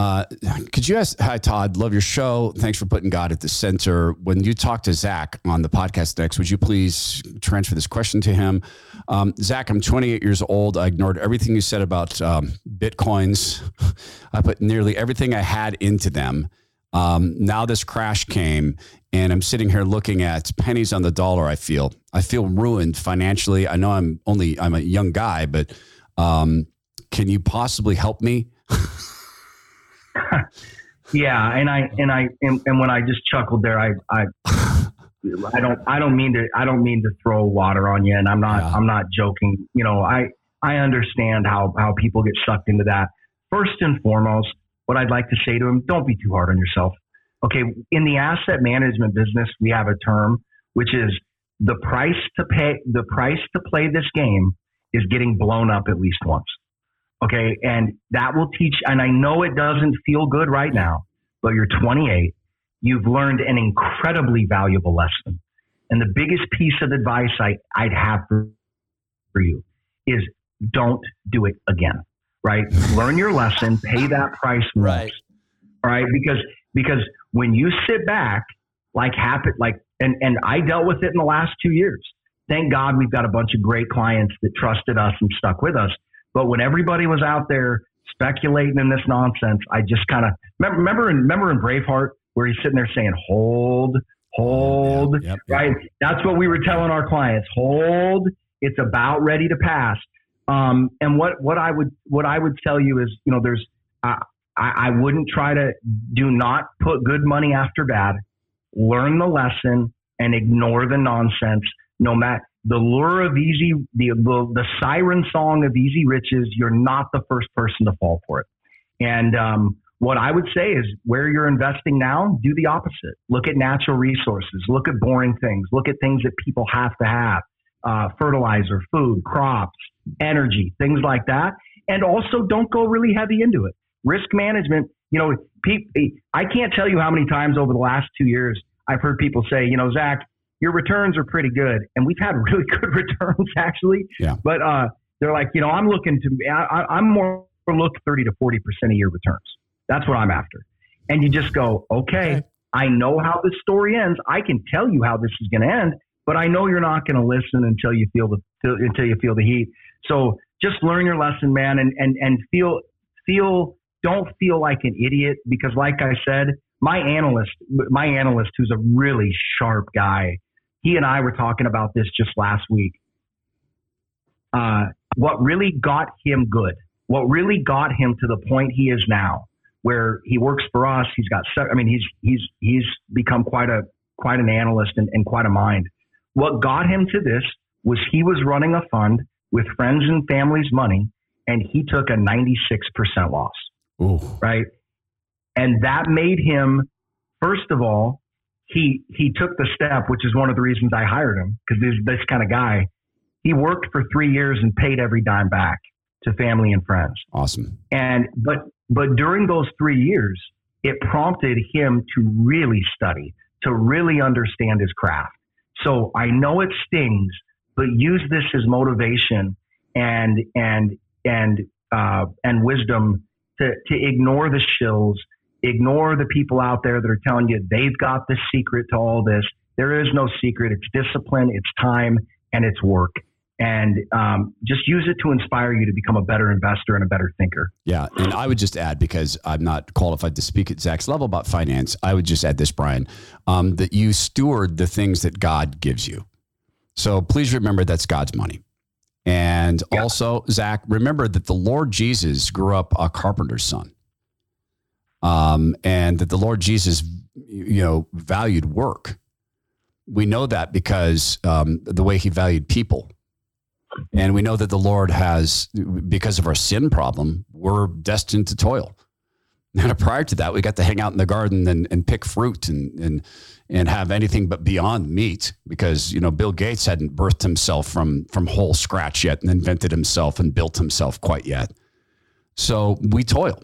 Uh, 0.00 0.24
could 0.72 0.88
you 0.88 0.96
ask, 0.96 1.20
hi, 1.20 1.36
Todd, 1.36 1.76
love 1.76 1.92
your 1.92 2.00
show. 2.00 2.54
Thanks 2.56 2.78
for 2.78 2.86
putting 2.86 3.10
God 3.10 3.32
at 3.32 3.40
the 3.40 3.50
center. 3.50 4.12
When 4.12 4.42
you 4.42 4.54
talk 4.54 4.82
to 4.84 4.94
Zach 4.94 5.38
on 5.44 5.60
the 5.60 5.68
podcast 5.68 6.18
next, 6.18 6.38
would 6.38 6.48
you 6.48 6.56
please 6.56 7.22
transfer 7.42 7.74
this 7.74 7.86
question 7.86 8.22
to 8.22 8.32
him? 8.32 8.62
Um, 9.08 9.34
Zach, 9.36 9.68
I'm 9.68 9.78
28 9.78 10.22
years 10.22 10.40
old. 10.40 10.78
I 10.78 10.86
ignored 10.86 11.18
everything 11.18 11.54
you 11.54 11.60
said 11.60 11.82
about 11.82 12.18
um, 12.22 12.54
Bitcoins. 12.78 13.60
I 14.32 14.40
put 14.40 14.62
nearly 14.62 14.96
everything 14.96 15.34
I 15.34 15.42
had 15.42 15.74
into 15.80 16.08
them. 16.08 16.48
Um, 16.94 17.34
now 17.38 17.66
this 17.66 17.84
crash 17.84 18.24
came 18.24 18.78
and 19.12 19.30
I'm 19.30 19.42
sitting 19.42 19.68
here 19.68 19.84
looking 19.84 20.22
at 20.22 20.50
pennies 20.56 20.94
on 20.94 21.02
the 21.02 21.10
dollar. 21.10 21.44
I 21.44 21.56
feel, 21.56 21.92
I 22.14 22.22
feel 22.22 22.46
ruined 22.46 22.96
financially. 22.96 23.68
I 23.68 23.76
know 23.76 23.90
I'm 23.90 24.18
only, 24.24 24.58
I'm 24.58 24.74
a 24.74 24.80
young 24.80 25.12
guy, 25.12 25.44
but 25.44 25.74
um, 26.16 26.68
can 27.10 27.28
you 27.28 27.38
possibly 27.38 27.96
help 27.96 28.22
me? 28.22 28.46
yeah, 31.12 31.58
and 31.58 31.68
I 31.68 31.90
and 31.98 32.10
I 32.10 32.28
and, 32.42 32.60
and, 32.66 32.80
when 32.80 32.90
I 32.90 33.00
just 33.00 33.20
chuckled 33.26 33.62
there, 33.62 33.78
I 33.78 33.90
I 34.10 34.26
I 35.52 35.60
don't 35.60 35.78
I 35.86 35.98
don't 35.98 36.16
mean 36.16 36.32
to 36.34 36.46
I 36.54 36.64
don't 36.64 36.82
mean 36.82 37.02
to 37.02 37.10
throw 37.22 37.44
water 37.44 37.88
on 37.88 38.04
you, 38.04 38.16
and 38.16 38.28
I'm 38.28 38.40
not 38.40 38.62
yeah. 38.62 38.72
I'm 38.76 38.86
not 38.86 39.06
joking. 39.16 39.68
You 39.74 39.84
know, 39.84 40.00
I 40.00 40.28
I 40.62 40.76
understand 40.76 41.46
how 41.46 41.74
how 41.78 41.94
people 41.98 42.22
get 42.22 42.34
sucked 42.46 42.68
into 42.68 42.84
that. 42.84 43.08
First 43.50 43.80
and 43.80 44.00
foremost, 44.02 44.48
what 44.86 44.96
I'd 44.96 45.10
like 45.10 45.28
to 45.30 45.36
say 45.46 45.58
to 45.58 45.64
them: 45.64 45.82
don't 45.86 46.06
be 46.06 46.16
too 46.16 46.32
hard 46.32 46.48
on 46.50 46.58
yourself. 46.58 46.92
Okay, 47.44 47.62
in 47.90 48.04
the 48.04 48.18
asset 48.18 48.60
management 48.60 49.14
business, 49.14 49.48
we 49.60 49.70
have 49.70 49.86
a 49.86 49.96
term 50.04 50.44
which 50.74 50.94
is 50.94 51.10
the 51.60 51.74
price 51.82 52.14
to 52.36 52.44
pay 52.46 52.74
the 52.90 53.04
price 53.12 53.38
to 53.54 53.60
play 53.68 53.88
this 53.92 54.04
game 54.14 54.52
is 54.92 55.02
getting 55.10 55.36
blown 55.38 55.70
up 55.70 55.84
at 55.88 55.98
least 55.98 56.18
once. 56.24 56.44
Okay. 57.22 57.56
And 57.62 57.98
that 58.12 58.34
will 58.34 58.48
teach, 58.58 58.74
and 58.86 59.00
I 59.00 59.08
know 59.08 59.42
it 59.42 59.54
doesn't 59.54 59.94
feel 60.06 60.26
good 60.26 60.48
right 60.48 60.72
now, 60.72 61.04
but 61.42 61.52
you're 61.54 61.66
28. 61.82 62.34
You've 62.82 63.06
learned 63.06 63.40
an 63.40 63.58
incredibly 63.58 64.46
valuable 64.48 64.94
lesson. 64.94 65.40
And 65.90 66.00
the 66.00 66.10
biggest 66.14 66.42
piece 66.52 66.74
of 66.82 66.92
advice 66.92 67.30
I, 67.40 67.56
I'd 67.76 67.92
have 67.92 68.20
for, 68.28 68.48
for 69.32 69.42
you 69.42 69.62
is 70.06 70.22
don't 70.72 71.00
do 71.30 71.44
it 71.46 71.56
again. 71.68 72.02
Right. 72.42 72.64
Learn 72.94 73.18
your 73.18 73.32
lesson, 73.32 73.78
pay 73.78 74.06
that 74.06 74.32
price. 74.32 74.62
Once, 74.74 74.86
Right. 74.86 75.12
All 75.84 75.90
right. 75.90 76.06
Because, 76.12 76.42
because 76.72 77.00
when 77.32 77.54
you 77.54 77.70
sit 77.86 78.06
back, 78.06 78.44
like 78.94 79.14
happen, 79.14 79.52
like, 79.58 79.76
and, 80.00 80.16
and 80.20 80.38
I 80.42 80.60
dealt 80.60 80.86
with 80.86 81.02
it 81.02 81.10
in 81.12 81.18
the 81.18 81.24
last 81.24 81.52
two 81.62 81.72
years. 81.72 82.00
Thank 82.48 82.72
God 82.72 82.96
we've 82.96 83.10
got 83.10 83.24
a 83.24 83.28
bunch 83.28 83.50
of 83.54 83.62
great 83.62 83.88
clients 83.90 84.34
that 84.42 84.50
trusted 84.56 84.98
us 84.98 85.12
and 85.20 85.30
stuck 85.38 85.62
with 85.62 85.76
us. 85.76 85.90
But 86.34 86.46
when 86.46 86.60
everybody 86.60 87.06
was 87.06 87.22
out 87.22 87.46
there 87.48 87.82
speculating 88.10 88.78
in 88.78 88.90
this 88.90 89.00
nonsense, 89.06 89.60
I 89.70 89.80
just 89.82 90.06
kind 90.08 90.24
of 90.24 90.32
remember, 90.58 90.78
remember 90.78 91.10
in, 91.10 91.16
remember 91.16 91.50
in 91.50 91.58
Braveheart 91.58 92.10
where 92.34 92.46
he's 92.46 92.56
sitting 92.62 92.76
there 92.76 92.88
saying, 92.94 93.12
hold, 93.28 93.96
hold, 94.32 95.14
yep, 95.22 95.24
yep, 95.24 95.38
right? 95.48 95.72
Yep. 95.80 95.92
That's 96.00 96.24
what 96.24 96.36
we 96.36 96.48
were 96.48 96.60
telling 96.64 96.90
our 96.90 97.08
clients. 97.08 97.48
Hold. 97.54 98.28
It's 98.60 98.78
about 98.78 99.22
ready 99.22 99.48
to 99.48 99.56
pass. 99.56 99.96
Um, 100.46 100.90
and 101.00 101.18
what, 101.18 101.40
what 101.40 101.58
I 101.58 101.70
would, 101.70 101.90
what 102.04 102.26
I 102.26 102.38
would 102.38 102.58
tell 102.64 102.80
you 102.80 103.00
is, 103.00 103.10
you 103.24 103.32
know, 103.32 103.40
there's, 103.42 103.64
uh, 104.02 104.16
I, 104.56 104.88
I 104.88 104.90
wouldn't 104.90 105.28
try 105.32 105.54
to 105.54 105.72
do 106.14 106.30
not 106.30 106.64
put 106.80 107.02
good 107.04 107.24
money 107.24 107.54
after 107.54 107.84
bad. 107.84 108.16
Learn 108.74 109.18
the 109.18 109.26
lesson 109.26 109.92
and 110.18 110.34
ignore 110.34 110.86
the 110.86 110.98
nonsense. 110.98 111.64
No 111.98 112.14
matter 112.14 112.42
the 112.64 112.76
lure 112.76 113.22
of 113.22 113.36
easy, 113.36 113.72
the, 113.94 114.10
the, 114.10 114.52
the 114.52 114.64
siren 114.80 115.24
song 115.32 115.64
of 115.64 115.74
easy 115.76 116.06
riches, 116.06 116.48
you're 116.56 116.70
not 116.70 117.06
the 117.12 117.20
first 117.28 117.48
person 117.56 117.86
to 117.86 117.92
fall 117.98 118.20
for 118.26 118.40
it. 118.40 118.46
And 119.00 119.34
um, 119.34 119.76
what 119.98 120.18
I 120.18 120.30
would 120.30 120.48
say 120.54 120.72
is 120.72 120.84
where 121.04 121.28
you're 121.28 121.48
investing 121.48 121.98
now, 121.98 122.38
do 122.42 122.54
the 122.54 122.66
opposite. 122.66 123.16
Look 123.28 123.48
at 123.48 123.56
natural 123.56 123.96
resources, 123.96 124.64
look 124.68 124.88
at 124.88 124.94
boring 125.00 125.36
things, 125.40 125.68
look 125.72 125.88
at 125.88 125.96
things 126.00 126.22
that 126.22 126.32
people 126.44 126.64
have 126.72 126.92
to 127.00 127.06
have 127.06 127.42
uh, 127.84 128.08
fertilizer, 128.18 128.82
food, 128.90 129.22
crops, 129.24 129.78
energy, 130.20 130.74
things 130.78 131.00
like 131.02 131.26
that. 131.26 131.52
And 131.88 132.04
also 132.04 132.42
don't 132.48 132.70
go 132.70 132.84
really 132.84 133.14
heavy 133.14 133.40
into 133.42 133.64
it. 133.66 133.74
Risk 134.04 134.26
management, 134.32 134.90
you 135.10 135.18
know, 135.18 135.34
I 136.32 136.44
can't 136.44 136.72
tell 136.74 136.88
you 136.88 136.98
how 136.98 137.10
many 137.10 137.26
times 137.26 137.58
over 137.58 137.72
the 137.72 137.78
last 137.78 138.08
two 138.18 138.26
years 138.26 138.60
I've 138.88 139.00
heard 139.00 139.18
people 139.18 139.44
say, 139.50 139.64
you 139.66 139.76
know, 139.76 139.90
Zach, 139.92 140.26
your 140.60 140.72
returns 140.72 141.16
are 141.16 141.24
pretty 141.24 141.50
good. 141.50 141.80
And 141.96 142.06
we've 142.06 142.18
had 142.20 142.34
really 142.50 142.64
good 142.70 142.94
returns 142.94 143.48
actually. 143.56 144.06
Yeah. 144.18 144.36
But 144.42 144.62
uh, 144.62 144.88
they're 145.20 145.32
like, 145.32 145.48
you 145.54 145.60
know, 145.60 145.70
I'm 145.70 145.88
looking 145.88 146.20
to, 146.20 146.50
I, 146.50 146.98
am 146.98 147.10
more 147.10 147.46
look 147.68 147.92
30 148.04 148.24
to 148.24 148.32
40% 148.42 148.56
of 148.56 148.92
your 148.92 149.10
returns. 149.10 149.38
That's 149.88 150.06
what 150.08 150.16
I'm 150.16 150.30
after. 150.30 150.64
And 151.08 151.22
you 151.22 151.28
just 151.28 151.52
go, 151.52 151.86
okay, 151.90 152.36
okay. 152.36 152.42
I 152.72 152.86
know 152.86 153.18
how 153.18 153.40
this 153.42 153.52
story 153.60 153.96
ends. 153.96 154.18
I 154.28 154.40
can 154.40 154.62
tell 154.72 154.88
you 154.88 155.02
how 155.04 155.16
this 155.16 155.30
is 155.40 155.48
going 155.48 155.68
to 155.68 155.74
end, 155.74 155.94
but 156.24 156.36
I 156.36 156.46
know 156.46 156.66
you're 156.66 156.80
not 156.80 157.06
going 157.06 157.20
to 157.20 157.26
listen 157.26 157.64
until 157.64 157.92
you 157.92 158.06
feel 158.12 158.28
the 158.28 158.38
until 158.62 159.04
you 159.04 159.16
feel 159.20 159.34
the 159.34 159.44
heat. 159.44 159.68
So 160.06 160.38
just 160.62 160.76
learn 160.82 161.04
your 161.04 161.18
lesson, 161.18 161.52
man, 161.52 161.80
and 161.80 161.92
and 161.98 162.16
and 162.20 162.38
feel 162.52 162.80
feel 163.26 163.76
don't 164.04 164.28
feel 164.38 164.60
like 164.60 164.78
an 164.84 164.94
idiot 165.04 165.38
because, 165.48 165.72
like 165.76 166.00
I 166.00 166.12
said, 166.24 166.54
my 166.80 166.98
analyst, 166.98 167.50
my 167.68 168.06
analyst, 168.06 168.50
who's 168.56 168.70
a 168.72 168.78
really 168.78 169.30
sharp 169.58 169.88
guy, 169.94 170.38
he 170.82 170.96
and 170.96 171.04
I 171.04 171.20
were 171.20 171.32
talking 171.32 171.66
about 171.66 171.92
this 171.94 172.06
just 172.16 172.30
last 172.36 172.64
week. 172.70 172.92
Uh, 174.52 174.86
what 175.16 175.40
really 175.40 175.72
got 175.72 176.08
him 176.24 176.46
good, 176.50 176.74
what 177.06 177.22
really 177.28 177.62
got 177.64 177.90
him 177.96 178.16
to 178.20 178.26
the 178.26 178.38
point 178.48 178.72
he 178.74 178.84
is 178.90 179.04
now, 179.08 179.46
where 179.82 180.20
he 180.24 180.38
works 180.38 180.64
for 180.72 180.86
us, 180.86 181.06
he's 181.16 181.28
got, 181.28 181.42
I 181.70 181.74
mean, 181.74 181.88
he's 181.88 182.02
he's 182.20 182.40
he's 182.60 182.84
become 183.12 183.44
quite 183.44 183.68
a 183.68 183.82
quite 184.18 184.40
an 184.40 184.48
analyst 184.48 184.92
and, 184.96 185.08
and 185.12 185.24
quite 185.24 185.46
a 185.46 185.50
mind. 185.50 185.88
What 186.34 186.60
got 186.62 186.86
him 186.86 187.06
to 187.12 187.20
this 187.20 187.42
was 187.82 187.98
he 188.12 188.22
was 188.22 188.42
running 188.44 188.74
a 188.74 188.82
fund 188.90 189.22
with 189.52 189.66
friends 189.76 190.04
and 190.06 190.24
family's 190.28 190.70
money, 190.72 191.08
and 191.46 191.62
he 191.72 191.82
took 191.82 192.10
a 192.10 192.14
96% 192.14 193.30
loss. 193.30 193.52
Ooh. 194.00 194.20
Right. 194.40 194.66
And 195.56 195.82
that 195.82 196.04
made 196.08 196.38
him, 196.38 196.88
first 197.42 197.70
of 197.70 197.80
all, 197.80 198.20
he 198.72 199.02
he 199.10 199.32
took 199.32 199.56
the 199.56 199.68
step, 199.74 200.04
which 200.08 200.24
is 200.24 200.34
one 200.34 200.50
of 200.50 200.56
the 200.56 200.62
reasons 200.62 200.90
I 200.94 201.04
hired 201.04 201.38
him, 201.38 201.58
because 201.66 201.80
this 201.82 201.94
this 202.04 202.24
kind 202.26 202.42
of 202.42 202.50
guy. 202.50 202.86
He 203.42 203.54
worked 203.54 203.86
for 203.90 204.04
three 204.12 204.30
years 204.30 204.58
and 204.62 204.76
paid 204.76 205.00
every 205.00 205.22
dime 205.22 205.48
back 205.48 205.78
to 206.24 206.32
family 206.34 206.72
and 206.72 206.84
friends. 206.84 207.14
Awesome. 207.32 207.78
And 207.90 208.28
but 208.36 208.58
but 208.90 209.16
during 209.16 209.46
those 209.46 209.66
three 209.78 210.02
years, 210.02 210.40
it 210.82 211.00
prompted 211.00 211.58
him 211.72 212.04
to 212.14 212.30
really 212.36 212.82
study, 212.94 213.34
to 213.62 213.72
really 213.72 214.20
understand 214.20 214.80
his 214.80 214.92
craft. 214.92 215.32
So 215.82 216.10
I 216.14 216.26
know 216.26 216.60
it 216.60 216.68
stings, 216.86 217.32
but 217.76 217.86
use 217.96 218.22
this 218.28 218.44
as 218.54 218.66
motivation 218.66 219.56
and 219.94 220.38
and 220.54 220.98
and 221.24 221.60
uh, 221.90 222.26
and 222.44 222.62
wisdom 222.62 223.24
to 223.58 223.72
to 223.86 223.94
ignore 223.94 224.50
the 224.50 224.60
shills, 224.60 225.16
ignore 225.62 226.16
the 226.16 226.26
people 226.26 226.60
out 226.60 226.82
there 226.82 227.00
that 227.00 227.10
are 227.10 227.20
telling 227.26 227.48
you 227.48 227.64
they've 227.70 227.96
got 227.98 228.26
the 228.28 228.36
secret 228.54 228.86
to 228.90 228.96
all 228.96 229.22
this. 229.22 229.44
There 229.76 230.00
is 230.00 230.08
no 230.12 230.28
secret. 230.42 230.72
It's 230.72 230.86
discipline, 230.92 231.50
it's 231.52 231.68
time, 231.80 232.18
and 232.52 232.64
it's 232.64 232.82
work. 232.82 233.14
And 233.58 233.98
um, 234.12 234.54
just 234.66 234.88
use 234.88 235.06
it 235.06 235.16
to 235.22 235.32
inspire 235.32 235.74
you 235.74 235.84
to 235.84 235.92
become 235.94 236.16
a 236.16 236.22
better 236.22 236.50
investor 236.50 236.94
and 236.94 237.04
a 237.04 237.06
better 237.06 237.30
thinker. 237.36 237.70
Yeah. 237.84 238.08
And 238.16 238.32
I 238.32 238.46
would 238.46 238.56
just 238.56 238.74
add, 238.74 238.98
because 238.98 239.36
I'm 239.44 239.62
not 239.62 239.92
qualified 239.92 240.34
to 240.36 240.42
speak 240.42 240.70
at 240.70 240.80
Zach's 240.80 241.08
level 241.08 241.26
about 241.26 241.46
finance, 241.46 241.94
I 242.02 242.14
would 242.14 242.24
just 242.24 242.42
add 242.42 242.56
this, 242.56 242.72
Brian, 242.72 243.06
um, 243.46 243.76
that 243.76 243.92
you 243.92 244.14
steward 244.14 244.78
the 244.78 244.86
things 244.86 245.20
that 245.22 245.40
God 245.40 245.78
gives 245.78 246.08
you. 246.08 246.24
So 246.96 247.20
please 247.20 247.52
remember 247.52 247.84
that's 247.84 248.06
God's 248.06 248.34
money. 248.34 248.62
And 249.26 249.82
yeah. 249.92 250.02
also, 250.02 250.44
Zach, 250.48 250.82
remember 250.88 251.28
that 251.28 251.44
the 251.44 251.52
Lord 251.52 251.90
Jesus 251.90 252.50
grew 252.50 252.74
up 252.74 252.94
a 252.98 253.10
carpenter's 253.10 253.64
son. 253.64 253.92
Um, 255.22 255.76
and 255.84 256.18
that 256.18 256.28
the 256.28 256.38
Lord 256.38 256.60
Jesus, 256.60 257.02
you 257.34 257.82
know, 257.82 258.06
valued 258.12 258.66
work. 258.66 259.18
We 260.06 260.26
know 260.26 260.46
that 260.46 260.72
because 260.72 261.38
um, 261.44 261.80
the 261.84 262.02
way 262.02 262.18
he 262.18 262.30
valued 262.30 262.68
people. 262.68 263.10
And 264.12 264.34
we 264.34 264.42
know 264.42 264.56
that 264.56 264.70
the 264.70 264.78
Lord 264.78 265.10
has, 265.10 265.68
because 266.08 266.38
of 266.38 266.46
our 266.46 266.54
sin 266.54 266.90
problem, 266.90 267.44
we're 267.52 267.86
destined 267.88 268.48
to 268.48 268.56
toil. 268.56 268.96
And 269.78 269.96
prior 269.96 270.24
to 270.24 270.34
that, 270.34 270.52
we 270.52 270.62
got 270.62 270.74
to 270.76 270.82
hang 270.82 271.00
out 271.00 271.12
in 271.12 271.18
the 271.18 271.26
garden 271.26 271.68
and, 271.68 271.86
and 271.92 272.04
pick 272.04 272.24
fruit 272.24 272.68
and, 272.68 272.98
and, 272.98 273.22
and 273.68 273.88
have 273.88 274.10
anything 274.10 274.48
but 274.48 274.64
beyond 274.64 275.08
meat 275.08 275.52
because, 275.68 276.12
you 276.12 276.18
know, 276.18 276.32
Bill 276.32 276.50
Gates 276.50 276.86
hadn't 276.86 277.14
birthed 277.14 277.42
himself 277.42 277.86
from, 277.86 278.24
from 278.32 278.48
whole 278.48 278.74
scratch 278.74 279.22
yet 279.22 279.42
and 279.42 279.50
invented 279.50 279.92
himself 279.92 280.40
and 280.40 280.52
built 280.52 280.76
himself 280.76 281.20
quite 281.20 281.46
yet. 281.46 281.72
So 282.56 282.98
we 283.00 283.22
toil. 283.22 283.62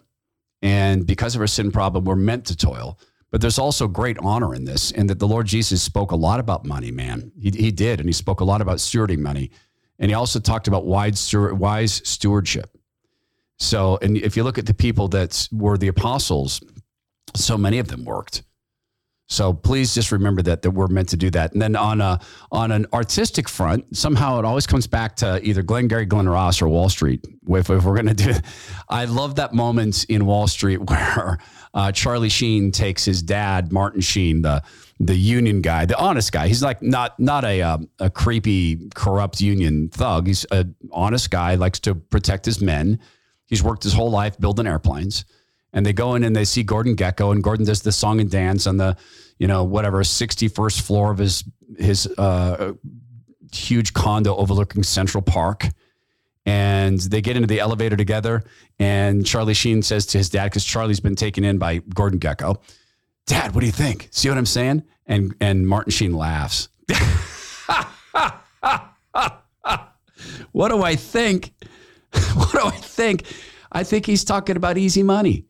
And 0.63 1.07
because 1.07 1.35
of 1.35 1.41
our 1.41 1.47
sin 1.47 1.71
problem, 1.71 2.05
we're 2.05 2.17
meant 2.17 2.45
to 2.47 2.57
toil. 2.57 2.99
But 3.31 3.41
there's 3.41 3.59
also 3.59 3.89
great 3.89 4.17
honor 4.19 4.55
in 4.55 4.65
this, 4.65 4.93
and 4.93 5.11
that 5.11 5.19
the 5.19 5.29
Lord 5.29 5.47
Jesus 5.47 5.83
spoke 5.83 6.13
a 6.13 6.17
lot 6.17 6.41
about 6.41 6.65
money, 6.65 6.91
man. 6.91 7.33
He, 7.41 7.51
he 7.51 7.71
did. 7.71 8.01
And 8.01 8.09
he 8.09 8.13
spoke 8.13 8.41
a 8.41 8.45
lot 8.45 8.61
about 8.61 8.77
stewarding 8.77 9.19
money. 9.19 9.51
And 9.99 10.11
he 10.11 10.15
also 10.15 10.39
talked 10.39 10.69
about 10.69 10.87
wise, 10.87 11.35
wise 11.35 12.01
stewardship. 12.09 12.77
So, 13.59 13.99
and 14.03 14.17
if 14.17 14.37
you 14.37 14.45
look 14.45 14.59
at 14.59 14.67
the 14.67 14.75
people 14.75 15.09
that 15.09 15.49
were 15.51 15.79
the 15.79 15.89
apostles, 15.89 16.61
so 17.35 17.57
many 17.57 17.79
of 17.79 17.89
them 17.89 18.05
worked. 18.05 18.43
So 19.29 19.53
please 19.53 19.93
just 19.93 20.13
remember 20.13 20.41
that 20.43 20.63
that 20.63 20.71
we're 20.71 20.87
meant 20.87 21.09
to 21.09 21.17
do 21.17 21.31
that. 21.31 21.53
And 21.53 21.61
then 21.61 21.75
on 21.75 22.01
a 22.01 22.21
on 22.53 22.71
an 22.71 22.87
artistic 22.93 23.49
front, 23.49 23.97
somehow 23.97 24.39
it 24.39 24.45
always 24.45 24.67
comes 24.67 24.87
back 24.87 25.17
to 25.17 25.41
either 25.43 25.63
Glengarry 25.63 26.07
Glen 26.07 26.29
Ross 26.29 26.63
or 26.63 26.69
Wall 26.69 26.89
Street. 26.89 27.25
If, 27.49 27.69
if 27.71 27.85
we're 27.85 27.95
going 27.95 28.15
to 28.15 28.15
do, 28.15 28.35
I 28.89 29.07
love 29.07 29.37
that 29.37 29.53
moment 29.53 30.05
in 30.05 30.27
Wall 30.27 30.47
Street 30.47 30.79
where 30.91 31.39
uh, 31.75 31.91
Charlie 31.93 32.29
Sheen 32.29 32.71
takes 32.71 33.05
his 33.05 33.21
dad, 33.21 33.73
Martin 33.73 34.01
Sheen, 34.01 34.43
the 34.43 34.63
the 35.01 35.17
union 35.17 35.61
guy, 35.61 35.87
the 35.87 35.99
honest 35.99 36.31
guy. 36.31 36.47
He's 36.47 36.63
like 36.63 36.81
not 36.81 37.19
not 37.19 37.45
a 37.45 37.63
um, 37.63 37.89
a 37.99 38.09
creepy, 38.09 38.89
corrupt 38.95 39.41
union 39.41 39.89
thug. 39.89 40.29
He's 40.29 40.45
an 40.53 40.77
honest 40.93 41.31
guy, 41.31 41.57
likes 41.57 41.81
to 41.81 41.97
protect 41.97 42.45
his 42.45 42.61
men 42.61 43.01
He's 43.47 43.63
worked 43.63 43.85
his 43.85 43.93
whole 43.93 44.11
life 44.11 44.39
building 44.39 44.67
airplanes. 44.67 45.25
And 45.77 45.87
they 45.87 45.93
go 45.93 46.17
in 46.17 46.25
and 46.25 46.35
they 46.35 46.45
see 46.45 46.65
Gordon 46.65 46.97
Gekko 46.97 47.31
and 47.31 47.45
Gordon 47.45 47.67
does 47.67 47.83
the 47.83 47.93
song 47.93 48.21
and 48.21 48.29
dance 48.29 48.67
on 48.67 48.79
the, 48.79 48.97
you 49.39 49.47
know, 49.47 49.63
whatever, 49.63 50.03
61st 50.03 50.81
floor 50.81 51.13
of 51.13 51.19
his 51.19 51.45
his 51.79 52.07
uh, 52.19 52.73
huge 53.53 53.93
condo 53.93 54.35
overlooking 54.35 54.83
Central 54.83 55.23
Park. 55.23 55.69
And 56.47 56.99
they 56.99 57.21
get 57.21 57.37
into 57.37 57.47
the 57.47 57.61
elevator 57.61 57.97
together. 57.97 58.45
And 58.79 59.27
Charlie 59.27 59.55
Sheen 59.55 59.83
says 59.83 60.07
to 60.07 60.19
his 60.19 60.31
dad, 60.31 60.47
because 60.47 60.65
Charlie's 60.65 61.01
been 61.01 61.17
taken 61.17 61.45
in 61.45 61.59
by 61.59 61.79
Gordon 61.79 62.21
Gekko, 62.21 62.59
Dad, 63.27 63.55
what 63.55 63.61
do 63.61 63.67
you 63.67 63.73
think? 63.73 64.09
See 64.13 64.29
what 64.29 64.39
I'm 64.39 64.47
saying? 64.47 64.85
And 65.07 65.35
and 65.41 65.67
Martin 65.69 65.91
Sheen 65.91 66.13
laughs. 66.13 66.69
what 70.53 70.69
do 70.69 70.83
I 70.83 70.95
think? 70.97 71.53
what 72.35 72.53
do 72.53 72.61
I 72.65 72.71
think? 72.71 73.25
I 73.73 73.83
think 73.83 74.07
he's 74.07 74.25
talking 74.25 74.57
about 74.57 74.79
easy 74.79 75.03
money. 75.03 75.46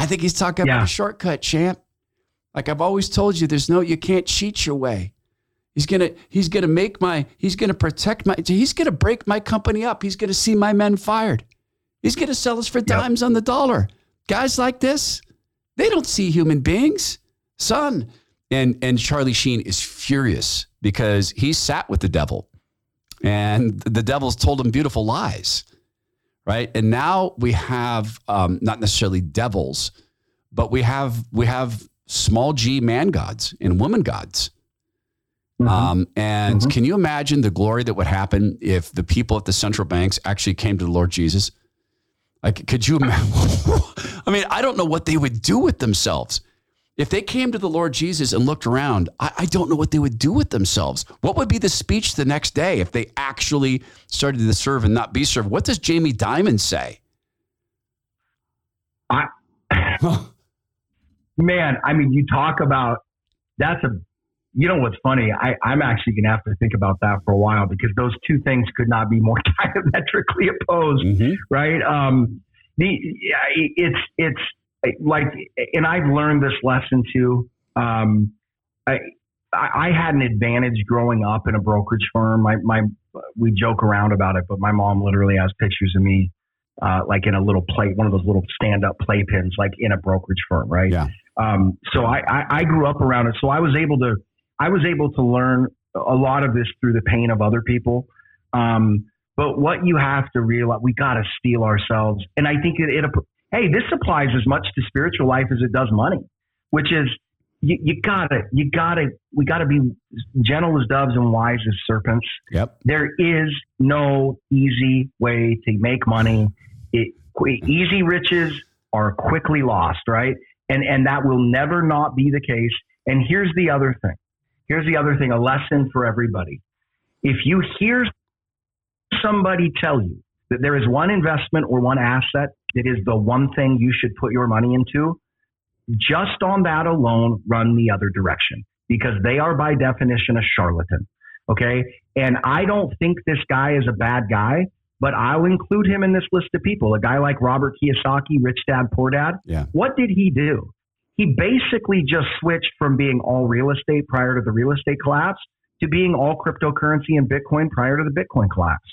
I 0.00 0.06
think 0.06 0.22
he's 0.22 0.32
talking 0.32 0.66
yeah. 0.66 0.76
about 0.76 0.84
a 0.84 0.88
shortcut, 0.88 1.42
champ. 1.42 1.78
Like 2.54 2.70
I've 2.70 2.80
always 2.80 3.10
told 3.10 3.38
you, 3.38 3.46
there's 3.46 3.68
no 3.68 3.80
you 3.80 3.98
can't 3.98 4.26
cheat 4.26 4.64
your 4.64 4.76
way. 4.76 5.12
He's 5.74 5.84
gonna 5.84 6.10
he's 6.30 6.48
gonna 6.48 6.68
make 6.68 7.00
my 7.00 7.26
he's 7.36 7.54
gonna 7.54 7.74
protect 7.74 8.24
my 8.24 8.34
he's 8.44 8.72
gonna 8.72 8.90
break 8.90 9.26
my 9.26 9.38
company 9.38 9.84
up. 9.84 10.02
He's 10.02 10.16
gonna 10.16 10.34
see 10.34 10.54
my 10.54 10.72
men 10.72 10.96
fired. 10.96 11.44
He's 12.02 12.16
gonna 12.16 12.34
sell 12.34 12.58
us 12.58 12.66
for 12.66 12.80
dimes 12.80 13.20
yep. 13.20 13.26
on 13.26 13.32
the 13.34 13.42
dollar. 13.42 13.88
Guys 14.26 14.58
like 14.58 14.80
this, 14.80 15.20
they 15.76 15.90
don't 15.90 16.06
see 16.06 16.30
human 16.30 16.60
beings, 16.60 17.18
son. 17.58 18.10
And 18.50 18.78
and 18.82 18.98
Charlie 18.98 19.34
Sheen 19.34 19.60
is 19.60 19.80
furious 19.80 20.66
because 20.80 21.30
he 21.30 21.52
sat 21.52 21.88
with 21.90 22.00
the 22.00 22.08
devil, 22.08 22.48
and 23.22 23.78
the 23.80 24.02
devil's 24.02 24.34
told 24.34 24.60
him 24.60 24.70
beautiful 24.70 25.04
lies 25.04 25.64
right? 26.50 26.68
And 26.74 26.90
now 26.90 27.34
we 27.38 27.52
have 27.52 28.18
um, 28.26 28.58
not 28.60 28.80
necessarily 28.80 29.20
devils, 29.20 29.92
but 30.50 30.72
we 30.72 30.82
have 30.82 31.24
we 31.30 31.46
have 31.46 31.88
small 32.08 32.52
g 32.52 32.80
man 32.80 33.08
gods 33.10 33.54
and 33.60 33.78
woman 33.78 34.02
gods. 34.02 34.50
Mm-hmm. 35.60 35.68
Um, 35.68 36.08
and 36.16 36.60
mm-hmm. 36.60 36.70
can 36.70 36.84
you 36.84 36.96
imagine 36.96 37.42
the 37.42 37.52
glory 37.52 37.84
that 37.84 37.94
would 37.94 38.08
happen 38.08 38.58
if 38.60 38.90
the 38.90 39.04
people 39.04 39.36
at 39.36 39.44
the 39.44 39.52
central 39.52 39.86
banks 39.86 40.18
actually 40.24 40.54
came 40.54 40.76
to 40.78 40.84
the 40.86 40.90
Lord 40.90 41.10
Jesus? 41.10 41.52
Like, 42.42 42.66
could 42.66 42.88
you 42.88 42.96
imagine? 42.96 43.32
I 44.26 44.30
mean, 44.32 44.44
I 44.50 44.60
don't 44.60 44.76
know 44.76 44.84
what 44.84 45.04
they 45.04 45.16
would 45.16 45.40
do 45.42 45.56
with 45.56 45.78
themselves. 45.78 46.40
If 47.00 47.08
they 47.08 47.22
came 47.22 47.50
to 47.52 47.58
the 47.58 47.68
Lord 47.68 47.94
Jesus 47.94 48.32
and 48.32 48.44
looked 48.44 48.66
around, 48.66 49.08
I, 49.18 49.32
I, 49.38 49.46
don't 49.46 49.70
know 49.70 49.76
what 49.76 49.90
they 49.90 49.98
would 49.98 50.18
do 50.18 50.32
with 50.32 50.50
themselves. 50.50 51.06
What 51.22 51.36
would 51.36 51.48
be 51.48 51.56
the 51.56 51.70
speech 51.70 52.14
the 52.14 52.26
next 52.26 52.50
day 52.50 52.80
if 52.80 52.92
they 52.92 53.10
actually 53.16 53.82
started 54.06 54.38
to 54.38 54.52
serve 54.52 54.84
and 54.84 54.92
not 54.92 55.14
be 55.14 55.24
served? 55.24 55.50
What 55.50 55.64
does 55.64 55.78
Jamie 55.78 56.12
Dimon 56.12 56.60
say? 56.60 57.00
I, 59.08 59.24
man, 61.38 61.78
I 61.84 61.94
mean, 61.94 62.12
you 62.12 62.26
talk 62.26 62.60
about 62.60 62.98
that's 63.56 63.82
a, 63.84 63.88
you 64.52 64.68
know 64.68 64.78
what's 64.78 64.96
funny? 65.02 65.32
I, 65.32 65.54
I'm 65.62 65.80
actually 65.80 66.14
going 66.14 66.24
to 66.24 66.30
have 66.30 66.44
to 66.44 66.54
think 66.56 66.72
about 66.74 66.98
that 67.00 67.20
for 67.24 67.32
a 67.32 67.38
while 67.38 67.66
because 67.66 67.90
those 67.96 68.14
two 68.26 68.40
things 68.40 68.66
could 68.76 68.88
not 68.88 69.08
be 69.08 69.20
more 69.20 69.38
diametrically 69.62 70.48
opposed, 70.48 71.04
mm-hmm. 71.04 71.32
right? 71.48 71.80
Um, 71.82 72.42
the, 72.76 72.96
it's, 73.76 73.98
it's, 74.18 74.40
like, 75.00 75.26
and 75.72 75.86
I've 75.86 76.06
learned 76.06 76.42
this 76.42 76.52
lesson 76.62 77.02
too. 77.12 77.48
Um, 77.76 78.32
I, 78.86 78.98
I 79.52 79.90
had 79.94 80.14
an 80.14 80.22
advantage 80.22 80.84
growing 80.86 81.24
up 81.24 81.48
in 81.48 81.54
a 81.54 81.60
brokerage 81.60 82.06
firm. 82.12 82.42
My, 82.42 82.56
my, 82.62 82.82
we 83.36 83.52
joke 83.52 83.82
around 83.82 84.12
about 84.12 84.36
it, 84.36 84.44
but 84.48 84.58
my 84.58 84.72
mom 84.72 85.02
literally 85.02 85.36
has 85.40 85.50
pictures 85.58 85.92
of 85.96 86.02
me 86.02 86.30
uh, 86.80 87.00
like 87.06 87.26
in 87.26 87.34
a 87.34 87.42
little 87.42 87.64
plate, 87.68 87.96
one 87.96 88.06
of 88.06 88.12
those 88.12 88.24
little 88.24 88.42
stand 88.54 88.84
up 88.84 88.96
playpens, 89.02 89.50
like 89.58 89.72
in 89.78 89.92
a 89.92 89.96
brokerage 89.96 90.38
firm, 90.48 90.68
right? 90.68 90.90
Yeah. 90.90 91.08
Um, 91.36 91.78
so 91.92 92.04
I, 92.04 92.20
I, 92.26 92.44
I 92.50 92.64
grew 92.64 92.86
up 92.86 93.00
around 93.00 93.26
it. 93.26 93.34
So 93.40 93.48
I 93.48 93.60
was 93.60 93.74
able 93.76 93.98
to, 93.98 94.16
I 94.58 94.68
was 94.68 94.82
able 94.88 95.10
to 95.12 95.22
learn 95.22 95.66
a 95.94 96.14
lot 96.14 96.42
of 96.42 96.54
this 96.54 96.66
through 96.80 96.92
the 96.94 97.02
pain 97.02 97.30
of 97.30 97.42
other 97.42 97.62
people. 97.62 98.06
Um, 98.52 99.06
but 99.36 99.58
what 99.58 99.86
you 99.86 99.96
have 99.96 100.30
to 100.32 100.40
realize, 100.40 100.80
we 100.82 100.92
got 100.92 101.14
to 101.14 101.22
steel 101.38 101.62
ourselves. 101.64 102.24
And 102.36 102.46
I 102.46 102.60
think 102.62 102.78
it, 102.78 102.90
it, 102.90 103.04
hey, 103.52 103.68
this 103.68 103.82
applies 103.92 104.28
as 104.36 104.46
much 104.46 104.66
to 104.74 104.82
spiritual 104.86 105.26
life 105.26 105.46
as 105.50 105.58
it 105.62 105.72
does 105.72 105.88
money, 105.90 106.20
which 106.70 106.92
is 106.92 107.08
you, 107.60 107.78
you 107.82 108.00
gotta, 108.00 108.42
you 108.52 108.70
gotta, 108.70 109.08
we 109.34 109.44
gotta 109.44 109.66
be 109.66 109.80
gentle 110.40 110.80
as 110.80 110.86
doves 110.88 111.14
and 111.14 111.32
wise 111.32 111.58
as 111.66 111.74
serpents. 111.86 112.26
Yep. 112.52 112.78
There 112.84 113.10
is 113.18 113.50
no 113.78 114.38
easy 114.50 115.10
way 115.18 115.58
to 115.64 115.78
make 115.78 116.06
money. 116.06 116.48
It, 116.92 117.14
easy 117.66 118.02
riches 118.02 118.52
are 118.92 119.12
quickly 119.12 119.62
lost, 119.62 120.00
right? 120.08 120.36
And 120.68 120.84
and 120.84 121.06
that 121.06 121.24
will 121.24 121.50
never 121.50 121.82
not 121.82 122.16
be 122.16 122.30
the 122.30 122.40
case. 122.40 122.72
And 123.06 123.24
here's 123.26 123.52
the 123.54 123.70
other 123.70 123.96
thing. 124.02 124.14
Here's 124.66 124.86
the 124.86 124.96
other 124.96 125.16
thing, 125.16 125.32
a 125.32 125.40
lesson 125.40 125.90
for 125.92 126.06
everybody. 126.06 126.60
If 127.22 127.38
you 127.44 127.62
hear 127.78 128.06
somebody 129.22 129.72
tell 129.80 130.00
you 130.00 130.22
that 130.50 130.60
there 130.62 130.76
is 130.76 130.86
one 130.88 131.10
investment 131.10 131.66
or 131.68 131.80
one 131.80 131.98
asset 131.98 132.50
that 132.74 132.86
is 132.86 133.04
the 133.04 133.16
one 133.16 133.50
thing 133.54 133.78
you 133.80 133.92
should 133.98 134.14
put 134.16 134.32
your 134.32 134.46
money 134.46 134.74
into, 134.74 135.20
just 135.98 136.42
on 136.42 136.62
that 136.64 136.86
alone, 136.86 137.42
run 137.48 137.76
the 137.76 137.90
other 137.90 138.10
direction 138.14 138.64
because 138.88 139.14
they 139.22 139.38
are 139.38 139.54
by 139.54 139.74
definition 139.74 140.36
a 140.36 140.42
charlatan. 140.56 141.06
Okay. 141.48 141.84
And 142.16 142.36
I 142.44 142.64
don't 142.64 142.92
think 142.98 143.18
this 143.26 143.38
guy 143.48 143.76
is 143.76 143.84
a 143.88 143.92
bad 143.92 144.24
guy, 144.30 144.66
but 145.00 145.14
I'll 145.14 145.44
include 145.44 145.86
him 145.86 146.02
in 146.02 146.12
this 146.12 146.24
list 146.32 146.48
of 146.54 146.62
people. 146.62 146.94
A 146.94 147.00
guy 147.00 147.18
like 147.18 147.40
Robert 147.40 147.74
Kiyosaki, 147.82 148.38
Rich 148.40 148.60
Dad, 148.66 148.86
Poor 148.92 149.10
Dad. 149.10 149.34
Yeah. 149.44 149.66
What 149.72 149.96
did 149.96 150.10
he 150.10 150.30
do? 150.30 150.72
He 151.16 151.34
basically 151.36 152.02
just 152.02 152.26
switched 152.40 152.70
from 152.78 152.96
being 152.96 153.20
all 153.22 153.46
real 153.46 153.70
estate 153.70 154.06
prior 154.08 154.36
to 154.36 154.42
the 154.44 154.52
real 154.52 154.72
estate 154.72 154.98
collapse 155.02 155.40
to 155.82 155.88
being 155.88 156.14
all 156.14 156.36
cryptocurrency 156.36 157.16
and 157.16 157.28
Bitcoin 157.28 157.70
prior 157.70 157.96
to 157.96 158.04
the 158.04 158.10
Bitcoin 158.10 158.48
collapse, 158.52 158.88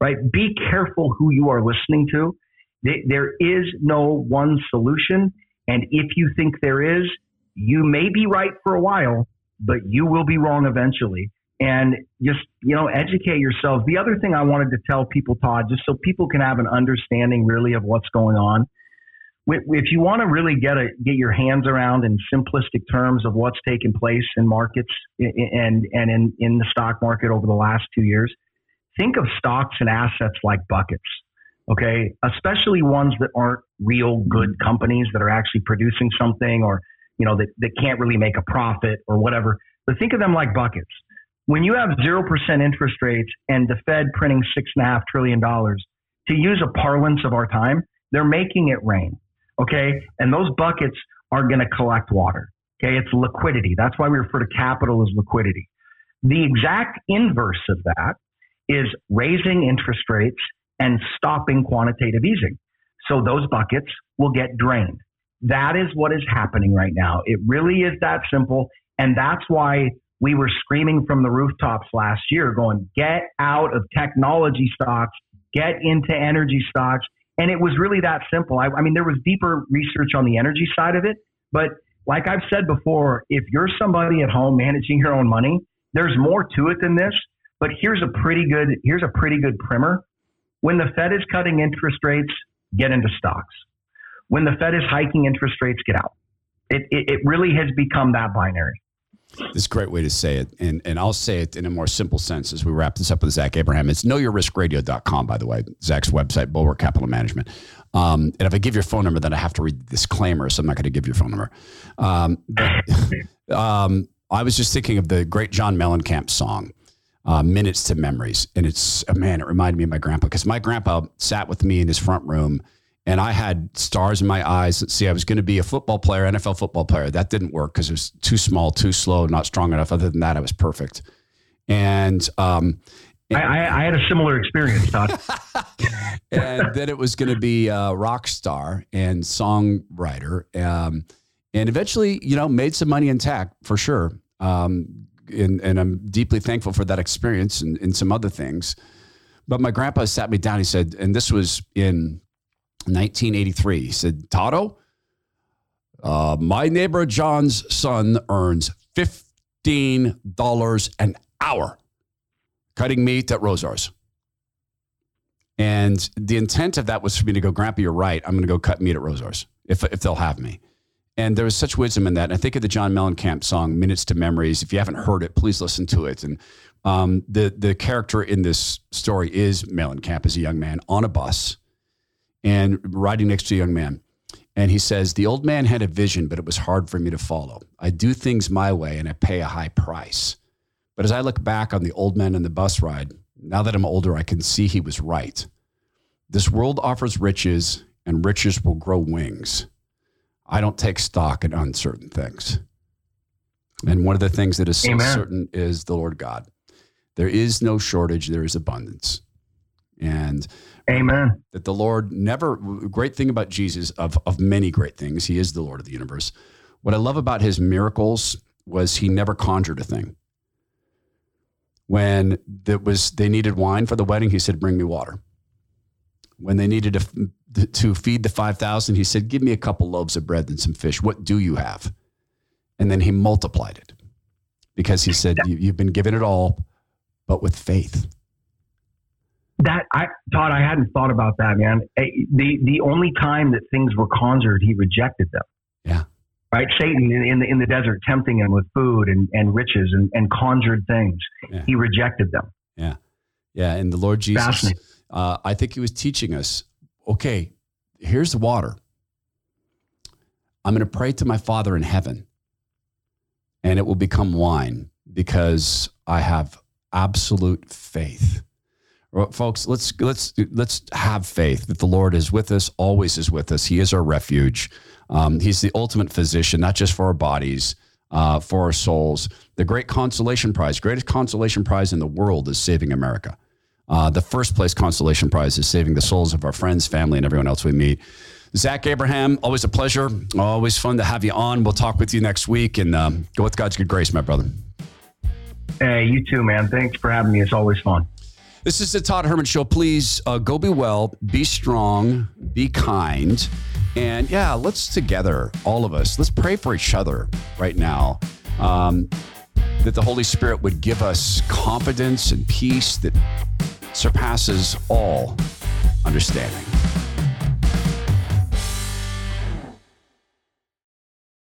right? 0.00 0.16
Be 0.32 0.54
careful 0.70 1.14
who 1.18 1.32
you 1.32 1.48
are 1.50 1.62
listening 1.64 2.08
to. 2.12 2.36
There 2.82 3.32
is 3.38 3.66
no 3.80 4.24
one 4.28 4.58
solution. 4.70 5.32
And 5.68 5.84
if 5.90 6.12
you 6.16 6.30
think 6.36 6.56
there 6.60 7.00
is, 7.00 7.08
you 7.54 7.84
may 7.84 8.08
be 8.12 8.26
right 8.26 8.52
for 8.62 8.74
a 8.74 8.80
while, 8.80 9.28
but 9.60 9.78
you 9.86 10.06
will 10.06 10.24
be 10.24 10.38
wrong 10.38 10.66
eventually. 10.66 11.30
And 11.60 11.94
just, 12.20 12.40
you 12.62 12.74
know, 12.74 12.88
educate 12.88 13.38
yourselves. 13.38 13.84
The 13.86 13.98
other 13.98 14.18
thing 14.20 14.34
I 14.34 14.42
wanted 14.42 14.70
to 14.70 14.78
tell 14.90 15.04
people, 15.04 15.36
Todd, 15.36 15.66
just 15.70 15.82
so 15.86 15.96
people 16.02 16.26
can 16.26 16.40
have 16.40 16.58
an 16.58 16.66
understanding 16.66 17.46
really 17.46 17.74
of 17.74 17.84
what's 17.84 18.08
going 18.12 18.36
on. 18.36 18.66
If 19.46 19.84
you 19.90 20.00
want 20.00 20.22
to 20.22 20.26
really 20.26 20.56
get 20.60 20.76
a, 20.76 20.88
get 21.04 21.14
your 21.14 21.30
hands 21.30 21.66
around 21.68 22.04
in 22.04 22.16
simplistic 22.34 22.82
terms 22.90 23.24
of 23.24 23.34
what's 23.34 23.58
taken 23.66 23.92
place 23.92 24.24
in 24.36 24.48
markets 24.48 24.92
and, 25.20 25.86
and 25.92 26.10
in, 26.10 26.32
in 26.38 26.58
the 26.58 26.66
stock 26.70 26.98
market 27.00 27.30
over 27.30 27.46
the 27.46 27.52
last 27.52 27.84
two 27.94 28.02
years, 28.02 28.32
think 28.98 29.16
of 29.16 29.26
stocks 29.38 29.76
and 29.78 29.88
assets 29.88 30.38
like 30.42 30.60
buckets 30.68 31.02
okay? 31.70 32.12
Especially 32.24 32.82
ones 32.82 33.14
that 33.20 33.30
aren't 33.36 33.60
real 33.80 34.24
good 34.28 34.50
mm-hmm. 34.50 34.66
companies 34.66 35.06
that 35.12 35.22
are 35.22 35.30
actually 35.30 35.62
producing 35.64 36.10
something 36.18 36.62
or, 36.62 36.80
you 37.18 37.26
know, 37.26 37.36
that, 37.36 37.48
that 37.58 37.70
can't 37.80 37.98
really 37.98 38.16
make 38.16 38.36
a 38.36 38.42
profit 38.50 39.00
or 39.06 39.18
whatever. 39.18 39.58
But 39.86 39.98
think 39.98 40.12
of 40.12 40.20
them 40.20 40.34
like 40.34 40.54
buckets. 40.54 40.90
When 41.46 41.64
you 41.64 41.74
have 41.74 41.90
0% 41.98 42.22
interest 42.64 42.96
rates 43.02 43.30
and 43.48 43.68
the 43.68 43.76
Fed 43.84 44.06
printing 44.14 44.42
$6.5 44.56 45.02
trillion, 45.10 45.40
to 45.40 46.34
use 46.34 46.62
a 46.64 46.70
parlance 46.78 47.20
of 47.24 47.32
our 47.32 47.46
time, 47.48 47.82
they're 48.12 48.24
making 48.24 48.68
it 48.68 48.78
rain, 48.84 49.18
okay? 49.60 49.90
And 50.20 50.32
those 50.32 50.48
buckets 50.56 50.96
are 51.32 51.48
going 51.48 51.58
to 51.58 51.68
collect 51.76 52.12
water, 52.12 52.48
okay? 52.82 52.96
It's 52.96 53.12
liquidity. 53.12 53.74
That's 53.76 53.98
why 53.98 54.08
we 54.08 54.18
refer 54.18 54.38
to 54.38 54.46
capital 54.56 55.02
as 55.02 55.08
liquidity. 55.16 55.68
The 56.22 56.44
exact 56.44 57.00
inverse 57.08 57.60
of 57.68 57.82
that 57.84 58.14
is 58.68 58.86
raising 59.10 59.64
interest 59.68 60.02
rates 60.08 60.36
and 60.82 61.00
stopping 61.16 61.62
quantitative 61.62 62.24
easing. 62.24 62.58
So 63.08 63.22
those 63.24 63.46
buckets 63.50 63.86
will 64.18 64.30
get 64.30 64.56
drained. 64.58 64.98
That 65.42 65.76
is 65.76 65.88
what 65.94 66.12
is 66.12 66.22
happening 66.28 66.74
right 66.74 66.92
now. 66.94 67.22
It 67.24 67.38
really 67.46 67.82
is 67.82 67.92
that 68.00 68.20
simple. 68.32 68.68
And 68.98 69.16
that's 69.16 69.44
why 69.48 69.90
we 70.20 70.34
were 70.34 70.50
screaming 70.60 71.04
from 71.06 71.22
the 71.22 71.30
rooftops 71.30 71.86
last 71.92 72.22
year, 72.30 72.52
going, 72.52 72.88
get 72.96 73.22
out 73.38 73.74
of 73.74 73.84
technology 73.96 74.70
stocks, 74.74 75.16
get 75.54 75.74
into 75.82 76.12
energy 76.14 76.60
stocks. 76.68 77.06
And 77.38 77.50
it 77.50 77.60
was 77.60 77.72
really 77.78 78.00
that 78.00 78.22
simple. 78.32 78.58
I, 78.58 78.66
I 78.76 78.82
mean, 78.82 78.94
there 78.94 79.04
was 79.04 79.18
deeper 79.24 79.64
research 79.70 80.10
on 80.16 80.24
the 80.24 80.36
energy 80.36 80.66
side 80.76 80.96
of 80.96 81.04
it. 81.04 81.16
But 81.52 81.70
like 82.06 82.26
I've 82.26 82.42
said 82.52 82.66
before, 82.66 83.22
if 83.30 83.44
you're 83.52 83.68
somebody 83.80 84.22
at 84.22 84.30
home 84.30 84.56
managing 84.56 84.98
your 84.98 85.14
own 85.14 85.28
money, 85.28 85.60
there's 85.92 86.16
more 86.18 86.44
to 86.56 86.68
it 86.68 86.78
than 86.80 86.96
this. 86.96 87.14
But 87.60 87.70
here's 87.80 88.02
a 88.02 88.18
pretty 88.20 88.44
good 88.50 88.68
here's 88.82 89.04
a 89.04 89.18
pretty 89.18 89.40
good 89.40 89.56
primer. 89.58 90.02
When 90.62 90.78
the 90.78 90.86
Fed 90.96 91.12
is 91.12 91.20
cutting 91.30 91.58
interest 91.58 91.98
rates, 92.02 92.32
get 92.76 92.92
into 92.92 93.08
stocks. 93.18 93.54
When 94.28 94.44
the 94.44 94.52
Fed 94.58 94.74
is 94.74 94.82
hiking 94.88 95.26
interest 95.26 95.56
rates, 95.60 95.80
get 95.84 95.96
out. 95.96 96.14
It, 96.70 96.82
it, 96.90 97.10
it 97.10 97.20
really 97.24 97.50
has 97.54 97.68
become 97.76 98.12
that 98.12 98.32
binary. 98.32 98.80
This 99.38 99.62
is 99.62 99.66
a 99.66 99.68
great 99.68 99.90
way 99.90 100.02
to 100.02 100.10
say 100.10 100.36
it. 100.36 100.54
And, 100.60 100.80
and 100.84 100.98
I'll 100.98 101.12
say 101.12 101.40
it 101.40 101.56
in 101.56 101.66
a 101.66 101.70
more 101.70 101.86
simple 101.86 102.18
sense 102.18 102.52
as 102.52 102.64
we 102.64 102.70
wrap 102.70 102.94
this 102.94 103.10
up 103.10 103.22
with 103.22 103.32
Zach 103.32 103.56
Abraham. 103.56 103.90
It's 103.90 104.04
knowyourriskradio.com, 104.04 105.26
by 105.26 105.36
the 105.36 105.46
way, 105.46 105.64
Zach's 105.82 106.10
website, 106.10 106.52
Bulwark 106.52 106.78
Capital 106.78 107.08
Management. 107.08 107.48
Um, 107.92 108.32
and 108.38 108.42
if 108.42 108.54
I 108.54 108.58
give 108.58 108.74
your 108.74 108.84
phone 108.84 109.04
number, 109.04 109.20
then 109.20 109.32
I 109.32 109.38
have 109.38 109.52
to 109.54 109.62
read 109.62 109.80
the 109.80 109.90
disclaimer, 109.90 110.48
so 110.48 110.60
I'm 110.60 110.66
not 110.66 110.76
going 110.76 110.84
to 110.84 110.90
give 110.90 111.06
your 111.06 111.14
phone 111.14 111.30
number. 111.30 111.50
Um, 111.98 112.38
but 112.48 112.70
um, 113.56 114.08
I 114.30 114.44
was 114.44 114.56
just 114.56 114.72
thinking 114.72 114.98
of 114.98 115.08
the 115.08 115.24
great 115.24 115.50
John 115.50 115.76
Mellencamp 115.76 116.30
song 116.30 116.72
uh, 117.24 117.42
minutes 117.42 117.84
to 117.84 117.94
memories. 117.94 118.48
And 118.56 118.66
it's, 118.66 119.04
oh, 119.08 119.14
man, 119.14 119.40
it 119.40 119.46
reminded 119.46 119.78
me 119.78 119.84
of 119.84 119.90
my 119.90 119.98
grandpa 119.98 120.26
because 120.26 120.46
my 120.46 120.58
grandpa 120.58 121.02
sat 121.18 121.48
with 121.48 121.64
me 121.64 121.80
in 121.80 121.88
his 121.88 121.98
front 121.98 122.24
room 122.26 122.62
and 123.06 123.20
I 123.20 123.32
had 123.32 123.76
stars 123.76 124.20
in 124.20 124.26
my 124.26 124.48
eyes. 124.48 124.84
See, 124.92 125.08
I 125.08 125.12
was 125.12 125.24
going 125.24 125.36
to 125.36 125.42
be 125.42 125.58
a 125.58 125.62
football 125.62 125.98
player, 125.98 126.24
NFL 126.24 126.58
football 126.58 126.84
player. 126.84 127.10
That 127.10 127.30
didn't 127.30 127.52
work 127.52 127.74
because 127.74 127.90
it 127.90 127.92
was 127.92 128.10
too 128.22 128.36
small, 128.36 128.70
too 128.70 128.92
slow, 128.92 129.26
not 129.26 129.46
strong 129.46 129.72
enough. 129.72 129.92
Other 129.92 130.10
than 130.10 130.20
that, 130.20 130.36
I 130.36 130.40
was 130.40 130.52
perfect. 130.52 131.02
And, 131.68 132.28
um, 132.38 132.80
I, 133.32 133.80
I, 133.80 133.84
had 133.84 133.94
a 133.94 134.08
similar 134.08 134.38
experience, 134.38 134.90
Todd. 134.90 135.18
and 136.30 136.74
then 136.74 136.90
it 136.90 136.98
was 136.98 137.16
going 137.16 137.32
to 137.32 137.40
be 137.40 137.68
a 137.68 137.94
rock 137.94 138.26
star 138.26 138.84
and 138.92 139.22
songwriter. 139.22 140.44
Um, 140.60 141.06
and 141.54 141.68
eventually, 141.68 142.18
you 142.22 142.36
know, 142.36 142.48
made 142.48 142.74
some 142.74 142.88
money 142.88 143.08
in 143.08 143.18
tech 143.18 143.52
for 143.62 143.76
sure. 143.76 144.12
Um, 144.38 145.06
and, 145.28 145.60
and 145.60 145.78
I'm 145.78 145.98
deeply 146.10 146.40
thankful 146.40 146.72
for 146.72 146.84
that 146.84 146.98
experience 146.98 147.60
and, 147.60 147.78
and 147.80 147.96
some 147.96 148.12
other 148.12 148.28
things. 148.28 148.76
But 149.48 149.60
my 149.60 149.70
grandpa 149.70 150.04
sat 150.04 150.30
me 150.30 150.38
down. 150.38 150.58
He 150.58 150.64
said, 150.64 150.94
and 150.98 151.14
this 151.14 151.30
was 151.30 151.62
in 151.74 152.20
1983. 152.86 153.80
He 153.80 153.92
said, 153.92 154.30
Tato, 154.30 154.78
uh, 156.02 156.36
my 156.40 156.68
neighbor 156.68 157.06
John's 157.06 157.64
son 157.74 158.18
earns 158.28 158.70
$15 158.96 160.94
an 160.98 161.16
hour 161.40 161.78
cutting 162.74 163.04
meat 163.04 163.30
at 163.30 163.42
Rosar's. 163.42 163.90
And 165.58 166.08
the 166.16 166.36
intent 166.38 166.78
of 166.78 166.86
that 166.86 167.02
was 167.02 167.16
for 167.16 167.26
me 167.26 167.32
to 167.34 167.40
go, 167.40 167.52
Grandpa, 167.52 167.82
you're 167.82 167.92
right. 167.92 168.22
I'm 168.24 168.32
going 168.32 168.42
to 168.42 168.48
go 168.48 168.58
cut 168.58 168.80
meat 168.80 168.96
at 168.96 169.02
Rosar's 169.02 169.46
if, 169.66 169.84
if 169.84 170.00
they'll 170.00 170.14
have 170.14 170.38
me. 170.38 170.60
And 171.16 171.36
there 171.36 171.44
was 171.44 171.56
such 171.56 171.76
wisdom 171.76 172.06
in 172.06 172.14
that. 172.14 172.24
And 172.24 172.32
I 172.32 172.36
think 172.36 172.56
of 172.56 172.62
the 172.62 172.68
John 172.68 172.92
Mellencamp 172.92 173.44
song, 173.44 173.78
Minutes 173.78 174.04
to 174.06 174.14
Memories. 174.14 174.62
If 174.62 174.72
you 174.72 174.78
haven't 174.78 174.94
heard 174.94 175.22
it, 175.22 175.34
please 175.34 175.60
listen 175.60 175.86
to 175.88 176.06
it. 176.06 176.24
And 176.24 176.38
um, 176.84 177.22
the, 177.28 177.52
the 177.56 177.74
character 177.74 178.22
in 178.22 178.42
this 178.42 178.80
story 178.90 179.34
is 179.34 179.64
Mellencamp 179.64 180.24
as 180.24 180.36
a 180.36 180.40
young 180.40 180.58
man 180.58 180.80
on 180.88 181.04
a 181.04 181.08
bus 181.08 181.58
and 182.42 182.80
riding 182.82 183.28
next 183.28 183.44
to 183.44 183.54
a 183.54 183.58
young 183.58 183.74
man. 183.74 184.00
And 184.56 184.70
he 184.70 184.78
says, 184.78 185.14
The 185.14 185.26
old 185.26 185.44
man 185.44 185.64
had 185.66 185.82
a 185.82 185.86
vision, 185.86 186.28
but 186.28 186.38
it 186.38 186.44
was 186.44 186.56
hard 186.56 186.88
for 186.88 186.98
me 186.98 187.10
to 187.10 187.18
follow. 187.18 187.60
I 187.78 187.90
do 187.90 188.14
things 188.14 188.50
my 188.50 188.72
way 188.72 188.98
and 188.98 189.08
I 189.08 189.12
pay 189.12 189.40
a 189.40 189.46
high 189.46 189.68
price. 189.68 190.36
But 190.96 191.04
as 191.04 191.12
I 191.12 191.20
look 191.20 191.42
back 191.42 191.72
on 191.72 191.82
the 191.82 191.92
old 191.92 192.16
man 192.16 192.34
and 192.34 192.44
the 192.44 192.50
bus 192.50 192.82
ride, 192.82 193.12
now 193.40 193.62
that 193.62 193.74
I'm 193.74 193.86
older, 193.86 194.16
I 194.16 194.22
can 194.22 194.40
see 194.40 194.66
he 194.66 194.80
was 194.80 195.00
right. 195.00 195.46
This 196.28 196.50
world 196.50 196.80
offers 196.82 197.20
riches, 197.20 197.84
and 198.06 198.24
riches 198.24 198.62
will 198.64 198.74
grow 198.74 198.98
wings. 198.98 199.66
I 200.52 200.60
don't 200.60 200.76
take 200.78 200.98
stock 200.98 201.44
in 201.44 201.52
uncertain 201.54 202.10
things. 202.10 202.60
And 203.86 204.04
one 204.04 204.14
of 204.14 204.20
the 204.20 204.28
things 204.28 204.58
that 204.58 204.68
is 204.68 204.76
so 204.76 204.96
certain 204.98 205.48
is 205.52 205.84
the 205.84 205.96
Lord 205.96 206.18
God. 206.18 206.46
There 207.16 207.28
is 207.28 207.62
no 207.62 207.78
shortage, 207.78 208.28
there 208.28 208.44
is 208.44 208.54
abundance. 208.54 209.22
And 210.00 210.46
Amen. 210.90 211.42
That 211.52 211.64
the 211.64 211.74
Lord 211.74 212.12
never, 212.12 212.56
great 212.56 213.16
thing 213.16 213.30
about 213.30 213.48
Jesus, 213.48 213.90
of, 213.92 214.18
of 214.26 214.38
many 214.40 214.70
great 214.70 214.96
things, 214.96 215.24
he 215.26 215.38
is 215.38 215.52
the 215.52 215.62
Lord 215.62 215.80
of 215.80 215.86
the 215.86 215.92
universe. 215.92 216.32
What 216.82 216.94
I 216.94 216.98
love 216.98 217.16
about 217.16 217.40
his 217.40 217.60
miracles 217.60 218.36
was 218.66 218.96
he 218.96 219.08
never 219.08 219.34
conjured 219.34 219.80
a 219.80 219.84
thing. 219.84 220.16
When 221.86 222.38
that 222.64 222.84
was 222.84 223.10
they 223.12 223.28
needed 223.28 223.56
wine 223.56 223.86
for 223.86 223.96
the 223.96 224.04
wedding, 224.04 224.30
he 224.30 224.38
said, 224.38 224.60
Bring 224.60 224.76
me 224.76 224.84
water. 224.84 225.22
when 226.38 226.56
they 226.56 226.66
needed 226.66 226.94
to, 226.94 227.30
to 227.54 227.94
feed 227.94 228.22
the 228.22 228.28
5,000, 228.28 228.94
he 228.94 229.04
said, 229.04 229.28
Give 229.28 229.42
me 229.42 229.52
a 229.52 229.56
couple 229.56 229.90
loaves 229.90 230.16
of 230.16 230.26
bread 230.26 230.48
and 230.48 230.58
some 230.58 230.74
fish. 230.74 231.02
What 231.02 231.24
do 231.24 231.38
you 231.38 231.56
have? 231.56 231.92
And 232.78 232.90
then 232.90 233.00
he 233.00 233.10
multiplied 233.10 233.78
it 233.78 233.92
because 234.74 235.04
he 235.04 235.12
said, 235.12 235.36
You've 235.46 235.76
been 235.76 235.92
given 235.92 236.14
it 236.14 236.22
all, 236.22 236.64
but 237.26 237.42
with 237.42 237.56
faith. 237.56 238.06
That 239.58 239.84
I 239.92 240.06
thought 240.32 240.50
I 240.50 240.60
hadn't 240.60 240.92
thought 240.92 241.10
about 241.10 241.36
that, 241.38 241.56
man. 241.56 241.82
The 241.96 242.58
the 242.64 242.80
only 242.80 243.12
time 243.20 243.52
that 243.52 243.60
things 243.70 243.94
were 243.96 244.08
conjured, 244.08 244.62
he 244.64 244.74
rejected 244.74 245.28
them. 245.32 245.42
Yeah. 245.84 246.04
Right? 246.52 246.66
Satan 246.80 247.12
in 247.12 247.38
the 247.38 247.48
in 247.48 247.58
the 247.58 247.66
desert 247.66 248.00
tempting 248.08 248.38
him 248.38 248.50
with 248.50 248.66
food 248.74 249.08
and, 249.08 249.28
and 249.32 249.54
riches 249.54 249.90
and, 249.92 250.10
and 250.14 250.28
conjured 250.30 250.84
things. 250.88 251.16
Yeah. 251.50 251.62
He 251.66 251.74
rejected 251.76 252.32
them. 252.32 252.50
Yeah. 252.76 252.96
Yeah. 253.54 253.74
And 253.74 253.92
the 253.92 253.98
Lord 253.98 254.20
Jesus 254.20 254.72
uh, 255.12 255.36
I 255.44 255.54
think 255.54 255.74
he 255.74 255.80
was 255.80 255.92
teaching 255.92 256.34
us 256.34 256.64
okay, 257.06 257.52
here's 257.98 258.32
the 258.32 258.38
water. 258.38 258.76
I'm 260.64 260.74
going 260.74 260.80
to 260.80 260.98
pray 260.98 261.12
to 261.12 261.24
my 261.24 261.38
Father 261.38 261.76
in 261.76 261.82
heaven, 261.82 262.26
and 263.64 263.78
it 263.78 263.86
will 263.86 263.96
become 263.96 264.32
wine 264.32 264.90
because 265.12 265.90
I 266.06 266.20
have 266.20 266.60
absolute 266.92 267.70
faith. 267.70 268.42
Well, 269.10 269.30
folks, 269.30 269.66
let's 269.66 269.92
let's 270.00 270.32
let's 270.52 270.82
have 270.92 271.26
faith 271.26 271.66
that 271.66 271.78
the 271.78 271.86
Lord 271.86 272.14
is 272.14 272.32
with 272.32 272.50
us, 272.50 272.70
always 272.78 273.18
is 273.18 273.30
with 273.30 273.52
us. 273.52 273.66
He 273.66 273.78
is 273.78 273.92
our 273.92 274.02
refuge. 274.02 274.70
Um, 275.10 275.38
he's 275.40 275.60
the 275.60 275.70
ultimate 275.74 276.10
physician, 276.10 276.60
not 276.60 276.74
just 276.74 276.94
for 276.94 277.06
our 277.06 277.12
bodies, 277.12 277.76
uh, 278.10 278.40
for 278.40 278.62
our 278.62 278.72
souls. 278.72 279.28
The 279.56 279.64
great 279.64 279.86
consolation 279.86 280.54
prize, 280.54 280.80
greatest 280.80 281.06
consolation 281.06 281.62
prize 281.62 281.92
in 281.92 281.98
the 281.98 282.06
world, 282.06 282.48
is 282.48 282.58
saving 282.58 282.92
America. 282.92 283.36
Uh, 283.92 284.08
the 284.08 284.22
first 284.22 284.56
place 284.56 284.72
consolation 284.72 285.28
prize 285.28 285.58
is 285.58 285.68
saving 285.68 285.92
the 285.92 286.00
souls 286.00 286.32
of 286.32 286.46
our 286.46 286.52
friends, 286.52 286.86
family, 286.86 287.18
and 287.18 287.26
everyone 287.26 287.46
else 287.46 287.62
we 287.62 287.72
meet. 287.72 288.00
Zach 288.56 288.86
Abraham, 288.86 289.38
always 289.42 289.64
a 289.64 289.68
pleasure. 289.68 290.08
Always 290.38 290.78
fun 290.78 290.96
to 290.96 291.04
have 291.04 291.22
you 291.24 291.32
on. 291.32 291.62
We'll 291.62 291.74
talk 291.74 291.98
with 291.98 292.14
you 292.14 292.22
next 292.22 292.48
week 292.48 292.78
and 292.78 292.94
um, 292.94 293.28
go 293.36 293.44
with 293.44 293.54
God's 293.54 293.76
good 293.76 293.88
grace, 293.88 294.14
my 294.14 294.22
brother. 294.22 294.46
Hey, 295.78 296.06
you 296.06 296.24
too, 296.24 296.42
man. 296.42 296.68
Thanks 296.68 296.96
for 296.96 297.10
having 297.10 297.32
me. 297.32 297.42
It's 297.42 297.52
always 297.52 297.80
fun. 297.80 298.06
This 298.64 298.80
is 298.80 298.92
the 298.92 299.00
Todd 299.00 299.26
Herman 299.26 299.44
Show. 299.44 299.64
Please 299.64 300.22
uh, 300.24 300.38
go 300.38 300.58
be 300.58 300.70
well, 300.70 301.14
be 301.26 301.44
strong, 301.44 302.28
be 302.54 302.68
kind. 302.70 303.46
And 303.94 304.30
yeah, 304.30 304.54
let's 304.54 304.88
together, 304.94 305.52
all 305.64 305.84
of 305.84 305.92
us, 305.92 306.18
let's 306.18 306.30
pray 306.30 306.56
for 306.56 306.74
each 306.74 306.94
other 306.94 307.28
right 307.58 307.76
now. 307.76 308.20
Um, 308.58 309.10
that 309.84 309.94
the 309.94 310.02
Holy 310.02 310.22
Spirit 310.22 310.62
would 310.62 310.80
give 310.80 311.02
us 311.02 311.42
confidence 311.48 312.30
and 312.30 312.46
peace 312.46 312.96
that 312.98 313.12
surpasses 313.94 314.76
all 314.88 315.36
understanding. 316.04 316.64